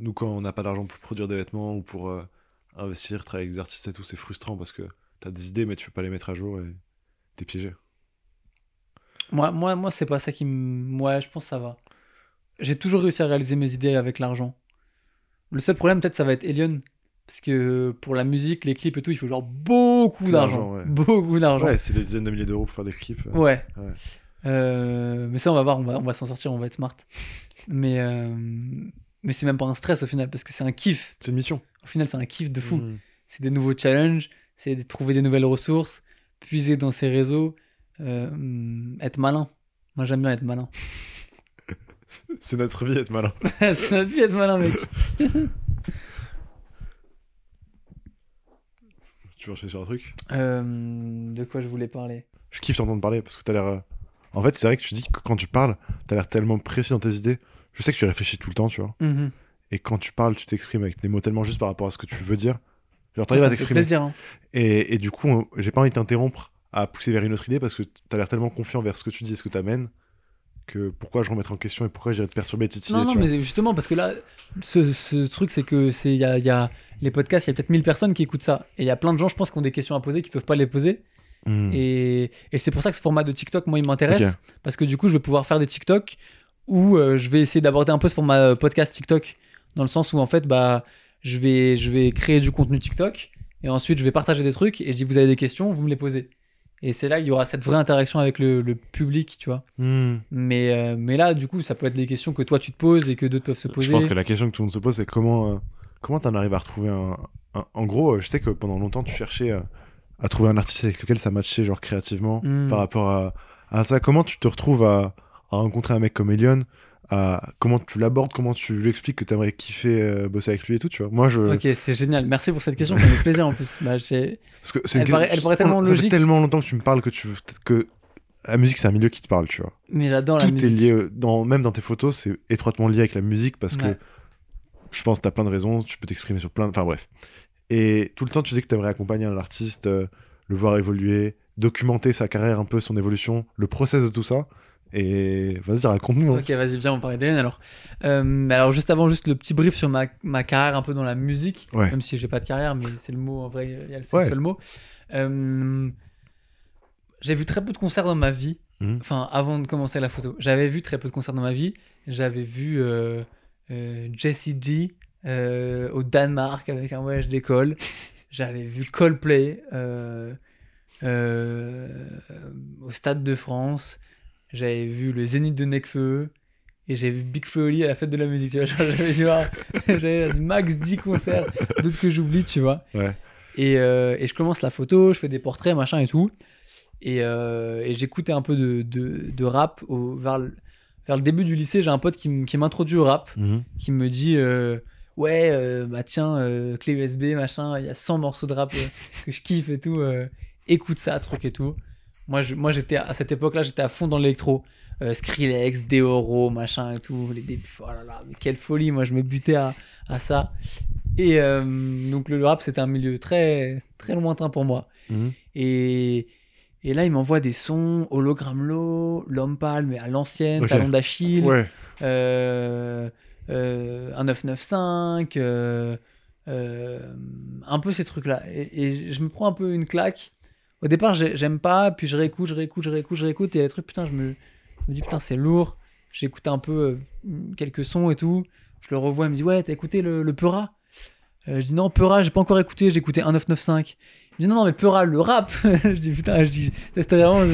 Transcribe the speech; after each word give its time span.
Nous, 0.00 0.12
quand 0.12 0.26
on 0.26 0.40
n'a 0.40 0.52
pas 0.52 0.62
d'argent 0.62 0.86
pour 0.86 0.98
produire 0.98 1.28
des 1.28 1.36
vêtements 1.36 1.76
ou 1.76 1.82
pour 1.82 2.08
euh, 2.08 2.26
investir, 2.76 3.24
travailler 3.24 3.46
avec 3.46 3.52
des 3.54 3.60
artistes 3.60 3.86
et 3.86 3.92
tout, 3.92 4.02
c'est 4.02 4.16
frustrant 4.16 4.56
parce 4.56 4.72
que 4.72 4.82
t'as 5.20 5.30
des 5.30 5.48
idées, 5.48 5.66
mais 5.66 5.76
tu 5.76 5.86
peux 5.86 5.92
pas 5.92 6.02
les 6.02 6.10
mettre 6.10 6.30
à 6.30 6.34
jour 6.34 6.60
et 6.60 6.74
t'es 7.36 7.44
piégé. 7.44 7.72
Moi, 9.32 9.52
moi, 9.52 9.74
moi 9.76 9.90
c'est 9.90 10.06
pas 10.06 10.18
ça 10.18 10.32
qui 10.32 10.44
me. 10.44 11.00
Ouais, 11.00 11.20
je 11.20 11.28
pense 11.30 11.44
que 11.44 11.48
ça 11.50 11.58
va. 11.58 11.76
J'ai 12.60 12.76
toujours 12.76 13.02
réussi 13.02 13.22
à 13.22 13.26
réaliser 13.26 13.56
mes 13.56 13.72
idées 13.72 13.94
avec 13.94 14.18
l'argent. 14.18 14.56
Le 15.50 15.60
seul 15.60 15.76
problème, 15.76 16.00
peut-être, 16.00 16.14
ça 16.14 16.24
va 16.24 16.32
être 16.32 16.44
Elion. 16.44 16.80
Parce 17.26 17.40
que 17.40 17.94
pour 18.02 18.14
la 18.14 18.24
musique, 18.24 18.64
les 18.64 18.74
clips 18.74 18.96
et 18.98 19.02
tout, 19.02 19.10
il 19.10 19.16
faut 19.16 19.28
genre 19.28 19.42
beaucoup 19.42 20.30
d'argent. 20.30 20.74
Ouais. 20.74 20.84
Beaucoup 20.84 21.38
d'argent. 21.40 21.64
Ouais, 21.64 21.78
c'est 21.78 21.94
des 21.94 22.04
dizaines 22.04 22.24
de 22.24 22.30
milliers 22.30 22.44
d'euros 22.44 22.66
pour 22.66 22.74
faire 22.74 22.84
des 22.84 22.92
clips. 22.92 23.24
Ouais. 23.26 23.64
Ouais. 23.76 23.92
Euh, 24.44 25.26
mais 25.30 25.38
ça, 25.38 25.50
on 25.50 25.54
va 25.54 25.62
voir, 25.62 25.78
on 25.78 25.84
va, 25.84 25.98
on 25.98 26.02
va 26.02 26.12
s'en 26.12 26.26
sortir, 26.26 26.52
on 26.52 26.58
va 26.58 26.66
être 26.66 26.74
smart. 26.74 26.96
Mais, 27.66 27.98
euh, 27.98 28.28
mais 29.22 29.32
c'est 29.32 29.46
même 29.46 29.56
pas 29.56 29.64
un 29.64 29.74
stress 29.74 30.02
au 30.02 30.06
final, 30.06 30.28
parce 30.28 30.44
que 30.44 30.52
c'est 30.52 30.64
un 30.64 30.72
kiff. 30.72 31.14
C'est 31.18 31.30
une 31.30 31.36
mission. 31.36 31.62
Au 31.82 31.86
final, 31.86 32.06
c'est 32.06 32.18
un 32.18 32.26
kiff 32.26 32.50
de 32.50 32.60
fou. 32.60 32.76
Mm. 32.76 32.98
C'est 33.26 33.42
des 33.42 33.50
nouveaux 33.50 33.76
challenges, 33.76 34.28
c'est 34.56 34.76
de 34.76 34.82
trouver 34.82 35.14
des 35.14 35.22
nouvelles 35.22 35.46
ressources, 35.46 36.02
puiser 36.40 36.76
dans 36.76 36.90
ses 36.90 37.08
réseaux, 37.08 37.56
euh, 38.00 38.94
être 39.00 39.16
malin. 39.16 39.48
Moi, 39.96 40.04
j'aime 40.04 40.20
bien 40.20 40.32
être 40.32 40.42
malin. 40.42 40.68
C'est 42.40 42.56
notre 42.56 42.84
vie 42.84 42.98
être 42.98 43.10
malin. 43.10 43.32
c'est 43.60 43.90
notre 43.92 44.10
vie, 44.10 44.20
être 44.20 44.32
malin, 44.34 44.58
mec. 44.58 44.74
Tu 49.36 49.46
veux 49.48 49.52
enchaîner 49.52 49.70
sur 49.70 49.82
un 49.82 49.84
truc? 49.84 50.14
Euh, 50.32 50.62
de 51.34 51.44
quoi 51.44 51.60
je 51.60 51.68
voulais 51.68 51.88
parler? 51.88 52.24
Je 52.50 52.60
kiffe 52.60 52.76
t'entendre 52.76 53.00
parler 53.00 53.20
parce 53.20 53.36
que 53.36 53.42
t'as 53.42 53.52
l'air. 53.52 53.64
euh, 53.66 53.78
En 54.32 54.40
fait, 54.42 54.56
c'est 54.56 54.66
vrai 54.66 54.76
que 54.76 54.82
tu 54.82 54.94
dis 54.94 55.02
que 55.02 55.20
quand 55.22 55.36
tu 55.36 55.46
parles, 55.46 55.76
t'as 56.06 56.14
l'air 56.14 56.28
tellement 56.28 56.58
précis 56.58 56.90
dans 56.90 56.98
tes 56.98 57.14
idées. 57.14 57.38
Je 57.74 57.82
sais 57.82 57.92
que 57.92 57.98
tu 57.98 58.04
réfléchis 58.06 58.38
tout 58.38 58.48
le 58.48 58.54
temps, 58.54 58.68
tu 58.68 58.80
vois. 58.80 58.94
Mhm. 59.00 59.30
Et 59.70 59.78
quand 59.78 59.98
tu 59.98 60.12
parles, 60.12 60.36
tu 60.36 60.46
t'exprimes 60.46 60.82
avec 60.84 61.00
des 61.00 61.08
mots 61.08 61.20
tellement 61.20 61.44
juste 61.44 61.58
par 61.58 61.68
rapport 61.68 61.86
à 61.86 61.90
ce 61.90 61.98
que 61.98 62.06
tu 62.06 62.22
veux 62.22 62.36
dire. 62.36 62.58
Genre, 63.16 63.26
t'arrives 63.26 63.44
à 63.44 63.50
t'exprimer. 63.50 63.92
hein. 63.94 64.14
Et, 64.52 64.94
et 64.94 64.98
du 64.98 65.10
coup, 65.10 65.48
j'ai 65.56 65.70
pas 65.70 65.80
envie 65.80 65.90
de 65.90 65.94
t'interrompre 65.94 66.52
à 66.72 66.86
pousser 66.86 67.12
vers 67.12 67.22
une 67.24 67.32
autre 67.32 67.46
idée 67.48 67.60
parce 67.60 67.74
que 67.74 67.82
t'as 68.08 68.16
l'air 68.16 68.28
tellement 68.28 68.50
confiant 68.50 68.80
vers 68.82 68.96
ce 68.96 69.04
que 69.04 69.10
tu 69.10 69.24
dis 69.24 69.32
et 69.34 69.36
ce 69.36 69.42
que 69.42 69.48
t'amènes 69.48 69.88
que 70.66 70.90
pourquoi 70.98 71.22
je 71.22 71.30
remettrai 71.30 71.54
en 71.54 71.56
question 71.56 71.84
et 71.84 71.88
pourquoi 71.88 72.12
j'irais 72.12 72.28
te 72.28 72.34
perturber 72.34 72.66
et 72.66 72.68
titiller. 72.68 72.98
Non, 72.98 73.04
non, 73.04 73.14
vois. 73.14 73.22
mais 73.22 73.42
justement, 73.42 73.74
parce 73.74 73.86
que 73.86 73.94
là, 73.94 74.12
ce, 74.62 74.92
ce 74.92 75.28
truc, 75.28 75.50
c'est 75.50 75.62
que 75.62 75.90
c'est 75.90 76.14
y 76.14 76.24
a, 76.24 76.38
y 76.38 76.50
a 76.50 76.70
les 77.02 77.10
podcasts, 77.10 77.46
il 77.46 77.50
y 77.50 77.52
a 77.52 77.54
peut-être 77.54 77.70
1000 77.70 77.82
personnes 77.82 78.14
qui 78.14 78.22
écoutent 78.22 78.42
ça. 78.42 78.66
Et 78.78 78.82
il 78.84 78.86
y 78.86 78.90
a 78.90 78.96
plein 78.96 79.12
de 79.12 79.18
gens, 79.18 79.28
je 79.28 79.34
pense, 79.34 79.50
qui 79.50 79.58
ont 79.58 79.62
des 79.62 79.72
questions 79.72 79.94
à 79.94 80.00
poser, 80.00 80.22
qui 80.22 80.30
peuvent 80.30 80.44
pas 80.44 80.56
les 80.56 80.66
poser. 80.66 81.02
Mm. 81.46 81.70
Et, 81.72 82.30
et 82.52 82.58
c'est 82.58 82.70
pour 82.70 82.82
ça 82.82 82.90
que 82.90 82.96
ce 82.96 83.02
format 83.02 83.24
de 83.24 83.32
TikTok, 83.32 83.66
moi, 83.66 83.78
il 83.78 83.86
m'intéresse. 83.86 84.38
Parce 84.62 84.76
que 84.76 84.84
du 84.84 84.96
coup, 84.96 85.08
je 85.08 85.14
vais 85.14 85.20
pouvoir 85.20 85.46
faire 85.46 85.58
des 85.58 85.66
TikTok 85.66 86.16
où 86.66 86.96
euh, 86.96 87.18
je 87.18 87.28
vais 87.28 87.40
essayer 87.40 87.60
d'aborder 87.60 87.92
un 87.92 87.98
peu 87.98 88.08
ce 88.08 88.14
format 88.14 88.38
euh, 88.38 88.56
podcast 88.56 88.94
TikTok. 88.94 89.36
Dans 89.76 89.82
le 89.82 89.88
sens 89.88 90.12
où, 90.12 90.18
en 90.18 90.26
fait, 90.26 90.46
bah, 90.46 90.84
je, 91.20 91.38
vais, 91.38 91.76
je 91.76 91.90
vais 91.90 92.10
créer 92.10 92.40
du 92.40 92.50
contenu 92.50 92.78
TikTok. 92.78 93.30
Et 93.62 93.68
ensuite, 93.68 93.98
je 93.98 94.04
vais 94.04 94.12
partager 94.12 94.42
des 94.42 94.52
trucs. 94.52 94.80
Et 94.80 94.92
je 94.92 94.96
dis, 94.96 95.04
vous 95.04 95.18
avez 95.18 95.26
des 95.26 95.36
questions, 95.36 95.72
vous 95.72 95.82
me 95.82 95.88
les 95.88 95.96
posez. 95.96 96.30
Et 96.86 96.92
c'est 96.92 97.08
là 97.08 97.18
qu'il 97.18 97.28
y 97.28 97.30
aura 97.30 97.46
cette 97.46 97.64
vraie 97.64 97.78
interaction 97.78 98.18
avec 98.18 98.38
le, 98.38 98.60
le 98.60 98.74
public, 98.74 99.36
tu 99.38 99.48
vois. 99.48 99.62
Mm. 99.78 100.16
Mais, 100.30 100.70
euh, 100.72 100.96
mais 100.98 101.16
là, 101.16 101.32
du 101.32 101.48
coup, 101.48 101.62
ça 101.62 101.74
peut 101.74 101.86
être 101.86 101.94
des 101.94 102.04
questions 102.06 102.32
que 102.34 102.42
toi, 102.42 102.58
tu 102.58 102.72
te 102.72 102.76
poses 102.76 103.08
et 103.08 103.16
que 103.16 103.24
d'autres 103.24 103.46
peuvent 103.46 103.56
se 103.56 103.68
poser. 103.68 103.86
Je 103.88 103.92
pense 103.92 104.04
que 104.04 104.12
la 104.12 104.22
question 104.24 104.46
que 104.50 104.54
tout 104.54 104.62
le 104.62 104.66
monde 104.66 104.72
se 104.72 104.78
pose, 104.78 104.96
c'est 104.96 105.06
comment 105.06 105.52
euh, 105.52 105.56
comment 106.02 106.20
t'en 106.20 106.34
arrives 106.34 106.52
à 106.54 106.58
retrouver 106.58 106.90
un, 106.90 107.16
un- 107.54 107.64
En 107.72 107.86
gros, 107.86 108.16
euh, 108.16 108.20
je 108.20 108.28
sais 108.28 108.38
que 108.38 108.50
pendant 108.50 108.78
longtemps, 108.78 109.02
tu 109.02 109.14
cherchais 109.14 109.50
euh, 109.50 109.60
à 110.20 110.28
trouver 110.28 110.50
un 110.50 110.56
artiste 110.58 110.84
avec 110.84 111.00
lequel 111.00 111.18
ça 111.18 111.30
matchait, 111.30 111.64
genre 111.64 111.80
créativement, 111.80 112.40
Mm. 112.44 112.68
par 112.68 112.78
rapport 112.80 113.10
à, 113.10 113.32
à 113.70 113.82
ça. 113.82 113.98
Comment 113.98 114.22
tu 114.22 114.38
te 114.38 114.46
retrouves 114.46 114.84
à, 114.84 115.14
à 115.50 115.56
rencontrer 115.56 115.94
un 115.94 115.98
mec 116.00 116.12
comme 116.12 116.30
Elion 116.30 116.60
à, 117.10 117.50
Comment 117.58 117.78
tu 117.78 117.98
l'abordes 117.98 118.32
Comment 118.32 118.54
tu 118.54 118.74
lui 118.74 118.90
expliques 118.90 119.16
que 119.16 119.24
t'aimerais 119.24 119.52
kiffer 119.52 120.00
euh, 120.02 120.28
bosser 120.28 120.50
avec 120.52 120.66
lui 120.68 120.76
et 120.76 120.78
tout, 120.78 120.88
tu 120.88 121.02
vois 121.02 121.10
Moi, 121.12 121.28
je. 121.28 121.40
Ok, 121.40 121.66
c'est 121.74 121.94
génial. 121.94 122.26
Merci 122.26 122.52
pour 122.52 122.62
cette 122.62 122.76
question, 122.76 122.96
ça 122.96 123.04
me 123.04 123.08
fait 123.08 123.22
plaisir 123.22 123.46
en 123.46 123.52
plus. 123.52 123.68
Bah, 123.80 123.92
Parce 123.92 124.08
que 124.72 124.80
c'est 124.84 124.98
Elle 125.00 125.06
une 125.06 125.10
paraît- 125.10 125.24
question- 125.28 125.36
elle 125.36 125.42
paraît 125.42 125.56
tellement 125.56 125.82
ça 125.84 125.90
logique. 125.90 126.10
fait 126.10 126.16
tellement 126.16 126.40
longtemps 126.40 126.60
que 126.60 126.64
tu 126.66 126.74
me 126.76 126.80
parles 126.80 127.02
que 127.02 127.10
tu 127.10 127.28
que 127.64 127.86
la 128.46 128.56
musique 128.56 128.76
c'est 128.78 128.88
un 128.88 128.92
milieu 128.92 129.08
qui 129.08 129.20
te 129.22 129.28
parle, 129.28 129.48
tu 129.48 129.62
vois. 129.62 129.72
Mais 129.90 130.08
j'adore 130.08 130.38
la 130.38 130.46
Tout 130.46 130.52
musique. 130.52 130.68
est 130.70 130.74
lié, 130.74 130.92
euh, 130.92 131.10
dans, 131.12 131.44
même 131.44 131.62
dans 131.62 131.72
tes 131.72 131.80
photos, 131.80 132.16
c'est 132.16 132.36
étroitement 132.50 132.88
lié 132.88 132.98
avec 133.00 133.14
la 133.14 133.20
musique 133.22 133.56
parce 133.58 133.76
Ouais. 133.76 133.94
que 133.94 133.98
je 134.96 135.02
pense 135.02 135.18
que 135.18 135.22
t'as 135.22 135.30
plein 135.30 135.44
de 135.44 135.50
raisons, 135.50 135.82
tu 135.82 135.98
peux 135.98 136.06
t'exprimer 136.06 136.38
sur 136.40 136.50
plein 136.50 136.66
de... 136.66 136.70
Enfin 136.70 136.84
bref. 136.84 137.08
Et 137.70 138.12
tout 138.16 138.24
le 138.24 138.30
temps, 138.30 138.42
tu 138.42 138.54
dis 138.54 138.60
que 138.60 138.66
t'aimerais 138.66 138.90
accompagner 138.90 139.24
un 139.24 139.36
artiste, 139.38 139.86
euh, 139.86 140.06
le 140.48 140.56
voir 140.56 140.76
évoluer, 140.78 141.36
documenter 141.56 142.12
sa 142.12 142.28
carrière 142.28 142.60
un 142.60 142.64
peu, 142.66 142.80
son 142.80 142.96
évolution, 142.96 143.46
le 143.56 143.66
process 143.66 144.02
de 144.04 144.08
tout 144.08 144.22
ça. 144.22 144.46
Et 144.96 145.58
vas-y, 145.66 145.86
raconte-nous. 145.88 146.32
hein. 146.34 146.38
Ok, 146.38 146.48
vas-y, 146.50 146.78
viens, 146.78 146.92
on 146.92 147.00
parlait 147.00 147.18
d'Hélène 147.18 147.36
alors. 147.36 147.58
Euh, 148.04 148.48
alors, 148.50 148.70
juste 148.70 148.90
avant, 148.90 149.08
juste 149.08 149.26
le 149.26 149.34
petit 149.34 149.52
brief 149.52 149.74
sur 149.74 149.88
ma, 149.88 150.06
ma 150.22 150.44
carrière 150.44 150.76
un 150.76 150.82
peu 150.82 150.94
dans 150.94 151.02
la 151.02 151.16
musique, 151.16 151.66
Ouais. 151.74 151.90
même 151.90 152.00
si 152.00 152.16
j'ai 152.16 152.28
pas 152.28 152.38
de 152.38 152.44
carrière, 152.44 152.76
mais 152.76 152.86
c'est 152.98 153.10
le 153.10 153.18
mot 153.18 153.40
en 153.40 153.48
vrai, 153.48 153.66
il 153.68 153.90
y 153.90 153.94
a 153.94 153.98
le 153.98 154.04
c'est 154.04 154.16
Ouais. 154.16 154.22
le 154.24 154.28
seul 154.30 154.38
mot. 154.40 154.56
Euh, 155.12 155.90
j'ai 157.22 157.34
vu 157.34 157.44
très 157.44 157.64
peu 157.64 157.72
de 157.72 157.78
concerts 157.78 158.04
dans 158.04 158.14
ma 158.14 158.30
vie, 158.30 158.58
Mhm. 158.80 158.98
enfin 159.00 159.28
avant 159.32 159.58
de 159.58 159.66
commencer 159.66 159.98
la 159.98 160.08
photo. 160.08 160.36
J'avais 160.38 160.68
vu 160.68 160.80
très 160.80 160.98
peu 160.98 161.08
de 161.08 161.12
concerts 161.12 161.34
dans 161.34 161.42
ma 161.42 161.52
vie. 161.52 161.74
J'avais 162.06 162.42
vu 162.44 162.80
euh, 162.80 163.22
euh, 163.72 164.08
Jessie 164.12 164.56
G 164.60 164.94
euh, 165.26 165.90
au 165.90 166.02
Danemark 166.04 166.68
avec 166.68 166.92
un 166.92 167.00
voyage 167.00 167.28
d'école. 167.28 167.74
J'avais 168.30 168.62
vu 168.62 168.84
Coldplay 168.90 169.62
au 171.02 172.90
Stade 172.90 173.22
de 173.22 173.34
France. 173.34 173.98
J'avais 174.54 174.86
vu 174.86 175.12
le 175.12 175.24
Zénith 175.26 175.54
de 175.54 175.64
Necfeu. 175.66 176.30
Et 176.86 176.96
j'ai 176.96 177.10
vu 177.10 177.24
Big 177.24 177.46
Flo 177.46 177.66
Oli 177.66 177.82
à 177.82 177.88
la 177.88 177.94
fête 177.94 178.10
de 178.10 178.16
la 178.16 178.26
musique, 178.26 178.50
tu 178.52 178.58
vois. 178.58 178.66
J'avais 178.78 179.12
vu 179.12 179.24
j'avais 179.88 180.32
max 180.34 180.74
10 180.74 180.96
concerts, 180.98 181.46
d'autres 181.82 181.98
que 181.98 182.10
j'oublie, 182.10 182.44
tu 182.44 182.60
vois. 182.60 182.84
Ouais. 182.94 183.12
Et, 183.56 183.78
euh, 183.78 184.16
et 184.18 184.26
je 184.26 184.34
commence 184.34 184.60
la 184.62 184.68
photo, 184.70 185.12
je 185.14 185.18
fais 185.18 185.28
des 185.28 185.38
portraits, 185.38 185.74
machin 185.74 185.98
et 185.98 186.06
tout. 186.06 186.30
Et, 187.00 187.22
euh, 187.22 187.80
et 187.82 187.94
j'écoutais 187.94 188.32
un 188.32 188.42
peu 188.42 188.54
de, 188.54 188.82
de, 188.82 189.30
de 189.30 189.44
rap 189.44 189.82
au, 189.88 190.14
vers, 190.14 190.38
le, 190.38 190.54
vers 191.06 191.16
le 191.16 191.22
début 191.22 191.44
du 191.44 191.54
lycée. 191.56 191.80
J'ai 191.82 191.90
un 191.90 191.98
pote 191.98 192.16
qui, 192.16 192.28
m'introduit 192.58 192.96
au 192.96 193.04
rap, 193.04 193.30
Mhm. 193.36 193.62
qui 193.78 193.90
me 193.90 194.08
dit 194.10 194.36
euh, 194.36 194.78
Ouais, 195.16 195.86
bah 195.86 196.02
tiens, 196.02 196.38
clé 196.78 196.92
USB, 196.94 197.34
machin, 197.34 197.78
il 197.78 197.86
y 197.86 197.88
a 197.88 197.94
100 197.94 198.18
morceaux 198.18 198.46
de 198.46 198.52
rap 198.52 198.72
que 199.24 199.32
je 199.32 199.40
kiffe 199.40 199.68
et 199.70 199.78
tout. 199.78 200.02
écoute 200.66 200.98
ça, 200.98 201.18
truc 201.20 201.44
et 201.46 201.50
tout. 201.52 201.76
Moi, 202.28 202.42
je- 202.42 202.54
moi 202.54 202.72
j'étais 202.72 202.96
à 202.96 203.12
cette 203.14 203.32
époque-là, 203.32 203.62
j'étais 203.62 203.82
à 203.82 203.88
fond 203.88 204.08
dans 204.08 204.18
l'électro. 204.18 204.62
Euh, 205.02 205.12
Skrillex, 205.12 205.86
Deoro, 205.88 206.50
machin 206.50 206.92
et 206.92 207.00
tout. 207.00 207.30
Les 207.34 207.42
débuts, 207.42 207.68
oh 207.80 207.86
là 207.86 208.04
là, 208.06 208.22
mais 208.28 208.34
quelle 208.38 208.56
folie. 208.56 208.90
Moi, 208.92 209.04
je 209.04 209.12
me 209.12 209.22
butais 209.22 209.56
à, 209.56 209.74
à 210.08 210.18
ça. 210.18 210.52
Et 211.18 211.40
euh, 211.40 211.64
donc, 212.10 212.28
le 212.28 212.44
rap, 212.46 212.62
c'était 212.62 212.80
un 212.80 212.86
milieu 212.86 213.18
très, 213.18 213.82
très 213.98 214.14
lointain 214.14 214.48
pour 214.50 214.64
moi. 214.64 214.88
Mhm. 215.10 215.32
Et, 215.56 216.28
et 216.84 216.94
là, 216.94 217.04
il 217.04 217.10
m'envoie 217.10 217.40
des 217.40 217.52
sons, 217.52 218.06
Hologramlo, 218.10 219.24
L'Homme 219.28 219.56
Pâle, 219.58 219.86
mais 219.86 219.98
à 219.98 220.06
l'ancienne, 220.08 220.62
Ok. 220.62 220.68
Talon 220.68 220.88
d'Achille, 220.88 221.44
Ouais. 221.44 221.66
euh, 222.02 223.10
euh, 223.50 224.12
un 224.16 224.24
995, 224.24 225.28
euh, 225.36 225.96
un 227.66 227.78
peu 227.80 227.92
ces 227.92 228.04
trucs-là. 228.04 228.42
Et, 228.52 228.82
et 228.82 229.12
je 229.12 229.20
me 229.22 229.28
prends 229.28 229.46
un 229.48 229.52
peu 229.52 229.72
une 229.74 229.86
claque. 229.86 230.30
Au 230.84 230.88
départ, 230.88 231.14
j'ai- 231.14 231.36
j'aime 231.36 231.58
pas, 231.58 231.90
puis 231.90 232.06
je 232.06 232.16
réécoute, 232.16 232.46
je 232.48 232.54
réécoute, 232.54 232.84
je 232.84 232.90
réécoute, 232.90 233.16
je 233.16 233.24
réécoute, 233.24 233.56
et 233.56 233.62
des 233.62 233.68
trucs, 233.68 233.86
putain, 233.86 234.06
je 234.06 234.12
me, 234.12 234.34
je 234.86 234.90
me 234.90 234.94
dis, 234.94 235.00
putain, 235.00 235.18
c'est 235.18 235.36
lourd. 235.36 235.78
J'écoute 236.12 236.46
un 236.46 236.58
peu 236.58 236.72
euh, 237.26 237.34
quelques 237.56 237.84
sons 237.84 238.10
et 238.10 238.14
tout. 238.16 238.44
Je 238.82 238.88
le 238.90 238.98
revois, 238.98 239.26
il 239.26 239.30
me 239.30 239.36
dit, 239.36 239.42
ouais, 239.42 239.62
t'as 239.62 239.72
écouté 239.72 240.02
le, 240.02 240.22
le 240.22 240.32
Peura 240.34 240.74
Euh, 241.48 241.60
Je 241.60 241.66
dis, 241.66 241.74
non, 241.74 241.88
Peura, 241.90 242.22
j'ai 242.22 242.30
pas 242.30 242.40
encore 242.40 242.58
écouté, 242.60 242.90
j'ai 242.90 242.98
écouté 242.98 243.20
1995. 243.22 243.96
Il 244.38 244.42
me 244.44 244.48
dit, 244.48 244.48
non, 244.54 244.60
non, 244.60 244.64
mais 244.66 244.72
Peura, 244.72 245.04
le 245.06 245.20
rap 245.20 245.50
Je 245.84 245.90
dis, 245.92 246.10
putain, 246.12 246.44
je 246.44 246.50
dis, 246.50 246.70
c'était 246.94 247.16
vraiment. 247.16 247.44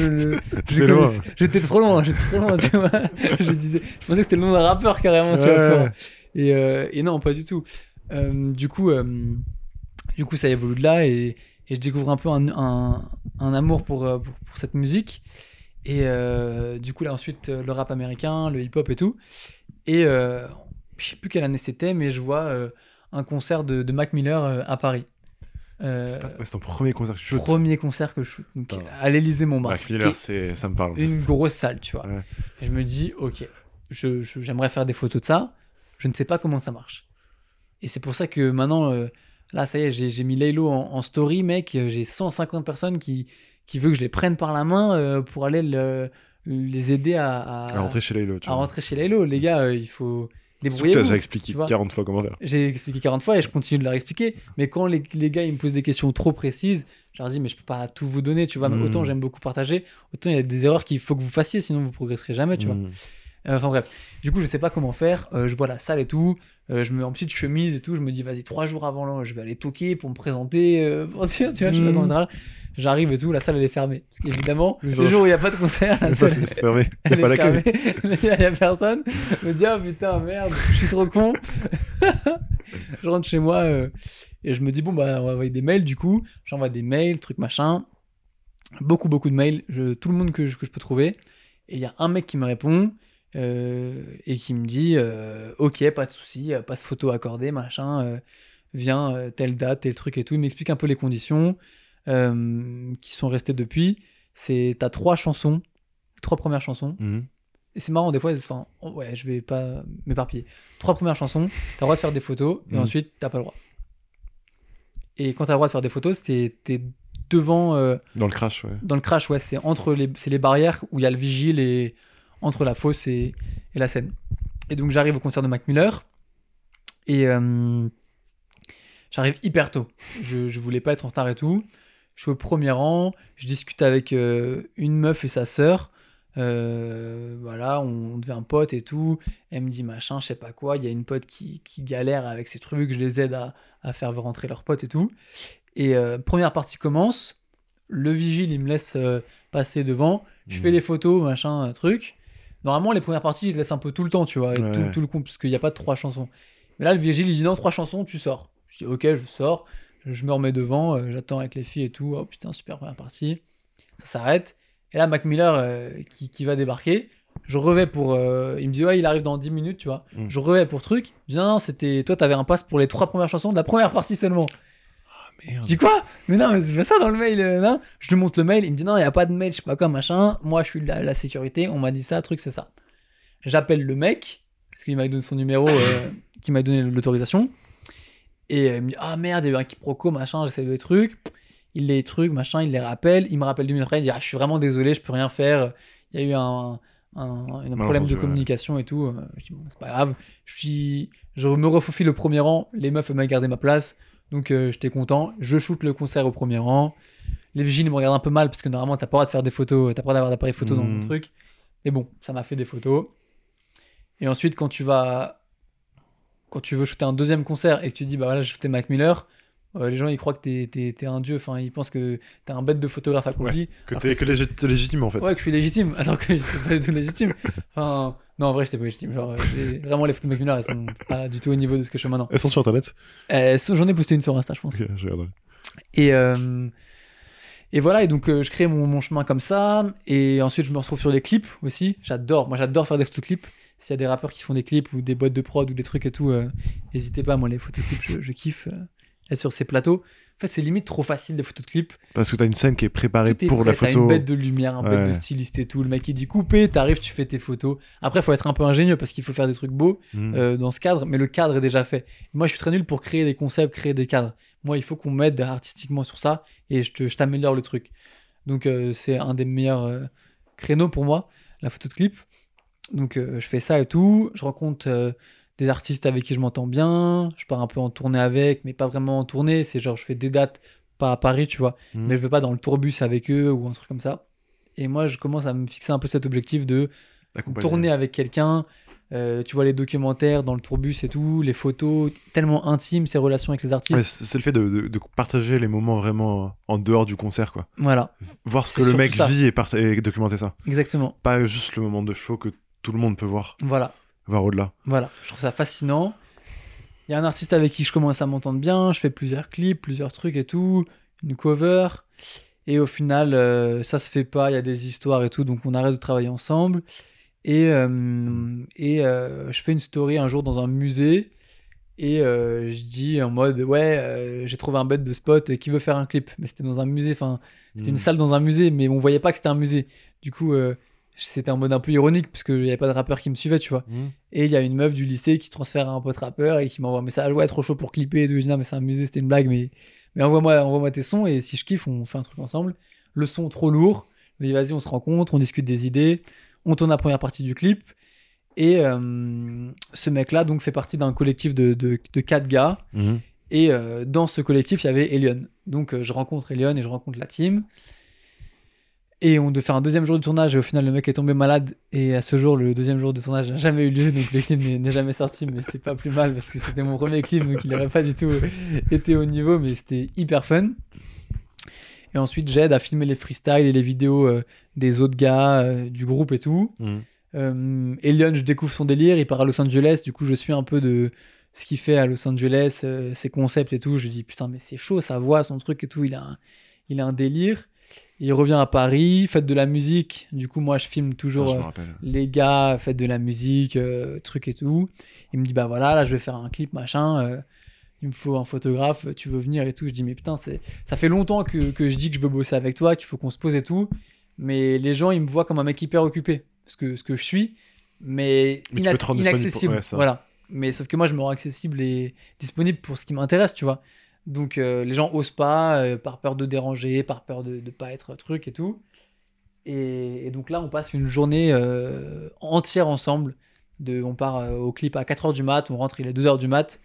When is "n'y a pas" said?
75.29-75.51, 155.49-155.69, 179.01-179.25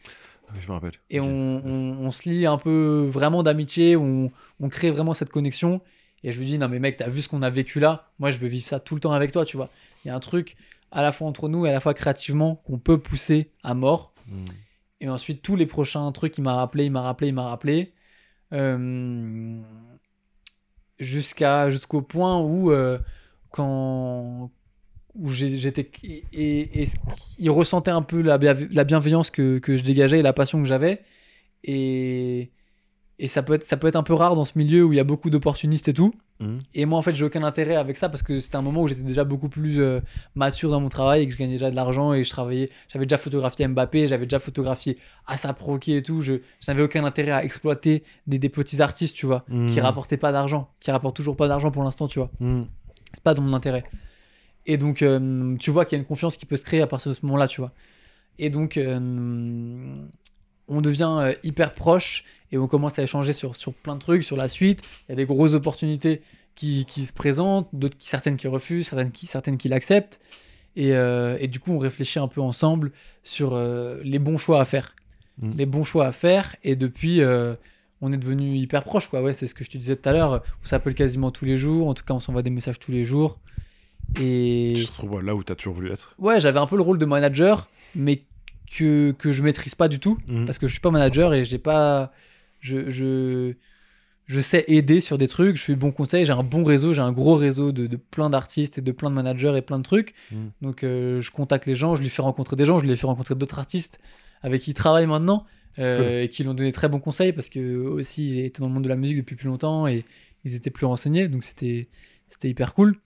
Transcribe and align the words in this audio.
Oui, 0.53 0.61
Je 0.61 0.69
me 0.69 0.73
rappelle. 0.73 0.93
Et 1.11 1.21
on, 1.21 1.27
on- 1.27 1.99
on 2.07 2.11
se 2.11 2.29
lie 2.29 2.47
un 2.47 2.57
peu 2.57 3.07
vraiment 3.11 3.43
d'amitié, 3.43 3.97
on, 3.97 4.31
on 4.61 4.69
crée 4.71 4.91
vraiment 4.91 5.13
cette 5.13 5.31
connexion. 5.31 5.83
Et 6.25 6.33
je 6.33 6.39
lui 6.39 6.47
dis, 6.47 6.57
non 6.59 6.69
mais 6.69 6.79
mec, 6.79 6.97
t'as 6.97 7.09
vu 7.09 7.21
ce 7.21 7.29
qu'on 7.29 7.43
a 7.43 7.51
vécu 7.51 7.81
là? 7.81 8.09
Moi, 8.19 8.31
je 8.31 8.39
veux 8.39 8.49
vivre 8.49 8.65
ça 8.67 8.81
tout 8.81 8.95
le 8.95 9.01
temps 9.03 9.13
avec 9.13 9.31
toi, 9.31 9.45
tu 9.45 9.57
vois. 9.59 9.69
Il 10.05 10.09
y 10.09 10.11
a 10.11 10.15
un 10.15 10.21
truc 10.21 10.57
à 10.91 11.03
la 11.03 11.13
fois 11.13 11.29
entre 11.29 11.49
nous 11.49 11.67
et 11.67 11.69
à 11.69 11.73
la 11.73 11.81
fois 11.81 11.93
créativement 11.93 12.57
qu'on 12.67 12.79
peut 12.79 12.99
pousser 12.99 13.51
à 13.63 13.75
mort. 13.75 14.13
Mhm. 14.27 14.45
Et 15.01 15.09
ensuite, 15.09 15.43
tous 15.43 15.57
les 15.57 15.67
prochains 15.67 16.11
trucs, 16.13 16.39
il 16.39 16.43
m'a 16.43 16.55
rappelé, 16.55 16.85
il 16.87 16.93
m'a 16.93 17.03
rappelé, 17.03 17.29
il 17.29 17.35
m'a 17.35 17.49
rappelé. 17.49 17.93
Euh, 18.53 19.61
jusqu'à 20.99 21.69
jusqu'au 21.71 22.01
point 22.03 22.41
où 22.41 22.71
euh, 22.71 22.99
quand 23.51 24.51
où 25.15 25.29
j'étais 25.31 25.91
et, 26.33 26.85
il 27.39 27.51
ressentait 27.51 27.91
un 27.91 28.03
peu 28.03 28.21
la, 28.21 28.39
la 28.39 28.85
bienveillance 28.85 29.31
que, 29.31 29.59
que 29.59 29.77
je 29.77 29.83
dégageais 29.83 30.21
et 30.21 30.23
la 30.23 30.33
passion 30.33 30.61
que 30.61 30.69
j'avais 30.69 31.03
et 31.65 32.51
et 33.19 33.29
ça 33.29 33.43
peut 33.43 33.55
être 33.55 33.65
ça 33.65 33.77
peut 33.77 33.87
être 33.87 33.97
un 33.97 34.03
peu 34.03 34.13
rare 34.15 34.35
dans 34.35 34.45
ce 34.45 34.59
milieu 34.59 34.85
où 34.85 34.93
il 34.93 34.97
y 34.97 35.01
a 35.01 35.05
beaucoup 35.05 35.31
d'opportunistes 35.31 35.89
et 35.89 35.95
tout 35.95 36.13
Mhm. 36.39 36.59
et 36.75 36.85
moi 36.85 36.99
en 36.99 37.03
fait 37.03 37.15
j'ai 37.17 37.25
aucun 37.25 37.43
intérêt 37.45 37.77
avec 37.77 37.97
ça 37.97 38.11
parce 38.11 38.23
que 38.23 38.41
c'était 38.41 38.57
un 38.57 38.63
moment 38.63 38.83
où 38.83 38.89
j'étais 38.89 39.01
déjà 39.01 39.25
beaucoup 39.25 39.49
plus 39.49 39.81
euh, 39.81 40.01
mature 40.35 40.69
dans 40.71 40.81
mon 40.81 40.91
travail 40.91 41.23
et 41.23 41.27
que 41.27 41.33
je 41.33 41.39
gagnais 41.39 41.53
déjà 41.55 41.71
de 41.71 41.77
l'argent 41.77 42.13
et 42.13 42.25
je 42.25 42.29
travaillais 42.31 42.69
j'avais 42.93 43.07
déjà 43.07 43.17
photographié 43.17 43.67
Mbappé 43.67 44.07
j'avais 44.07 44.27
déjà 44.27 44.39
photographié 44.39 44.99
Asa 45.27 45.57
Rocky 45.59 45.95
et 45.95 46.03
tout 46.03 46.21
je, 46.21 46.35
je 46.35 46.71
n'avais 46.71 46.83
aucun 46.83 47.05
intérêt 47.07 47.31
à 47.31 47.43
exploiter 47.43 48.03
des, 48.27 48.39
des 48.39 48.51
petits 48.51 48.83
artistes 48.83 49.17
tu 49.17 49.25
vois 49.25 49.47
qui 49.49 49.55
Mhm. 49.55 49.79
rapportaient 49.79 50.19
pas 50.19 50.31
d'argent 50.31 50.69
qui 50.79 50.91
rapportent 50.91 51.17
toujours 51.17 51.37
pas 51.37 51.49
d'argent 51.49 51.71
pour 51.71 51.83
l'instant 51.85 52.09
tu 52.09 52.19
vois 52.19 52.31
Mhm. 52.41 52.67
c'est 53.15 53.23
pas 53.23 53.33
dans 53.33 53.41
mon 53.41 53.55
intérêt 53.55 53.85
et 54.67 54.77
donc 54.77 55.01
euh, 55.01 55.57
tu 55.57 55.71
vois 55.71 55.87
qu'il 55.87 55.97
y 55.97 55.99
a 55.99 56.03
une 56.03 56.07
confiance 56.07 56.37
qui 56.37 56.45
peut 56.45 56.57
se 56.59 56.65
créer 56.65 56.83
à 56.83 56.87
partir 56.87 57.09
de 57.11 57.17
ce 57.17 57.25
moment 57.25 57.39
là 57.39 57.49
tu 57.49 57.63
vois 57.63 57.73
et 58.39 58.51
donc 58.51 58.77
euh, 58.77 58.99
on 60.69 60.81
devient 60.81 61.17
euh, 61.21 61.35
hyper 61.43 61.75
proche 61.75 62.25
et 62.53 62.59
on 62.59 62.67
commence 62.69 62.99
à 62.99 63.03
échanger 63.03 63.33
sur, 63.33 63.57
sur 63.57 63.73
plein 63.75 63.95
de 63.95 64.01
trucs 64.01 64.23
sur 64.25 64.37
la 64.37 64.49
suite. 64.49 64.83
Il 65.09 65.11
y 65.11 65.15
a 65.15 65.17
des 65.17 65.27
grosses 65.27 65.55
opportunités 65.55 66.23
qui, 66.55 66.85
qui 66.87 67.07
se 67.07 67.13
présentent 67.13 67.69
d'autres 67.73 67.99
qui 67.99 68.09
certaines 68.09 68.37
qui 68.37 68.47
refusent 68.49 68.89
certaines 68.89 69.13
qui 69.13 69.27
certaines 69.27 69.59
qui 69.59 69.69
l'acceptent. 69.69 70.21
Et, 70.77 70.95
euh, 70.95 71.37
et 71.41 71.49
du 71.49 71.59
coup 71.61 71.73
on 71.73 71.79
réfléchit 71.79 72.19
un 72.19 72.29
peu 72.29 72.41
ensemble 72.41 72.93
sur 73.23 73.55
euh, 73.55 73.99
les 74.05 74.19
bons 74.19 74.37
choix 74.39 74.61
à 74.61 74.65
faire. 74.65 74.95
Mhm. 75.39 75.55
les 75.59 75.67
bons 75.67 75.85
choix 75.85 76.07
à 76.07 76.13
faire 76.13 76.57
et 76.65 76.77
depuis 76.77 77.21
euh, 77.21 77.55
on 78.01 78.11
est 78.13 78.17
devenu 78.17 78.57
hyper 78.57 78.85
proche 78.85 79.09
quoi. 79.09 79.21
Ouais 79.23 79.35
c'est 79.35 79.47
ce 79.47 79.55
que 79.55 79.65
je 79.65 79.71
te 79.71 79.77
disais 79.79 79.97
tout 79.97 80.09
à 80.09 80.13
l'heure. 80.13 80.43
On 80.63 80.67
s'appelle 80.67 80.95
quasiment 80.95 81.31
tous 81.31 81.45
les 81.45 81.57
jours. 81.59 81.89
En 81.89 81.95
tout 81.95 82.05
cas 82.05 82.15
on 82.15 82.21
s'envoie 82.21 82.43
des 82.43 82.51
messages 82.51 82.79
tous 82.79 82.91
les 82.93 83.05
jours. 83.05 83.39
Et 84.21 84.75
Tu 84.77 84.85
te 84.87 84.93
retrouves 84.93 85.21
là 85.23 85.35
où 85.35 85.43
tu 85.45 85.53
as 85.53 85.57
toujours 85.57 85.75
voulu 85.75 85.91
être. 85.93 86.15
ouais 86.19 86.41
j'avais 86.41 86.59
un 86.59 86.67
peu 86.67 86.77
le 86.77 86.83
rôle 86.83 86.99
de 86.99 87.05
manager 87.07 87.69
mais 87.95 88.23
que, 88.71 89.13
que 89.13 89.33
je 89.33 89.43
maîtrise 89.43 89.75
pas 89.75 89.89
du 89.89 89.99
tout 90.01 90.19
Mhm. 90.29 90.47
parce 90.47 90.59
que 90.59 90.67
je 90.67 90.73
suis 90.73 90.81
pas 90.81 90.91
manager 90.91 91.35
et 91.35 91.45
j'ai 91.45 91.59
pas 91.59 92.13
je, 92.61 92.91
je 92.91 93.55
je 94.27 94.41
sais 94.41 94.65
aider 94.67 95.01
sur 95.01 95.19
des 95.19 95.29
trucs 95.29 95.57
je 95.57 95.63
suis 95.63 95.77
bon 95.77 95.93
conseil 95.93 96.25
j'ai 96.25 96.33
un 96.33 96.43
bon 96.43 96.65
réseau 96.65 96.93
j'ai 96.95 97.01
un 97.01 97.13
gros 97.13 97.37
réseau 97.37 97.71
de, 97.71 97.87
de 97.87 97.97
plein 97.97 98.29
d'artistes 98.29 98.79
et 98.79 98.81
de 98.81 98.91
plein 98.93 99.09
de 99.11 99.15
managers 99.15 99.53
et 99.57 99.63
plein 99.63 99.79
de 99.79 99.85
trucs 99.85 100.15
Mhm. 100.33 100.51
donc 100.63 100.83
euh, 100.83 101.21
je 101.21 101.31
contacte 101.31 101.67
les 101.67 101.75
gens 101.77 101.95
je 101.97 102.03
lui 102.03 102.09
fais 102.11 102.23
rencontrer 102.23 102.57
des 102.57 102.65
gens 102.65 102.79
je 102.79 102.87
lui 102.87 102.97
fais 102.97 103.07
rencontrer 103.07 103.35
d'autres 103.37 103.59
artistes 103.59 104.01
avec 104.43 104.63
qui 104.63 104.73
ils 104.73 104.75
travaillent 104.75 105.07
maintenant 105.07 105.47
euh, 105.79 106.23
et 106.23 106.29
qui 106.29 106.43
lui 106.43 106.49
ont 106.51 106.55
donné 106.55 106.73
très 106.73 106.89
bons 106.89 106.99
conseils 107.01 107.33
parce 107.33 107.49
que 107.49 107.77
aussi 107.77 108.31
ils 108.31 108.45
étaient 108.47 108.61
dans 108.61 108.67
le 108.69 108.73
monde 108.75 108.85
de 108.85 108.89
la 108.89 108.97
musique 108.97 109.19
depuis 109.19 109.37
plus 109.37 109.47
longtemps 109.49 109.87
et 109.87 110.05
ils 110.45 110.55
étaient 110.55 110.71
plus 110.71 110.87
renseignés 110.87 111.29
donc 111.29 111.45
c'était 111.45 111.89
c'était 112.29 112.49
hyper 112.49 112.75
cool 112.75 112.97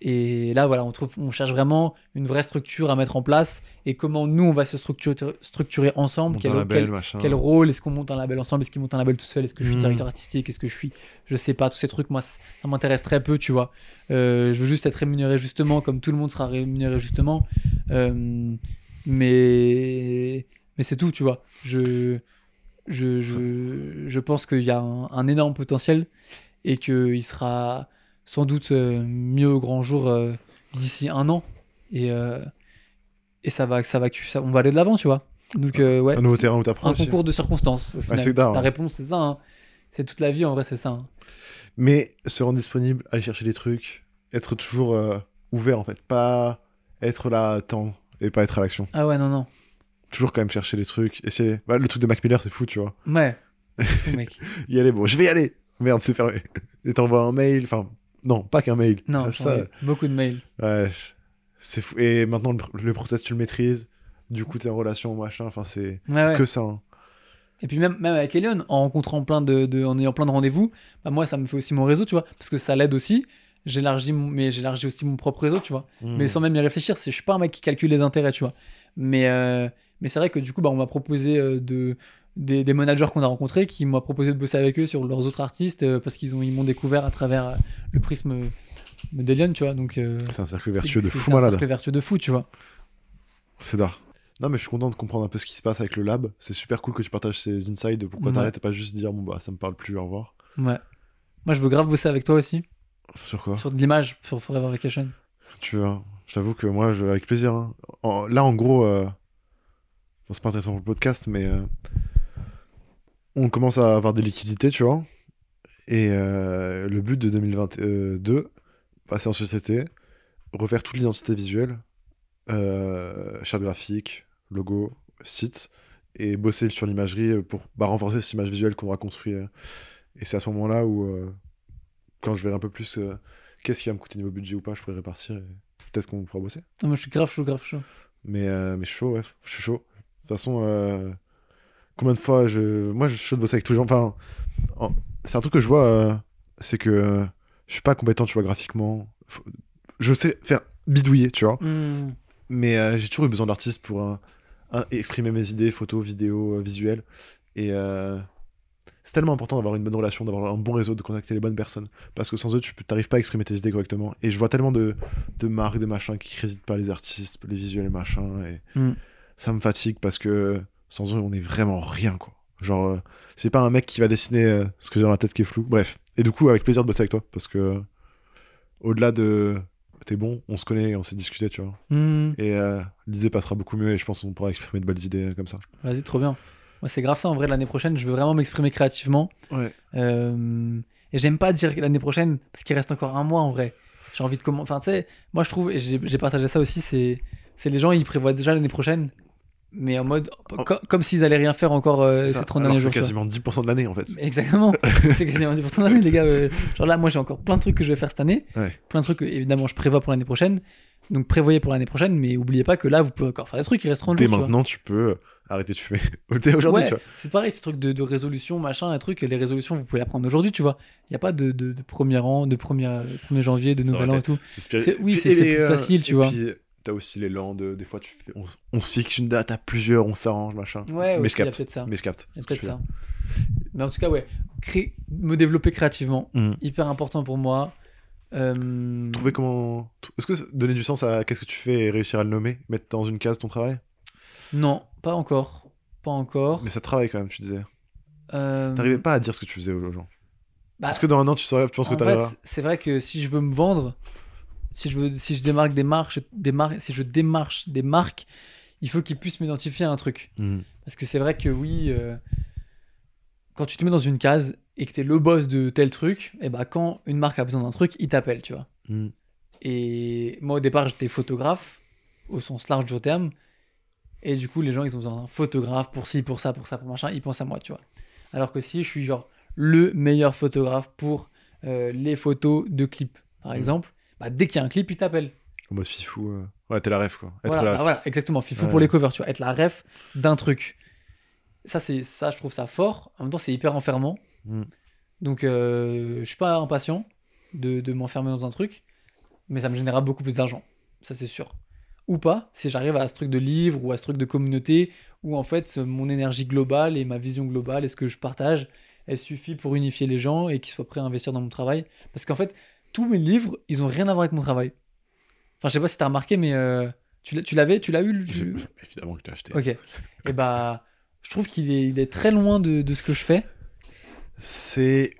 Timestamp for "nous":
4.28-4.44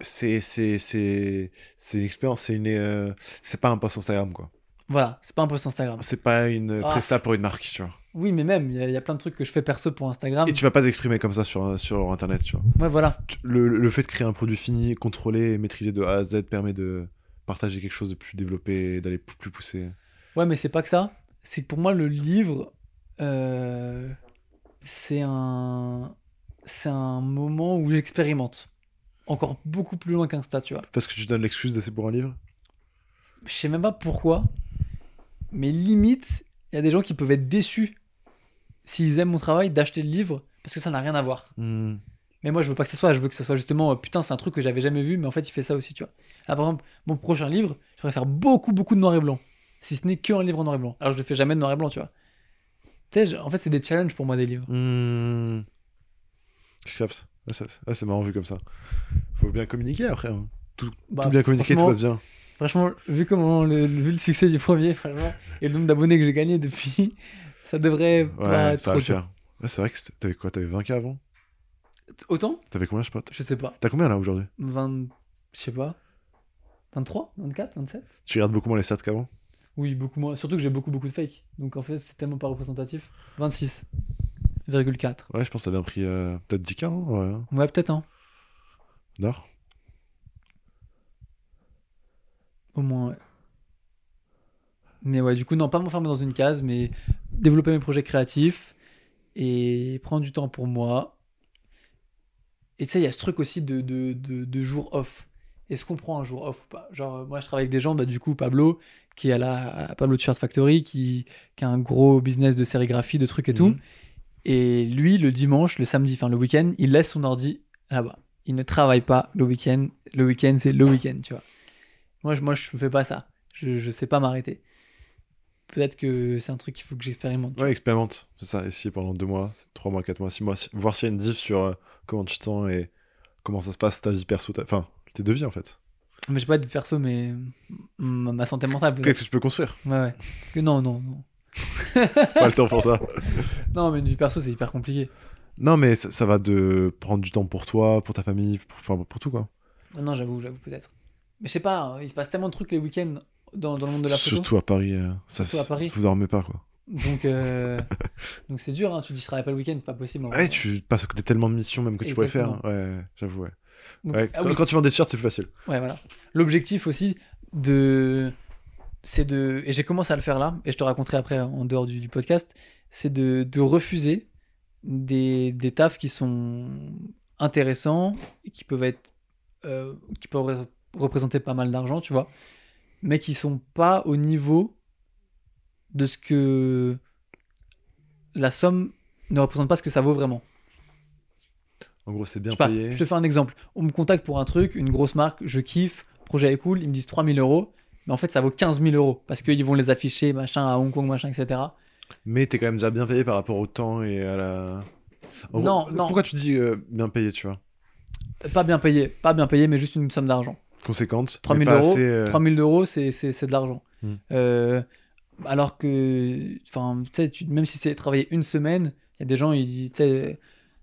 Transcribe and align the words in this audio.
C'est. 0.00 0.40
C'est. 0.40 0.78
C'est. 0.78 1.50
C'est 1.76 1.98
une 1.98 2.04
expérience. 2.04 2.42
C'est 2.42 2.54
une. 2.54 2.66
euh, 2.68 3.12
C'est 3.40 3.60
pas 3.60 3.68
un 3.70 3.78
post 3.78 3.98
Instagram, 3.98 4.32
quoi. 4.32 4.50
Voilà, 4.88 5.18
c'est 5.22 5.34
pas 5.34 5.42
un 5.42 5.46
post 5.46 5.66
Instagram. 5.66 5.98
C'est 6.02 6.22
pas 6.22 6.48
une 6.48 6.82
Ah. 6.84 6.90
presta 6.90 7.18
pour 7.18 7.32
une 7.34 7.40
marque, 7.40 7.62
tu 7.62 7.82
vois. 7.82 7.94
Oui, 8.14 8.30
mais 8.32 8.44
même, 8.44 8.70
il 8.70 8.76
y, 8.76 8.82
a- 8.82 8.88
il 8.88 8.92
y 8.92 8.96
a 8.96 9.00
plein 9.00 9.14
de 9.14 9.18
trucs 9.18 9.36
que 9.36 9.44
je 9.44 9.50
fais 9.50 9.62
perso 9.62 9.90
pour 9.92 10.10
Instagram. 10.10 10.46
Et 10.48 10.52
tu 10.52 10.62
vas 10.64 10.70
pas 10.70 10.82
t'exprimer 10.82 11.18
comme 11.18 11.32
ça 11.32 11.44
sur, 11.44 11.78
sur 11.80 12.12
internet, 12.12 12.42
tu 12.42 12.56
vois. 12.56 12.64
Ouais, 12.80 12.88
voilà. 12.88 13.18
Le, 13.42 13.68
le 13.68 13.90
fait 13.90 14.02
de 14.02 14.06
créer 14.08 14.26
un 14.26 14.32
produit 14.34 14.56
fini, 14.56 14.94
contrôlé 14.94 15.52
et 15.52 15.58
maîtrisé 15.58 15.92
de 15.92 16.02
A 16.02 16.16
à 16.16 16.22
Z 16.22 16.42
permet 16.42 16.72
de 16.74 17.08
partager 17.46 17.80
quelque 17.80 17.92
chose 17.92 18.10
de 18.10 18.14
plus 18.14 18.36
développé, 18.36 19.00
d'aller 19.00 19.18
plus 19.18 19.50
poussé. 19.50 19.90
Ouais, 20.36 20.44
mais 20.46 20.56
c'est 20.56 20.68
pas 20.68 20.82
que 20.82 20.88
ça. 20.90 21.12
C'est 21.42 21.62
que 21.62 21.66
pour 21.66 21.78
moi, 21.78 21.94
le 21.94 22.06
livre, 22.06 22.72
euh, 23.20 24.08
c'est 24.82 25.22
un, 25.22 26.14
c'est 26.64 26.88
un 26.90 27.20
moment 27.22 27.78
où 27.78 27.90
j'expérimente. 27.90 28.68
Encore 29.26 29.58
beaucoup 29.64 29.96
plus 29.96 30.12
loin 30.12 30.26
qu'Insta, 30.28 30.60
tu 30.60 30.74
vois. 30.74 30.82
Parce 30.92 31.06
que 31.06 31.14
tu 31.14 31.24
donnes 31.26 31.42
l'excuse 31.42 31.72
de 31.72 31.80
c'est 31.80 31.90
pour 31.92 32.08
un 32.08 32.10
livre? 32.10 32.34
Je 33.46 33.52
sais 33.52 33.68
même 33.68 33.82
pas 33.82 33.92
pourquoi, 33.92 34.44
mais 35.50 35.72
limite, 35.72 36.44
il 36.72 36.76
y 36.76 36.78
a 36.78 36.82
des 36.82 36.90
gens 36.90 37.02
qui 37.02 37.14
peuvent 37.14 37.30
être 37.30 37.48
déçus 37.48 37.96
s'ils 38.84 39.18
aiment 39.18 39.30
mon 39.30 39.38
travail 39.38 39.70
d'acheter 39.70 40.02
le 40.02 40.08
livre 40.08 40.42
parce 40.62 40.74
que 40.74 40.80
ça 40.80 40.90
n'a 40.90 41.00
rien 41.00 41.14
à 41.14 41.22
voir. 41.22 41.48
Hmm. 41.56 41.96
Mais 42.44 42.50
moi, 42.50 42.62
je 42.62 42.68
veux 42.68 42.74
pas 42.74 42.84
que 42.84 42.90
ça 42.90 42.96
soit. 42.96 43.14
Je 43.14 43.20
veux 43.20 43.28
que 43.28 43.34
ça 43.34 43.44
soit 43.44 43.56
justement, 43.56 43.92
euh, 43.92 43.94
putain, 43.94 44.22
c'est 44.22 44.32
un 44.32 44.36
truc 44.36 44.54
que 44.54 44.62
j'avais 44.62 44.80
jamais 44.80 45.02
vu, 45.02 45.16
mais 45.16 45.26
en 45.26 45.30
fait, 45.30 45.48
il 45.48 45.52
fait 45.52 45.62
ça 45.62 45.74
aussi, 45.76 45.94
tu 45.94 46.02
vois. 46.02 46.12
Ah, 46.48 46.56
par 46.56 46.64
exemple, 46.66 46.84
mon 47.06 47.16
prochain 47.16 47.48
livre, 47.48 47.76
je 47.98 48.06
vais 48.06 48.12
faire 48.12 48.26
beaucoup, 48.26 48.72
beaucoup 48.72 48.94
de 48.96 49.00
noir 49.00 49.14
et 49.14 49.20
blanc. 49.20 49.38
Si 49.80 49.96
ce 49.96 50.06
n'est 50.06 50.16
que 50.16 50.32
un 50.32 50.42
livre 50.42 50.58
en 50.60 50.64
noir 50.64 50.76
et 50.76 50.78
blanc. 50.78 50.96
Alors, 51.00 51.12
je 51.12 51.18
le 51.18 51.24
fais 51.24 51.34
jamais 51.36 51.54
de 51.54 51.60
noir 51.60 51.70
et 51.72 51.76
blanc, 51.76 51.88
tu 51.88 51.98
vois. 52.00 52.10
Tu 53.10 53.26
sais, 53.26 53.38
en 53.38 53.50
fait, 53.50 53.58
c'est 53.58 53.70
des 53.70 53.82
challenges 53.82 54.14
pour 54.14 54.26
moi, 54.26 54.36
des 54.36 54.46
livres. 54.46 54.64
Hmm. 54.68 55.62
Je 56.86 56.98
capte. 56.98 57.26
Ouais, 57.46 57.52
ça- 57.52 57.66
ouais, 57.86 57.94
c'est 57.94 58.06
marrant 58.06 58.22
vu 58.22 58.32
comme 58.32 58.44
ça. 58.44 58.58
Faut 59.36 59.50
bien 59.50 59.66
communiquer 59.66 60.06
après. 60.06 60.28
hein. 60.28 60.46
Bah, 61.10 61.24
Tout 61.24 61.30
bien 61.30 61.42
communiqué, 61.42 61.76
tout 61.76 61.86
passe 61.86 61.98
bien. 61.98 62.20
Franchement, 62.56 62.90
vu, 63.08 63.26
comment 63.26 63.64
le, 63.64 63.86
vu 63.86 64.10
le 64.12 64.16
succès 64.16 64.48
du 64.48 64.58
premier, 64.58 64.94
franchement, 64.94 65.32
et 65.60 65.68
le 65.68 65.74
nombre 65.74 65.86
d'abonnés 65.86 66.18
que 66.18 66.24
j'ai 66.24 66.32
gagné 66.32 66.58
depuis, 66.58 67.12
ça 67.72 67.78
devrait 67.78 68.28
pas 68.38 68.74
être. 68.74 68.82
Trop 68.82 69.00
cher. 69.00 69.26
C'est 69.64 69.80
vrai 69.80 69.88
que 69.88 69.96
t'avais 70.20 70.34
quoi 70.34 70.50
T'avais 70.50 70.66
20K 70.66 70.92
avant? 70.92 71.18
Autant? 72.28 72.60
T'avais 72.68 72.86
combien, 72.86 73.00
je 73.02 73.06
sais 73.06 73.18
pas 73.18 73.22
Je 73.30 73.42
sais 73.42 73.56
pas. 73.56 73.72
T'as 73.80 73.88
combien 73.88 74.10
là 74.10 74.18
aujourd'hui? 74.18 74.44
20. 74.58 75.06
Je 75.54 75.58
sais 75.58 75.72
pas. 75.72 75.94
23 76.92 77.32
24 77.38 77.72
27 77.74 78.04
Tu 78.26 78.36
regardes 78.38 78.52
beaucoup 78.52 78.68
moins 78.68 78.76
les 78.76 78.82
stats 78.82 78.98
qu'avant? 78.98 79.26
Oui, 79.78 79.94
beaucoup 79.94 80.20
moins. 80.20 80.36
Surtout 80.36 80.56
que 80.56 80.62
j'ai 80.62 80.68
beaucoup, 80.68 80.90
beaucoup 80.90 81.08
de 81.08 81.12
fake. 81.14 81.46
Donc 81.58 81.78
en 81.78 81.82
fait, 81.82 81.98
c'est 81.98 82.14
tellement 82.14 82.36
pas 82.36 82.48
représentatif. 82.48 83.10
26,4. 83.38 85.20
Ouais, 85.32 85.42
je 85.42 85.50
pense 85.50 85.62
que 85.62 85.64
t'as 85.64 85.70
bien 85.70 85.82
pris 85.82 86.04
euh, 86.04 86.36
peut-être 86.48 86.68
10K. 86.68 86.84
Hein, 86.84 86.90
ouais, 86.90 87.34
hein. 87.34 87.46
ouais 87.52 87.66
peut-être 87.68 87.88
un. 87.88 87.94
Hein. 87.94 88.04
D'or 89.18 89.48
Au 92.74 92.82
moins, 92.82 93.08
ouais. 93.08 93.16
Mais 95.04 95.20
ouais, 95.20 95.34
du 95.34 95.44
coup, 95.44 95.56
non, 95.56 95.68
pas 95.68 95.78
m'enfermer 95.78 96.08
dans 96.08 96.16
une 96.16 96.32
case, 96.32 96.62
mais 96.62 96.90
développer 97.32 97.70
mes 97.70 97.78
projets 97.78 98.02
créatifs 98.02 98.74
et 99.34 100.00
prendre 100.02 100.22
du 100.22 100.32
temps 100.32 100.48
pour 100.48 100.66
moi. 100.66 101.18
Et 102.78 102.86
tu 102.86 102.92
sais, 102.92 103.00
il 103.00 103.04
y 103.04 103.06
a 103.06 103.12
ce 103.12 103.18
truc 103.18 103.40
aussi 103.40 103.62
de, 103.62 103.80
de, 103.80 104.12
de, 104.12 104.44
de 104.44 104.62
jour 104.62 104.88
off. 104.92 105.28
Est-ce 105.70 105.84
qu'on 105.84 105.96
prend 105.96 106.20
un 106.20 106.24
jour 106.24 106.42
off 106.42 106.64
ou 106.64 106.68
pas? 106.68 106.88
Genre, 106.92 107.26
moi, 107.26 107.40
je 107.40 107.46
travaille 107.46 107.62
avec 107.62 107.70
des 107.70 107.80
gens, 107.80 107.94
bah, 107.94 108.04
du 108.04 108.20
coup, 108.20 108.34
Pablo, 108.34 108.78
qui 109.16 109.30
est 109.30 109.32
à 109.32 109.38
la 109.38 109.68
à 109.90 109.94
Pablo 109.94 110.16
T-shirt 110.16 110.38
Factory, 110.38 110.82
qui, 110.82 111.24
qui 111.56 111.64
a 111.64 111.68
un 111.68 111.78
gros 111.78 112.20
business 112.20 112.56
de 112.56 112.64
sérigraphie, 112.64 113.18
de 113.18 113.26
trucs 113.26 113.48
et 113.48 113.54
tout. 113.54 113.68
Mhm. 113.68 113.78
Et 114.44 114.84
lui, 114.84 115.18
le 115.18 115.30
dimanche, 115.30 115.78
le 115.78 115.84
samedi, 115.84 116.14
enfin 116.14 116.28
le 116.28 116.36
week-end, 116.36 116.72
il 116.78 116.90
laisse 116.92 117.12
son 117.12 117.24
ordi 117.24 117.60
là-bas. 117.90 118.18
Il 118.46 118.54
ne 118.54 118.62
travaille 118.64 119.00
pas 119.00 119.30
le 119.34 119.44
week-end. 119.44 119.88
Le 120.14 120.26
week-end, 120.26 120.56
c'est 120.58 120.72
le 120.72 120.84
week-end, 120.84 121.16
tu 121.22 121.32
vois. 121.32 121.42
Moi, 122.24 122.34
je, 122.34 122.40
moi, 122.40 122.54
je 122.54 122.76
fais 122.76 122.90
pas 122.90 123.04
ça. 123.04 123.28
Je, 123.54 123.78
je 123.78 123.90
sais 123.90 124.06
pas 124.06 124.18
m'arrêter. 124.20 124.60
Peut-être 125.72 125.96
que 125.96 126.38
c'est 126.38 126.52
un 126.52 126.56
truc 126.56 126.74
qu'il 126.76 126.84
faut 126.84 126.94
que 126.94 127.02
j'expérimente. 127.02 127.58
Ouais, 127.60 127.70
expérimente. 127.70 128.28
C'est 128.36 128.46
ça. 128.46 128.64
Essayer 128.64 128.90
pendant 128.92 129.14
deux 129.14 129.26
mois, 129.26 129.50
trois 129.74 129.90
mois, 129.90 130.02
quatre 130.04 130.20
mois, 130.20 130.30
six 130.30 130.44
mois. 130.44 130.54
si- 130.54 130.68
Voir 130.72 130.94
s'il 130.94 131.08
y 131.08 131.10
a 131.10 131.12
une 131.12 131.18
diff 131.18 131.36
sur 131.36 131.58
euh, 131.60 131.72
comment 132.06 132.24
tu 132.24 132.38
te 132.38 132.44
sens 132.44 132.70
et 132.70 132.90
comment 133.42 133.60
ça 133.60 133.72
se 133.72 133.78
passe 133.78 134.00
ta 134.00 134.10
vie 134.10 134.24
perso. 134.24 134.52
ta- 134.52 134.62
Enfin, 134.62 134.86
tes 135.14 135.22
deux 135.24 135.32
vies 135.32 135.44
en 135.46 135.50
fait. 135.50 135.78
Mais 136.28 136.38
j'ai 136.38 136.46
pas 136.46 136.58
de 136.58 136.66
perso, 136.68 136.98
mais 137.00 137.32
ma, 137.98 138.46
santé 138.46 138.68
mentale. 138.68 138.94
Qu'est-ce 139.00 139.20
que 139.20 139.24
tu 139.24 139.30
peux 139.30 139.40
construire? 139.40 139.76
Ouais, 139.84 139.98
ouais. 139.98 140.14
Que 140.54 140.60
non, 140.60 140.80
non, 140.82 141.00
non. 141.00 141.24
Pas 142.34 142.46
le 142.46 142.52
temps 142.52 142.68
pour 142.68 142.82
ça. 142.82 143.00
Non, 143.74 143.90
mais 143.90 143.98
une 144.00 144.06
vie 144.08 144.16
perso, 144.16 144.40
c'est 144.40 144.50
hyper 144.50 144.70
compliqué. 144.70 145.08
Non, 145.58 145.76
mais 145.78 145.94
ça, 145.94 146.10
ça 146.10 146.26
va 146.26 146.38
de 146.38 146.94
prendre 147.00 147.22
du 147.22 147.30
temps 147.30 147.46
pour 147.46 147.64
toi, 147.66 148.02
pour 148.04 148.14
ta 148.14 148.22
famille, 148.22 148.58
pour, 148.58 148.78
enfin, 148.80 149.04
pour 149.04 149.18
tout 149.20 149.30
quoi. 149.30 149.48
Non, 149.96 150.02
non, 150.02 150.14
j'avoue, 150.14 150.40
j'avoue, 150.42 150.58
peut-être. 150.58 150.90
Mais 151.40 151.48
je 151.48 151.52
sais 151.52 151.60
pas, 151.60 151.80
hein, 151.80 152.02
il 152.02 152.08
se 152.08 152.14
passe 152.14 152.28
tellement 152.30 152.48
de 152.48 152.52
trucs 152.52 152.70
les 152.70 152.78
week-ends 152.78 153.14
dans, 153.54 153.78
dans 153.78 153.86
le 153.86 153.92
monde 153.92 154.02
de 154.02 154.08
la 154.08 154.16
photo. 154.16 154.36
Surtout 154.36 154.56
à 154.56 154.62
Paris. 154.62 154.92
euh, 154.94 155.10
ça, 155.26 155.44
Surtout 155.44 155.62
à 155.64 155.66
Paris. 155.66 155.88
Vous 155.94 156.02
dormez 156.02 156.26
pas 156.26 156.42
quoi. 156.42 156.64
Donc, 156.88 157.24
euh, 157.24 157.80
donc 158.48 158.60
c'est 158.60 158.72
dur, 158.72 158.94
hein. 158.94 159.00
tu 159.02 159.12
dis 159.12 159.20
je 159.20 159.26
travaille 159.26 159.44
pas 159.44 159.50
le 159.52 159.56
week-end, 159.56 159.74
c'est 159.76 159.84
pas 159.84 159.94
possible. 159.94 160.26
vrai. 160.26 160.36
Ouais, 160.36 160.48
tu 160.48 160.80
passes 160.86 161.04
à 161.04 161.06
côté 161.06 161.22
tellement 161.22 161.48
de 161.48 161.54
missions 161.54 161.82
même 161.82 161.96
que 161.96 162.04
tu 162.04 162.14
pourrais 162.14 162.26
faire. 162.28 162.48
Exactement. 162.48 162.72
Ouais, 162.72 163.04
j'avoue, 163.16 163.42
ouais. 163.42 163.50
Donc, 164.04 164.16
Ouais, 164.16 164.30
ah 164.34 164.38
quand, 164.42 164.48
oui. 164.48 164.54
quand 164.54 164.64
tu 164.64 164.74
vends 164.74 164.80
des 164.80 164.90
t-shirts, 164.90 165.10
c'est 165.10 165.16
plus 165.16 165.22
facile. 165.22 165.46
Ouais, 165.68 165.78
voilà. 165.78 165.98
L'objectif 166.34 166.86
aussi 166.86 167.16
de. 167.52 168.32
C'est 169.02 169.24
de. 169.24 169.62
Et 169.66 169.72
j'ai 169.72 169.84
commencé 169.84 170.12
à 170.12 170.16
le 170.16 170.22
faire 170.22 170.38
là, 170.38 170.58
et 170.64 170.72
je 170.72 170.76
te 170.76 170.84
raconterai 170.84 171.16
après 171.16 171.40
en 171.40 171.64
dehors 171.64 171.86
du, 171.86 171.98
du 172.00 172.08
podcast. 172.08 172.52
C'est 172.90 173.12
de, 173.12 173.42
de 173.44 173.60
refuser 173.60 174.28
des, 174.84 175.52
des 175.52 175.70
tafs 175.72 175.98
qui 175.98 176.08
sont 176.08 176.68
intéressants, 177.38 178.14
et 178.44 178.50
qui 178.50 178.64
peuvent 178.64 178.82
être. 178.84 179.12
euh, 179.64 179.94
qui 180.20 180.28
peuvent 180.28 180.42
re- 180.46 180.66
représenter 180.96 181.40
pas 181.40 181.54
mal 181.54 181.70
d'argent, 181.70 182.00
tu 182.00 182.12
vois, 182.12 182.28
mais 183.02 183.18
qui 183.18 183.34
sont 183.34 183.60
pas 183.74 184.02
au 184.06 184.16
niveau 184.16 184.76
de 185.94 186.06
ce 186.06 186.18
que. 186.18 186.96
La 188.34 188.50
somme 188.50 188.92
ne 189.30 189.40
représente 189.40 189.68
pas 189.68 189.76
ce 189.76 189.82
que 189.82 189.90
ça 189.90 190.00
vaut 190.00 190.14
vraiment. 190.14 190.42
En 192.06 192.12
gros, 192.12 192.24
c'est 192.24 192.40
Je 192.44 192.44
bien 192.44 192.56
pas, 192.56 192.68
payé. 192.68 192.90
je 192.90 192.96
te 192.98 193.04
fais 193.04 193.14
un 193.14 193.22
exemple. 193.22 193.54
On 193.74 193.82
me 193.82 193.90
contacte 193.90 194.24
pour 194.24 194.38
un 194.40 194.44
truc, 194.44 194.74
une 194.74 194.90
grosse 194.90 195.14
marque, 195.14 195.38
je 195.44 195.60
kiffe, 195.60 196.06
projet 196.24 196.52
est 196.52 196.56
cool, 196.56 196.80
ils 196.82 196.88
me 196.88 196.92
disent 196.94 197.06
3000 197.06 197.38
euros, 197.38 197.72
mais 198.06 198.12
en 198.12 198.16
fait 198.16 198.30
ça 198.32 198.40
vaut 198.40 198.50
15 198.50 198.80
000 198.82 198.94
euros 198.96 199.22
parce 199.26 199.42
qu'ils 199.42 199.64
vont 199.64 199.74
les 199.74 199.90
afficher, 199.90 200.32
machin, 200.32 200.66
à 200.66 200.76
Hong 200.78 200.90
Kong, 200.92 201.06
machin, 201.06 201.28
etc. 201.30 201.60
Mais 202.24 202.46
t'es 202.46 202.58
quand 202.58 202.66
même 202.66 202.76
déjà 202.76 202.90
bien 202.90 203.06
payé 203.06 203.22
par 203.24 203.34
rapport 203.36 203.56
au 203.56 203.66
temps 203.66 204.02
et 204.02 204.20
à 204.22 204.36
la. 204.36 204.84
En 205.52 205.60
Non, 205.60 205.82
gros, 205.82 205.90
non. 205.92 205.96
Pourquoi 206.06 206.22
tu 206.22 206.36
dis 206.36 206.56
euh, 206.56 206.76
bien 206.88 207.08
payé, 207.08 207.30
tu 207.32 207.46
vois? 207.46 207.60
Pas 208.52 208.64
bien 208.64 208.78
payé, 208.78 209.08
pas 209.08 209.32
bien 209.34 209.46
payé, 209.46 209.68
mais 209.68 209.78
juste 209.78 209.94
une 209.94 210.10
somme 210.10 210.26
d'argent. 210.26 210.56
Conséquente. 210.84 211.40
3000 211.42 211.58
mais 211.68 211.72
pas 211.74 211.80
euros, 211.82 211.94
euh, 211.98 212.26
3000 212.26 212.58
euros, 212.60 212.84
c'est, 212.84 213.12
c'est, 213.12 213.32
c'est 213.32 213.46
de 213.46 213.52
l'argent. 213.52 213.82
Hmm. 214.02 214.14
Euh, 214.32 214.82
alors 215.44 215.78
que, 215.78 216.58
enfin, 216.68 217.02
tu 217.32 217.46
même 217.46 217.64
si 217.64 217.78
c'est 217.78 217.94
travailler 217.94 218.28
une 218.32 218.42
semaine, 218.42 218.92
il 219.18 219.22
y 219.22 219.24
a 219.24 219.26
des 219.26 219.36
gens, 219.36 219.52
ils, 219.52 219.90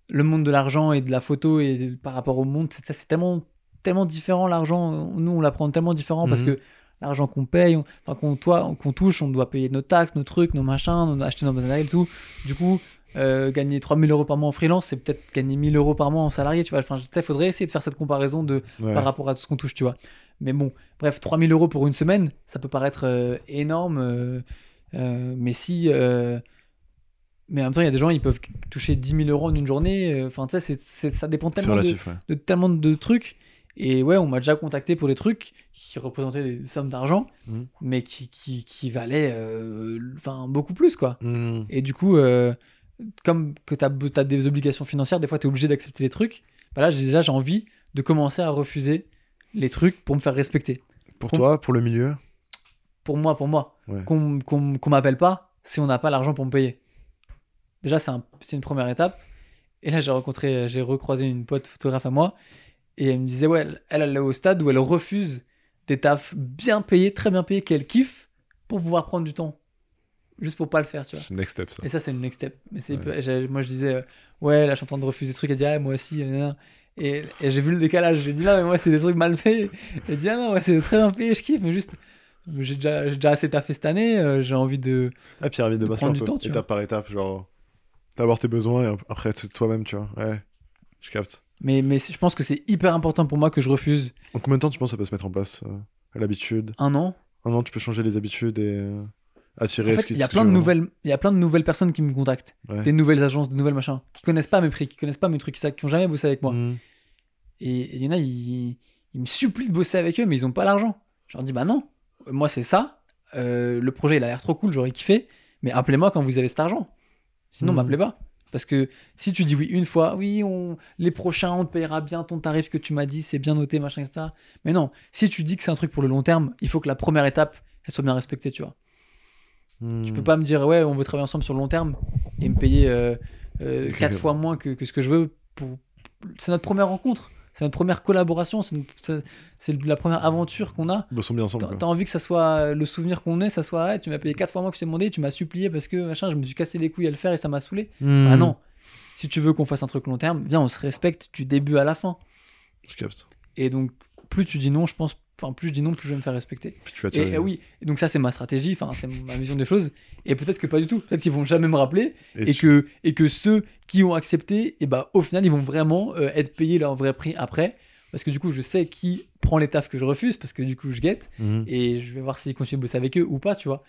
le 0.10 0.24
monde 0.24 0.44
de 0.44 0.52
l'argent 0.52 0.92
et 0.92 1.02
de 1.02 1.12
la 1.12 1.22
photo 1.22 1.60
et 1.60 1.78
de- 1.78 1.96
par 1.96 2.14
rapport 2.14 2.38
au 2.38 2.46
monde, 2.46 2.68
c'est, 2.72 3.08
tellement, 3.08 3.44
tellement 3.84 4.06
différent 4.06 4.48
l'argent. 4.48 5.12
Nous, 5.16 5.32
on 5.32 5.42
l'apprend 5.42 5.70
tellement 5.70 5.94
différent 5.94 6.28
parce 6.28 6.42
Mhm. 6.42 6.56
que 6.56 6.60
l'argent 7.02 7.28
qu'on 7.28 7.46
paye, 7.46 7.76
enfin 7.76 8.16
qu'on 8.20 8.36
toi- 8.36 8.76
qu'on 8.80 8.92
touche, 8.94 9.22
on 9.22 9.30
doit 9.30 9.50
payer 9.50 9.70
nos 9.70 9.82
taxes, 9.82 10.16
nos 10.16 10.24
trucs, 10.24 10.54
nos 10.54 10.64
machins, 10.64 10.92
on 10.94 11.20
acheter 11.22 11.46
nos 11.46 11.54
matériels, 11.54 11.88
tout. 11.88 12.08
Du 12.46 12.56
coup, 12.56 12.80
euh, 13.16 13.52
gagner 13.52 13.80
3000 13.80 14.12
euros 14.12 14.26
par 14.26 14.38
mois 14.38 14.50
en 14.50 14.52
freelance, 14.52 14.88
c'est 14.88 14.98
peut-être 14.98 15.22
gagner 15.34 15.56
1000 15.56 15.76
euros 15.76 15.96
par 15.96 16.12
mois 16.12 16.24
en 16.24 16.30
salarié, 16.30 16.64
tu 16.64 16.72
vois. 16.72 16.80
Enfin, 16.80 16.98
il 17.16 17.22
faudrait 17.22 17.48
essayer 17.48 17.66
de 17.66 17.72
faire 17.72 17.82
cette 17.82 17.96
comparaison 17.96 18.44
de 18.44 18.64
ouais. 18.80 18.94
par 18.94 19.04
rapport 19.04 19.30
à 19.30 19.36
tout 19.36 19.42
ce 19.42 19.48
qu'on 19.48 19.58
touche, 19.58 19.74
tu 19.74 19.84
vois. 19.84 19.96
Mais 20.42 20.54
bon, 20.54 20.72
bref, 21.00 21.20
3000 21.20 21.52
euros 21.52 21.68
pour 21.68 21.88
une 21.88 21.94
semaine, 21.94 22.32
ça 22.46 22.60
peut 22.60 22.70
paraître 22.70 23.06
euh, 23.06 23.38
énorme, 23.48 23.98
euh, 23.98 24.42
euh, 24.94 25.34
mais 25.38 25.54
si. 25.54 25.90
mais 27.50 27.62
en 27.62 27.66
même 27.66 27.74
temps, 27.74 27.82
il 27.82 27.86
y 27.86 27.88
a 27.88 27.92
des 27.92 27.98
gens, 27.98 28.10
ils 28.10 28.22
peuvent 28.22 28.40
toucher 28.70 28.96
10 28.96 29.26
000 29.26 29.30
euros 29.30 29.48
en 29.48 29.56
une 29.56 29.68
journée. 29.68 30.24
Enfin, 30.26 30.48
tu 30.48 30.60
sais, 30.60 30.78
ça 30.78 31.28
dépend 31.28 31.50
tellement 31.52 31.76
de, 31.76 31.80
relatif, 31.82 32.08
ouais. 32.08 32.14
de 32.28 32.36
tellement 32.36 32.70
de 32.70 32.96
trucs. 32.96 33.38
Et 33.82 34.04
ouais, 34.04 34.18
on 34.18 34.28
m'a 34.28 34.40
déjà 34.40 34.56
contacté 34.58 34.98
pour 34.98 35.08
des 35.08 35.16
trucs 35.16 35.54
qui 35.72 36.00
représentaient 36.00 36.44
des 36.44 36.68
sommes 36.68 36.90
d'argent, 36.90 37.28
Mhm. 37.48 37.68
mais 37.82 38.02
qui, 38.02 38.28
qui, 38.28 38.66
qui 38.66 38.92
valaient 38.92 39.34
enfin, 40.16 40.48
beaucoup 40.50 40.74
plus, 40.74 40.96
quoi. 40.96 41.18
Hmm. 41.22 41.62
Et 41.70 41.82
du 41.82 41.94
coup, 41.94 42.18
comme 43.24 43.54
que 43.66 43.76
tu 43.76 43.86
as, 43.86 44.24
des 44.24 44.48
obligations 44.48 44.86
financières, 44.86 45.20
des 45.20 45.28
fois 45.28 45.40
tu 45.40 45.48
es 45.48 45.50
obligé 45.50 45.68
d'accepter 45.68 46.04
les 46.04 46.10
trucs. 46.10 46.44
Bah 46.76 46.82
là, 46.82 46.90
j'ai 46.90 47.04
déjà 47.06 47.22
j'ai 47.22 47.32
envie 47.32 47.66
de 47.94 48.02
commencer 48.02 48.42
à 48.42 48.50
refuser 48.50 49.08
les 49.54 49.70
trucs 49.70 50.04
pour 50.06 50.16
me 50.16 50.22
faire 50.22 50.36
respecter. 50.36 50.84
Pour 51.18 51.30
Pour- 51.30 51.40
toi, 51.40 51.62
pour 51.62 51.74
le 51.74 51.82
milieu? 51.82 52.16
Pour 53.04 53.18
moi, 53.18 53.36
pour 53.36 53.48
moi. 53.48 53.78
Ouais. 53.88 54.04
Qu'on 54.04 54.40
qu'on 54.40 54.90
m'appelle 54.90 55.18
pas 55.18 55.52
si 55.64 55.80
on 55.80 55.88
n'a 55.88 56.00
pas 56.00 56.10
l'argent 56.10 56.34
pour 56.34 56.46
me 56.46 56.52
payer. 56.52 56.82
Déjà, 57.84 58.00
c'est 58.00 58.12
un- 58.12 58.24
c'est 58.42 58.56
une 58.56 58.62
première 58.62 58.88
étape. 58.90 59.20
Et 59.82 59.92
là, 59.92 60.02
j'ai 60.02 60.12
rencontré, 60.12 60.68
j'ai 60.68 60.82
recroisé 60.82 61.26
une 61.26 61.46
pote 61.46 61.68
photographe 61.68 62.06
à 62.06 62.10
moi. 62.10 62.36
Et 62.98 63.08
elle 63.08 63.20
me 63.22 63.26
disait, 63.26 63.48
ouais, 63.48 63.62
elle, 63.62 63.82
elle, 63.90 64.02
elle 64.02 64.16
est 64.16 64.20
au 64.20 64.34
stade 64.34 64.62
où 64.62 64.70
elle 64.70 64.78
refuse 64.78 65.46
des 65.88 66.00
tafs 66.00 66.36
bien 66.36 66.82
payés, 66.82 67.14
très 67.14 67.32
bien 67.32 67.44
payés, 67.44 67.62
qu'elle 67.62 67.88
kiffe 67.88 68.30
pour 68.68 68.82
pouvoir 68.82 69.06
prendre 69.06 69.26
du 69.26 69.34
temps. 69.34 69.59
Juste 70.42 70.58
pour 70.58 70.70
pas 70.70 70.80
le 70.80 70.86
faire, 70.86 71.06
tu 71.06 71.16
vois. 71.16 71.24
C'est 71.24 71.34
next 71.34 71.52
step, 71.52 71.70
ça. 71.72 71.82
Et 71.84 71.90
ça, 71.90 72.00
c'est 72.00 72.14
le 72.14 72.20
next 72.20 72.40
step. 72.40 72.58
Mais 72.72 72.82
c'est 72.82 72.96
Ouais. 73.06 73.48
moi, 73.48 73.62
je 73.62 73.68
disais, 73.68 73.94
euh, 73.96 74.02
ouais, 74.42 74.66
là, 74.66 74.74
je 74.74 74.78
suis 74.78 74.84
en 74.86 74.88
train 74.88 74.98
de 74.98 75.06
refuser 75.06 75.32
des 75.32 75.36
trucs. 75.36 75.50
Elle 75.50 75.58
dit, 75.58 75.66
ah, 75.66 75.80
moi 75.80 75.94
aussi. 75.96 76.24
nan. 76.24 76.56
Et, 76.98 77.24
et 77.42 77.50
j'ai 77.50 77.62
vu 77.62 77.72
le 77.72 77.80
décalage. 77.80 78.20
J'ai 78.20 78.34
dit, 78.34 78.44
non, 78.44 78.58
mais 78.58 78.64
moi, 78.64 78.78
c'est 78.78 78.92
des 78.92 79.00
trucs 79.00 79.16
mal 79.16 79.36
faits. 79.38 79.70
Elle 80.08 80.18
dit, 80.18 80.30
ah 80.30 80.36
non, 80.38 80.54
ouais, 80.54 80.62
c'est 80.62 80.80
très 80.82 80.98
bien 80.98 81.12
payé, 81.12 81.34
je 81.36 81.42
kiffe. 81.44 81.62
Mais 81.62 81.74
juste, 81.74 81.96
j'ai 82.58 82.76
déjà, 82.76 83.06
déjà 83.06 83.32
assez 83.32 83.50
taffé 83.50 83.74
cette 83.74 83.86
année. 83.86 84.18
euh, 84.18 84.42
j'ai 84.42 84.56
envie 84.56 84.80
de. 84.80 85.10
Ah, 85.42 85.50
pyramide 85.50 85.80
de 85.80 85.86
de 85.86 85.90
masse 85.90 86.00
prendre 86.00 86.12
un 86.12 86.20
du 86.20 86.24
temps, 86.24 86.38
tu 86.38 86.48
étape 86.48 86.68
par 86.68 86.80
étape, 86.82 87.10
genre 87.12 87.48
d'abord 88.18 88.38
tes 88.40 88.48
besoins 88.50 88.92
et 88.94 88.98
après 89.08 89.32
c'est 89.34 89.48
toi-même, 89.54 89.84
tu 89.86 89.96
vois. 89.96 90.10
Ouais, 90.18 90.42
je 91.00 91.10
capte. 91.12 91.42
Mais, 91.62 91.82
mais 91.82 92.00
je 92.00 92.18
pense 92.18 92.36
que 92.36 92.44
c'est 92.44 92.64
hyper 92.68 92.94
important 92.94 93.26
pour 93.26 93.38
moi 93.38 93.50
que 93.50 93.62
je 93.62 93.70
refuse 93.70 94.14
En 94.34 94.40
combien 94.40 94.58
de 94.58 94.62
temps 94.62 94.70
tu 94.70 94.78
penses 94.80 94.90
que 94.90 94.92
ça 94.92 94.98
peut 94.98 95.06
se 95.06 95.14
mettre 95.14 95.26
en 95.26 95.30
place 95.32 95.62
euh, 95.66 96.20
l'habitude? 96.20 96.72
Un 96.80 96.96
an. 96.96 97.16
Un 97.46 97.52
an, 97.54 97.64
tu 97.64 97.72
peux 97.72 97.80
changer 97.80 98.04
les 98.04 98.18
habitudes 98.18 98.60
et 98.60 98.90
En 99.82 99.86
fait, 99.98 100.10
il 100.16 100.18
y 100.20 100.24
a 100.24 100.28
plein 100.28 100.46
de 100.46 100.50
nouvelles, 100.54 100.88
il 101.04 101.10
y 101.10 101.14
a 101.14 101.18
plein 101.18 101.32
de 101.32 101.38
nouvelles 101.38 101.64
personnes 101.64 101.92
qui 101.92 102.02
me 102.02 102.14
contactent, 102.14 102.56
des 102.84 102.92
nouvelles 102.92 103.24
agences, 103.24 103.50
des 103.50 103.56
nouvelles 103.56 103.74
machins, 103.74 104.00
qui 104.14 104.24
connaissent 104.24 104.48
pas 104.48 104.62
mes 104.62 104.70
prix, 104.70 104.88
qui 104.88 104.96
connaissent 104.98 105.18
pas 105.18 105.30
mes 105.30 105.38
trucs, 105.38 105.56
qui 105.56 105.86
ont 105.86 105.90
jamais 105.90 106.08
bossé 106.08 106.28
avec 106.28 106.42
moi. 106.42 106.54
Mhm. 106.54 106.78
Et 107.62 107.96
il 107.96 108.04
y 108.04 108.08
en 108.08 108.12
a, 108.12 108.18
ils, 108.18 108.78
ils 109.14 109.22
me 109.22 109.26
supplient 109.26 109.68
de 109.68 109.74
bosser 109.74 109.98
avec 109.98 110.20
eux, 110.20 110.26
mais 110.26 110.36
ils 110.38 110.46
ont 110.46 110.52
pas 110.52 110.64
l'argent. 110.66 111.02
Je 111.28 111.38
leur 111.38 111.44
dis, 111.44 111.52
bah 111.54 111.66
non, 111.66 111.84
moi 112.28 112.48
c'est 112.50 112.64
ça, 112.64 113.02
euh, 113.36 113.80
le 113.82 113.92
projet 113.92 114.18
il 114.18 114.24
a 114.24 114.28
l'air 114.28 114.42
trop 114.42 114.56
cool, 114.56 114.72
j'aurais 114.72 114.92
kiffé, 114.92 115.28
mais 115.62 115.72
appelez-moi 115.72 116.10
quand 116.12 116.22
vous 116.24 116.38
avez 116.38 116.48
cet 116.48 116.60
argent. 116.60 116.90
Sinon, 117.52 117.72
Mhm. 117.74 117.76
m'appelez 117.78 117.98
pas. 117.98 118.20
Parce 118.52 118.66
que 118.66 118.90
si 119.16 119.32
tu 119.32 119.44
dis 119.44 119.56
oui 119.56 119.66
une 119.66 119.86
fois, 119.86 120.16
oui, 120.16 120.42
on, 120.44 120.78
les 120.98 121.12
prochains, 121.12 121.52
on 121.52 121.66
te 121.66 121.72
payera 121.72 122.02
bien 122.02 122.24
ton 122.24 122.40
tarif 122.40 122.70
que 122.70 122.80
tu 122.80 122.94
m'as 122.94 123.06
dit, 123.06 123.22
c'est 123.22 123.38
bien 123.38 123.54
noté, 123.54 123.80
machin, 123.80 124.02
etc. 124.02 124.28
Mais 124.66 124.72
non, 124.74 124.90
si 125.12 125.30
tu 125.30 125.44
dis 125.44 125.56
que 125.56 125.64
c'est 125.64 125.70
un 125.70 125.76
truc 125.76 125.92
pour 125.92 126.02
le 126.02 126.10
long 126.10 126.24
terme, 126.24 126.56
il 126.62 126.68
faut 126.70 126.80
que 126.80 126.88
la 126.88 126.96
première 126.96 127.26
étape, 127.26 127.58
elle 127.86 127.94
soit 127.94 128.04
bien 128.04 128.16
respectée, 128.16 128.50
tu 128.52 128.64
vois. 128.64 128.76
Tu 129.82 130.12
peux 130.12 130.20
Mhm. 130.20 130.24
pas 130.24 130.38
me 130.38 130.44
dire, 130.44 130.66
ouais, 130.68 130.84
on 130.84 130.94
veut 130.94 131.04
travailler 131.06 131.24
ensemble 131.24 131.44
sur 131.44 131.54
le 131.54 131.60
long 131.60 131.68
terme 131.70 131.96
et 132.42 132.50
me 132.50 132.56
payer 132.56 132.90
euh, 132.90 133.16
euh, 133.62 133.90
quatre 133.92 134.18
fois 134.18 134.34
moins 134.34 134.58
que, 134.58 134.70
que 134.72 134.86
ce 134.86 134.92
que 134.94 135.02
je 135.02 135.10
veux. 135.10 135.34
Pour... 135.56 135.78
C'est 136.38 136.52
notre 136.52 136.64
première 136.64 136.88
rencontre, 136.90 137.32
c'est 137.54 137.64
notre 137.64 137.76
première 137.78 138.04
collaboration, 138.04 138.62
c'est 138.62 139.86
la 139.86 139.96
première 139.96 140.26
aventure 140.26 140.74
qu'on 140.74 140.90
a. 140.90 141.08
Bossons 141.12 141.34
bien 141.34 141.46
ensemble. 141.46 141.78
T'as 141.78 141.86
envie 141.86 142.04
que 142.04 142.10
ça 142.10 142.20
soit 142.20 142.74
le 142.74 142.86
souvenir 142.86 143.22
qu'on 143.24 143.40
ait, 143.42 143.50
ça 143.50 143.64
soit, 143.64 143.86
ouais, 143.86 144.00
tu 144.00 144.10
m'as 144.10 144.20
payé 144.20 144.34
quatre 144.34 144.52
fois 144.52 144.62
moins 144.62 144.72
que 144.72 144.76
je 144.76 144.82
t'ai 144.82 144.86
demandé, 144.86 145.10
tu 145.10 145.22
m'as 145.22 145.32
supplié 145.32 145.70
parce 145.70 145.88
que 145.88 145.96
machin, 145.98 146.30
je 146.30 146.36
me 146.36 146.44
suis 146.44 146.56
cassé 146.56 146.78
les 146.78 146.90
couilles 146.90 147.08
à 147.08 147.12
le 147.12 147.16
faire 147.16 147.32
et 147.32 147.38
ça 147.38 147.48
m'a 147.48 147.60
saoulé. 147.62 147.90
Mhm. 148.02 148.28
Ah 148.30 148.36
non, 148.38 148.58
si 149.16 149.30
tu 149.30 149.40
veux 149.40 149.54
qu'on 149.54 149.66
fasse 149.66 149.82
un 149.84 149.88
truc 149.88 150.08
long 150.08 150.18
terme, 150.18 150.44
viens, 150.46 150.60
on 150.62 150.68
se 150.68 150.80
respecte 150.80 151.30
du 151.34 151.46
début 151.46 151.78
à 151.78 151.84
la 151.86 151.96
fin. 151.96 152.18
Je 152.88 152.96
capte. 152.96 153.28
Et 153.56 153.70
donc, 153.70 153.92
plus 154.30 154.46
tu 154.46 154.58
dis 154.58 154.72
non, 154.72 154.86
je 154.86 154.96
pense, 154.96 155.16
enfin, 155.42 155.54
plus 155.54 155.70
je 155.70 155.74
dis 155.74 155.82
non, 155.82 155.94
plus 155.94 156.08
je 156.08 156.14
vais 156.14 156.18
me 156.18 156.22
faire 156.22 156.34
respecter. 156.34 156.76
Puis 156.84 156.94
tu 156.96 157.08
vas 157.08 157.10
Et, 157.18 157.38
oui, 157.38 157.60
et 157.82 157.86
donc 157.86 158.00
ça 158.00 158.08
c'est 158.08 158.20
ma 158.20 158.32
stratégie, 158.32 158.74
enfin 158.74 158.92
c'est 158.94 159.08
ma 159.08 159.36
vision 159.38 159.56
des 159.56 159.66
choses. 159.66 159.92
Et 160.26 160.36
peut-être 160.36 160.60
que 160.60 160.68
pas 160.68 160.80
du 160.80 160.88
tout. 160.88 161.00
Peut-être 161.02 161.22
qu'ils 161.22 161.32
vont 161.32 161.46
jamais 161.46 161.68
me 161.68 161.76
rappeler 161.78 162.14
et, 162.36 162.54
tu- 162.54 162.62
que 162.62 162.88
et 163.04 163.14
que 163.14 163.28
ceux 163.28 163.64
qui 163.88 164.04
ont 164.04 164.14
accepté, 164.14 164.76
et 164.82 164.88
bah 164.88 165.10
au 165.14 165.22
final 165.22 165.46
ils 165.46 165.52
vont 165.52 165.64
vraiment 165.64 166.14
euh, 166.16 166.30
être 166.36 166.56
payés 166.56 166.78
leur 166.80 166.96
vrai 166.96 167.14
prix 167.14 167.34
après 167.38 167.76
parce 168.12 168.24
que 168.24 168.32
du 168.32 168.40
coup, 168.40 168.52
je 168.52 168.62
sais 168.64 168.88
qui 168.88 169.28
prend 169.40 169.60
les 169.60 169.68
tafs 169.68 169.88
que 169.88 170.00
je 170.00 170.04
refuse, 170.04 170.36
parce 170.36 170.52
que 170.52 170.64
du 170.64 170.76
coup, 170.76 170.90
je 170.92 171.00
guette, 171.00 171.30
Mhm. 171.38 171.64
et 171.68 172.00
je 172.00 172.14
vais 172.16 172.22
voir 172.22 172.40
s'ils 172.40 172.56
continuent 172.56 172.80
de 172.80 172.82
bosser 172.86 172.98
avec 172.98 173.16
eux 173.20 173.26
ou 173.30 173.38
pas, 173.38 173.56
tu 173.56 173.68
vois. 173.68 173.84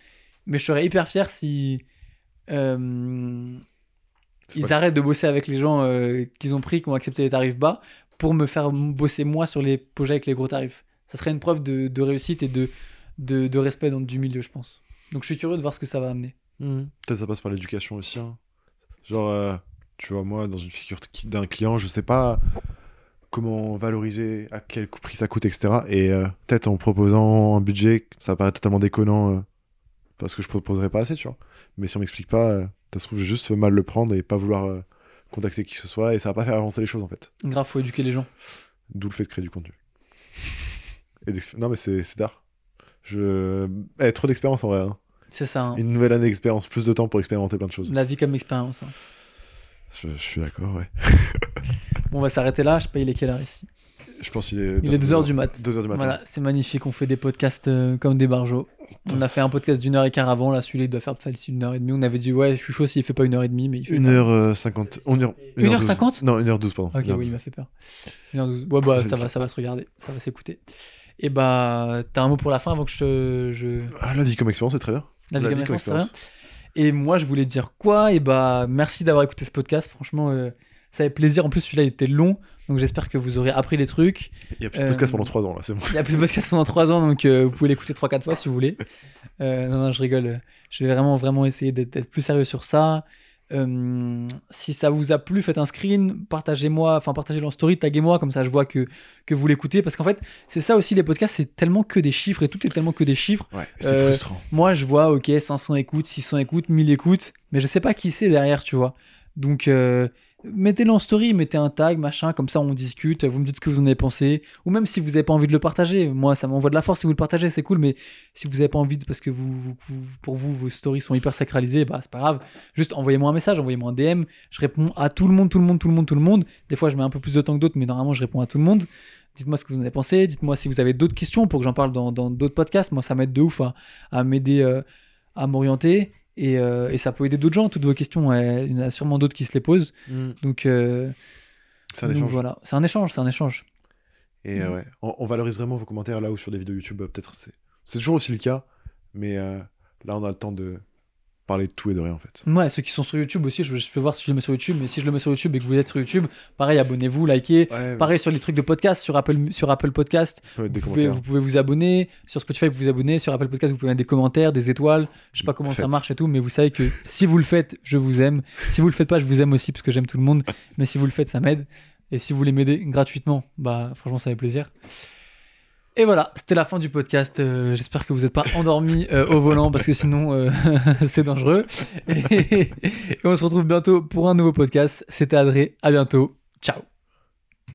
Mais 0.45 0.59
je 0.59 0.65
serais 0.67 0.85
hyper 0.85 1.09
fier 1.09 1.31
si 1.31 1.83
euh, 2.51 3.59
ils 4.55 4.67
pas- 4.67 4.77
arrêtent 4.77 4.95
de 4.95 5.01
bosser 5.01 5.27
avec 5.27 5.47
les 5.47 5.59
gens 5.59 5.83
euh, 5.83 6.25
qu'ils 6.39 6.55
ont 6.55 6.61
pris, 6.61 6.83
qui 6.83 6.89
ont 6.89 6.95
accepté 6.95 7.23
les 7.23 7.31
tarifs 7.31 7.57
bas, 7.57 7.81
pour 8.19 8.35
me 8.35 8.47
faire 8.47 8.71
bosser 8.71 9.25
moi 9.25 9.47
sur 9.47 9.63
les 9.63 9.79
projets 9.79 10.15
avec 10.15 10.27
les 10.27 10.35
gros 10.35 10.49
tarifs. 10.49 10.85
Ça 11.11 11.19
serait 11.19 11.33
une 11.33 11.41
preuve 11.41 11.61
de, 11.63 11.89
de 11.89 12.03
réussite 12.03 12.43
et 12.45 12.49
de, 12.49 12.71
de, 13.19 13.49
de 13.49 13.59
respect 13.59 13.91
dans, 13.91 14.01
du 14.01 14.21
milieu, 14.21 14.43
je 14.43 14.49
pense. 14.49 14.81
Donc 15.11 15.23
je 15.25 15.27
suis 15.27 15.37
curieux 15.39 15.57
de 15.57 15.61
voir 15.63 15.75
ce 15.75 15.81
que 15.81 15.87
ça 15.87 15.99
va 15.99 16.09
amener. 16.11 16.37
Mhm. 16.61 16.89
Peut-être 17.07 17.19
ça 17.19 17.27
passe 17.27 17.41
par 17.41 17.51
l'éducation 17.51 17.97
aussi. 17.97 18.21
hein. 18.21 18.37
Genre, 19.05 19.29
euh, 19.29 19.57
tu 19.99 20.13
vois, 20.13 20.23
moi, 20.23 20.47
dans 20.47 20.57
une 20.59 20.71
figure 20.71 21.01
d'un 21.25 21.47
client, 21.47 21.79
je 21.79 21.89
sais 21.89 22.03
pas 22.03 22.39
comment 23.31 23.77
valoriser, 23.77 24.47
à 24.53 24.61
quel 24.61 24.87
prix 24.89 25.17
ça 25.17 25.27
coûte, 25.27 25.45
etc. 25.47 25.81
Et 25.89 26.11
euh, 26.11 26.27
peut-être 26.47 26.69
en 26.69 26.77
proposant 26.77 27.57
un 27.57 27.61
budget, 27.61 28.07
ça 28.19 28.37
paraît 28.37 28.53
totalement 28.53 28.79
déconnant 28.79 29.35
euh, 29.35 29.41
parce 30.19 30.35
que 30.37 30.43
je 30.43 30.49
proposerais 30.49 30.91
pas 30.91 31.01
assez, 31.01 31.15
tu 31.17 31.27
vois. 31.29 31.37
Mais 31.77 31.87
si 31.89 31.97
on 31.97 32.01
m'explique 32.01 32.29
pas, 32.29 32.51
euh, 32.51 32.67
ça 32.95 33.01
se 33.01 33.07
trouve, 33.07 33.19
je 33.19 33.25
vais 33.25 33.29
juste 33.29 33.51
mal 33.51 33.73
le 33.73 33.83
prendre 33.83 34.15
et 34.15 34.23
pas 34.23 34.37
vouloir 34.37 34.67
euh, 34.67 34.85
contacter 35.33 35.65
qui 35.65 35.75
que 35.75 35.81
ce 35.81 35.89
soit 35.89 36.15
et 36.15 36.19
ça 36.21 36.29
va 36.31 36.35
pas 36.35 36.45
faire 36.45 36.55
avancer 36.57 36.81
les 36.81 36.87
choses 36.87 37.03
en 37.03 37.09
fait. 37.09 37.33
Grave, 37.45 37.67
faut 37.67 37.81
éduquer 37.81 38.03
les 38.05 38.13
gens. 38.13 38.27
D'où 38.95 39.09
le 39.09 39.15
fait 39.15 39.25
de 39.25 39.29
créer 39.29 39.43
du 39.43 39.51
contenu. 39.51 39.73
Et 41.31 41.59
non, 41.59 41.69
mais 41.69 41.77
c'est 41.77 42.03
tard. 42.17 42.43
Je... 43.03 43.69
Eh, 44.01 44.13
trop 44.13 44.27
d'expérience 44.29 44.63
en 44.65 44.69
vrai. 44.69 44.81
hein. 44.81 44.97
C'est 45.31 45.47
ça. 45.47 45.63
hein. 45.63 45.75
Une 45.77 45.93
nouvelle 45.93 46.13
année 46.13 46.27
d'expérience, 46.27 46.67
plus 46.67 46.85
de 46.87 46.93
temps 46.93 47.09
pour 47.09 47.21
expérimenter 47.21 47.57
plein 47.57 47.67
de 47.69 47.73
choses. 47.73 47.93
La 47.93 48.05
vie 48.05 48.17
comme 48.17 48.35
expérience. 48.35 48.83
hein. 48.83 48.89
Je, 49.93 50.09
je 50.13 50.19
suis 50.23 50.41
d'accord, 50.41 50.75
ouais. 50.75 50.89
Bon, 52.11 52.19
on 52.19 52.23
va 52.23 52.29
s'arrêter 52.29 52.63
là. 52.65 52.79
Je 52.79 52.85
sais 52.85 52.91
pas, 52.93 52.99
il 52.99 53.09
est 53.09 53.15
quelle 53.15 53.31
heure 53.31 53.41
ici? 53.41 53.67
Je 54.21 54.31
pense 54.31 54.49
qu'il 54.49 54.59
est. 54.61 54.81
Il 54.83 54.93
est 54.93 54.99
2h 55.03 55.25
du 55.25 55.33
mat. 55.33 55.59
2h 55.61 55.83
du 55.83 55.89
matin. 55.89 55.95
Voilà, 55.97 56.21
c'est 56.27 56.41
magnifique. 56.41 56.85
On 56.87 56.93
fait 56.93 57.07
des 57.07 57.17
podcasts 57.17 57.69
euh, 57.69 57.97
comme 57.97 58.19
des 58.19 58.27
barjots. 58.27 58.69
On 59.13 59.23
a 59.23 59.29
fait 59.29 59.41
un 59.41 59.49
podcast 59.49 59.81
d'une 59.81 59.95
heure 59.97 60.05
et 60.05 60.11
quart 60.11 60.29
avant. 60.29 60.51
Là, 60.51 60.61
celui-là, 60.61 60.85
il 60.85 60.91
doit 60.91 61.01
faire 61.01 61.17
facile 61.17 61.55
une 61.55 61.63
heure 61.65 61.75
et 61.75 61.79
demie. 61.79 61.93
On 61.93 62.03
avait 62.03 62.19
dit, 62.19 62.33
ouais, 62.33 62.57
je 62.57 62.63
suis 62.63 62.73
chaud 62.73 62.87
s'il 62.87 63.03
fait 63.05 63.15
pas 63.15 63.25
une 63.25 63.35
heure 63.35 63.45
et 63.45 63.49
demie, 63.49 63.69
mais 63.69 63.79
il 63.79 63.87
fait 63.87 63.97
pas. 63.99 64.03
1h50. 64.11 65.01
1h, 65.07 65.35
Une 65.57 65.73
heure 65.73 65.83
cinquante? 65.83 66.21
Non, 66.23 66.39
1h12, 66.41 66.75
pardon. 66.75 66.91
Ok, 66.95 67.05
1h12. 67.07 67.15
oui, 67.15 67.27
il 67.29 67.33
m'a 67.33 67.39
fait 67.39 67.51
peur. 67.51 67.67
1h12. 68.35 68.69
Ouais, 68.71 68.81
bah, 68.83 69.03
ça 69.05 69.17
va, 69.17 69.29
ça 69.29 69.39
va 69.41 69.49
se 69.49 69.55
regarder. 69.57 69.89
Ça 69.97 70.13
va 70.13 70.19
s'écouter. 70.21 70.61
Et 71.21 71.29
bah, 71.29 72.03
t'as 72.13 72.23
un 72.23 72.29
mot 72.29 72.37
pour 72.37 72.51
la 72.51 72.59
fin 72.59 72.73
avant 72.73 72.85
que 72.85 72.91
je. 72.91 73.53
je... 73.53 73.81
Ah, 74.01 74.15
la 74.15 74.25
vie 74.25 74.37
comme 74.37 74.49
expérience, 74.49 74.73
c'est 74.73 74.79
très 74.79 74.93
bien. 74.93 75.05
La 75.31 75.39
vie 75.39 75.45
La 75.45 75.51
comme 75.51 75.59
vie 75.61 75.65
comme 75.67 75.75
expérience. 75.77 76.13
Et 76.77 76.93
moi, 76.93 77.19
je 77.19 77.27
voulais 77.27 77.45
dire 77.47 77.73
quoi? 77.79 78.13
Et 78.13 78.21
bah, 78.21 78.67
merci 78.69 79.05
d'avoir 79.05 79.25
écouté 79.25 79.45
ce 79.45 79.51
podcast. 79.51 79.91
Franchement, 79.91 80.31
euh, 80.31 80.51
ça 80.93 81.05
fait 81.05 81.11
plaisir. 81.11 81.45
En 81.45 81.51
plus, 81.51 81.61
celui-là, 81.61 81.83
il 81.83 81.89
était 81.89 82.07
long. 82.07 82.39
Donc, 82.69 82.79
j'espère 82.79 83.09
que 83.09 83.19
vous 83.19 83.37
aurez 83.37 83.51
appris 83.51 83.77
des 83.77 83.87
trucs. 83.87 84.31
Il 84.59 84.63
y 84.63 84.67
a 84.67 84.71
plus 84.71 84.79
de 84.79 84.85
Euh, 84.85 84.89
podcast 84.91 85.11
pendant 85.13 85.25
3 85.25 85.45
ans, 85.47 85.55
là, 85.55 85.59
c'est 85.63 85.75
bon. 85.75 85.81
Il 85.89 85.95
y 85.95 85.99
a 85.99 86.05
plus 86.05 86.15
de 86.15 86.21
podcast 86.21 86.49
pendant 86.49 86.65
3 86.65 86.93
ans, 86.93 87.07
donc 87.07 87.25
euh, 87.25 87.45
vous 87.45 87.51
pouvez 87.51 87.69
l'écouter 87.69 87.93
3-4 87.93 88.23
fois 88.23 88.35
si 88.37 88.49
vous 88.49 88.55
voulez. 88.55 88.79
Euh, 89.41 89.67
non, 89.67 89.79
non, 89.79 89.93
je 89.93 90.01
rigole. 90.01 90.41
Je 90.71 90.85
vais 90.85 90.93
vraiment, 90.93 91.17
vraiment 91.17 91.45
essayer 91.45 91.73
d'être 91.73 92.09
plus 92.09 92.23
sérieux 92.23 92.45
sur 92.45 92.63
ça. 92.63 93.05
Euh, 93.53 94.27
si 94.51 94.73
ça 94.73 94.91
vous 94.91 95.13
a 95.13 95.19
plu, 95.19 95.43
faites 95.43 95.59
un 95.59 95.67
screen, 95.67 96.25
partagez-moi, 96.29 96.97
enfin 96.97 97.13
partagez-le 97.13 97.47
en 97.47 97.51
story, 97.51 97.79
taguez-moi, 97.79 98.19
comme 98.19 98.31
ça 98.33 98.45
je 98.45 98.49
vois 98.51 98.65
que, 98.65 98.87
que 99.27 99.35
vous 99.35 99.47
l'écoutez. 99.47 99.83
Parce 99.83 99.97
qu'en 99.97 100.05
fait, 100.05 100.21
c'est 100.47 100.61
ça 100.61 100.77
aussi 100.77 100.95
les 100.95 101.03
podcasts, 101.03 101.37
c'est 101.37 101.57
tellement 101.57 101.83
que 101.83 101.99
des 102.01 102.13
chiffres 102.13 102.43
et 102.43 102.49
tout 102.49 102.65
est 102.67 102.71
tellement 102.71 102.93
que 102.93 103.05
des 103.05 103.15
chiffres. 103.15 103.49
Ouais, 103.53 103.67
c'est 103.81 103.93
Euh, 103.93 104.09
frustrant. 104.09 104.41
Moi, 104.53 104.75
je 104.75 104.87
vois, 104.87 105.11
ok, 105.11 105.31
500 105.39 105.75
écoutes, 105.75 106.07
600 106.07 106.39
écoutes, 106.39 106.69
1000 106.69 106.91
écoutes, 106.91 107.33
mais 107.53 107.61
je 107.61 107.67
sais 107.67 107.81
pas 107.81 107.93
qui 107.95 108.11
c'est 108.11 108.29
derrière, 108.29 108.63
tu 108.63 108.77
vois. 108.77 108.95
Donc, 109.37 109.69
euh, 109.69 110.09
mettez-le 110.45 110.91
en 110.91 110.99
story, 110.99 111.35
mettez 111.35 111.59
un 111.59 111.71
tag, 111.71 111.99
machin, 111.99 112.33
comme 112.33 112.49
ça 112.49 112.61
on 112.61 112.73
discute, 112.75 113.25
vous 113.25 113.39
me 113.39 113.45
dites 113.45 113.57
ce 113.57 113.61
que 113.61 113.71
vous 113.71 113.81
en 113.81 113.87
avez 113.87 113.95
pensé, 113.95 114.43
ou 114.65 114.71
même 114.71 114.87
si 114.87 115.01
vous 115.01 115.09
n'avez 115.09 115.23
pas 115.23 115.33
envie 115.33 115.47
de 115.47 115.53
le 115.53 115.59
partager, 115.59 116.09
moi 116.09 116.35
ça 116.35 116.47
m'envoie 116.47 116.71
de 116.71 116.75
la 116.75 116.83
force 116.83 117.01
si 117.01 117.07
vous 117.07 117.13
le 117.13 117.17
partagez, 117.17 117.51
c'est 117.51 117.63
cool, 117.63 117.79
mais 117.79 117.95
si 118.35 118.47
vous 118.47 118.55
n'avez 118.55 118.69
pas 118.69 118.79
envie, 118.79 118.99
parce 118.99 119.21
que 119.21 119.31
pour 120.23 120.37
vous, 120.37 120.55
vos 120.55 120.69
stories 120.69 121.01
sont 121.01 121.15
hyper 121.15 121.35
sacralisées, 121.35 121.85
bah 121.85 121.99
c'est 122.01 122.11
pas 122.11 122.19
grave, 122.19 122.41
juste 122.75 122.93
envoyez-moi 122.93 123.31
un 123.31 123.35
message, 123.35 123.59
envoyez-moi 123.59 123.91
un 123.91 123.95
DM, 123.95 124.25
je 124.51 124.61
réponds 124.61 124.93
à 124.97 125.09
tout 125.09 125.29
le 125.29 125.35
monde, 125.35 125.51
tout 125.51 125.59
le 125.59 125.65
monde, 125.65 125.79
tout 125.79 125.89
le 125.89 125.95
monde, 125.95 126.07
tout 126.07 126.15
le 126.15 126.21
monde. 126.21 126.45
Des 126.69 126.77
fois 126.77 126.89
je 126.89 126.97
mets 126.97 127.03
un 127.03 127.11
peu 127.11 127.21
plus 127.21 127.35
de 127.35 127.41
temps 127.41 127.55
que 127.55 127.61
d'autres, 127.61 127.79
mais 127.79 127.87
normalement 127.87 128.13
je 128.13 128.21
réponds 128.21 128.41
à 128.41 128.47
tout 128.47 128.59
le 128.59 128.65
monde. 128.65 128.85
Dites-moi 129.37 129.57
ce 129.57 129.65
que 129.65 129.73
vous 129.73 129.79
en 129.79 129.83
avez 129.83 129.91
pensé, 129.91 130.27
dites-moi 130.27 130.57
si 130.57 130.69
vous 130.69 130.81
avez 130.81 130.93
d'autres 130.93 131.15
questions 131.15 131.47
pour 131.47 131.61
que 131.61 131.65
j'en 131.65 131.73
parle 131.73 131.93
dans 131.93 132.13
d'autres 132.13 132.55
podcasts, 132.55 132.93
moi 132.93 133.03
ça 133.03 133.15
m'aide 133.15 133.33
de 133.33 133.41
ouf 133.41 133.61
à, 133.61 133.75
à 134.11 134.25
m'aider 134.25 134.61
euh, 134.61 134.83
à 135.37 135.47
m'orienter. 135.47 136.13
Et, 136.43 136.59
euh, 136.59 136.89
et 136.89 136.97
ça 136.97 137.13
peut 137.13 137.27
aider 137.27 137.37
d'autres 137.37 137.55
gens, 137.55 137.69
toutes 137.69 137.85
vos 137.85 137.93
questions, 137.93 138.29
ouais, 138.29 138.65
il 138.67 138.73
y 138.73 138.77
en 138.77 138.81
a 138.81 138.91
sûrement 138.91 139.19
d'autres 139.19 139.35
qui 139.35 139.45
se 139.45 139.53
les 139.53 139.61
posent. 139.61 139.93
Mm. 140.09 140.31
Donc, 140.43 140.65
euh, 140.65 141.11
C'est 141.93 142.07
un 142.07 142.09
donc 142.09 142.17
échange. 142.17 142.31
voilà, 142.31 142.59
c'est 142.63 142.77
un 142.77 142.83
échange, 142.83 143.13
c'est 143.13 143.21
un 143.21 143.27
échange. 143.27 143.67
Et 144.45 144.63
euh, 144.63 144.75
ouais, 144.75 144.87
on, 145.03 145.15
on 145.19 145.27
valorise 145.27 145.59
vraiment 145.59 145.77
vos 145.77 145.85
commentaires 145.85 146.19
là 146.23 146.31
ou 146.33 146.39
sur 146.39 146.51
des 146.51 146.57
vidéos 146.59 146.75
YouTube, 146.77 146.97
peut-être 147.03 147.35
c'est 147.35 147.53
c'est 147.85 147.99
toujours 147.99 148.15
aussi 148.15 148.33
le 148.33 148.39
cas, 148.39 148.65
mais 149.13 149.37
euh, 149.37 149.59
là 150.07 150.17
on 150.17 150.25
a 150.25 150.29
le 150.29 150.35
temps 150.35 150.53
de 150.53 150.81
parler 151.51 151.67
de 151.67 151.73
tout 151.73 151.91
et 151.91 151.95
de 151.95 152.01
rien 152.01 152.13
en 152.13 152.19
fait. 152.19 152.43
Ouais, 152.47 152.69
ceux 152.69 152.81
qui 152.83 152.91
sont 152.93 153.03
sur 153.03 153.19
YouTube 153.19 153.45
aussi, 153.45 153.65
je, 153.65 153.77
je 153.77 153.87
fais 153.89 153.99
voir 154.01 154.15
si 154.15 154.25
je 154.25 154.31
le 154.31 154.35
mets 154.37 154.41
sur 154.41 154.53
YouTube, 154.53 154.77
mais 154.81 154.87
si 154.87 155.01
je 155.01 155.07
le 155.07 155.13
mets 155.13 155.19
sur 155.19 155.31
YouTube 155.33 155.55
et 155.57 155.59
que 155.59 155.65
vous 155.65 155.75
êtes 155.75 155.89
sur 155.89 155.99
YouTube, 155.99 156.27
pareil, 156.57 156.79
abonnez-vous, 156.79 157.27
likez. 157.27 157.69
Ouais, 157.71 157.97
Pareil 157.97 158.19
sur 158.19 158.31
les 158.31 158.39
trucs 158.39 158.55
de 158.55 158.61
podcast, 158.63 159.03
sur 159.03 159.17
Apple, 159.17 159.51
sur 159.51 159.71
Apple 159.71 159.91
Podcast, 159.91 160.43
vous 160.57 160.69
pouvez, 160.69 161.09
vous 161.09 161.21
pouvez 161.21 161.41
vous 161.41 161.57
abonner. 161.57 162.09
Sur 162.27 162.41
Spotify, 162.41 162.69
vous 162.69 162.85
vous 162.85 162.89
abonnez. 162.89 163.19
Sur 163.19 163.33
Apple 163.33 163.49
Podcast, 163.49 163.73
vous 163.73 163.79
pouvez 163.79 163.91
mettre 163.91 163.99
des 163.99 164.05
commentaires, 164.05 164.53
des 164.53 164.71
étoiles. 164.71 165.09
Je 165.33 165.41
sais 165.41 165.45
pas 165.45 165.53
comment 165.55 165.75
ça 165.75 165.89
marche 165.89 166.11
et 166.11 166.15
tout, 166.15 166.27
mais 166.29 166.39
vous 166.39 166.49
savez 166.49 166.71
que 166.71 166.89
si 167.05 167.27
vous 167.27 167.37
le 167.37 167.45
faites, 167.45 167.77
je 167.83 167.97
vous 167.97 168.21
aime. 168.21 168.43
Si 168.71 168.81
vous 168.81 168.87
le 168.87 168.93
faites 168.95 169.09
pas, 169.09 169.19
je 169.19 169.25
vous 169.25 169.43
aime 169.43 169.53
aussi 169.53 169.73
parce 169.73 169.83
que 169.83 169.91
j'aime 169.93 170.07
tout 170.07 170.17
le 170.19 170.23
monde. 170.25 170.43
Mais 170.79 170.87
si 170.87 170.99
vous 170.99 171.05
le 171.05 171.11
faites, 171.11 171.29
ça 171.29 171.41
m'aide. 171.41 171.67
Et 172.13 172.19
si 172.19 172.33
vous 172.33 172.39
voulez 172.39 172.53
m'aider 172.53 172.79
gratuitement, 172.85 173.45
bah 173.59 173.93
franchement, 173.95 174.19
ça 174.19 174.31
fait 174.31 174.37
plaisir. 174.37 174.71
Et 175.97 176.05
voilà, 176.05 176.33
c'était 176.37 176.55
la 176.55 176.65
fin 176.65 176.79
du 176.79 176.89
podcast. 176.89 177.41
Euh, 177.41 177.75
J'espère 177.75 178.07
que 178.07 178.13
vous 178.13 178.21
n'êtes 178.21 178.33
pas 178.33 178.45
endormis 178.55 179.07
euh, 179.13 179.27
au 179.27 179.41
volant 179.41 179.71
parce 179.71 179.85
que 179.85 179.93
sinon 179.93 180.33
euh, 180.33 180.51
c'est 181.07 181.25
dangereux. 181.25 181.67
Et 182.09 182.71
on 183.25 183.37
se 183.37 183.45
retrouve 183.45 183.65
bientôt 183.65 184.01
pour 184.01 184.29
un 184.29 184.35
nouveau 184.35 184.53
podcast. 184.53 185.05
C'était 185.09 185.37
Adré. 185.37 185.77
À 185.83 185.91
bientôt. 185.91 186.37
Ciao. 186.63 186.90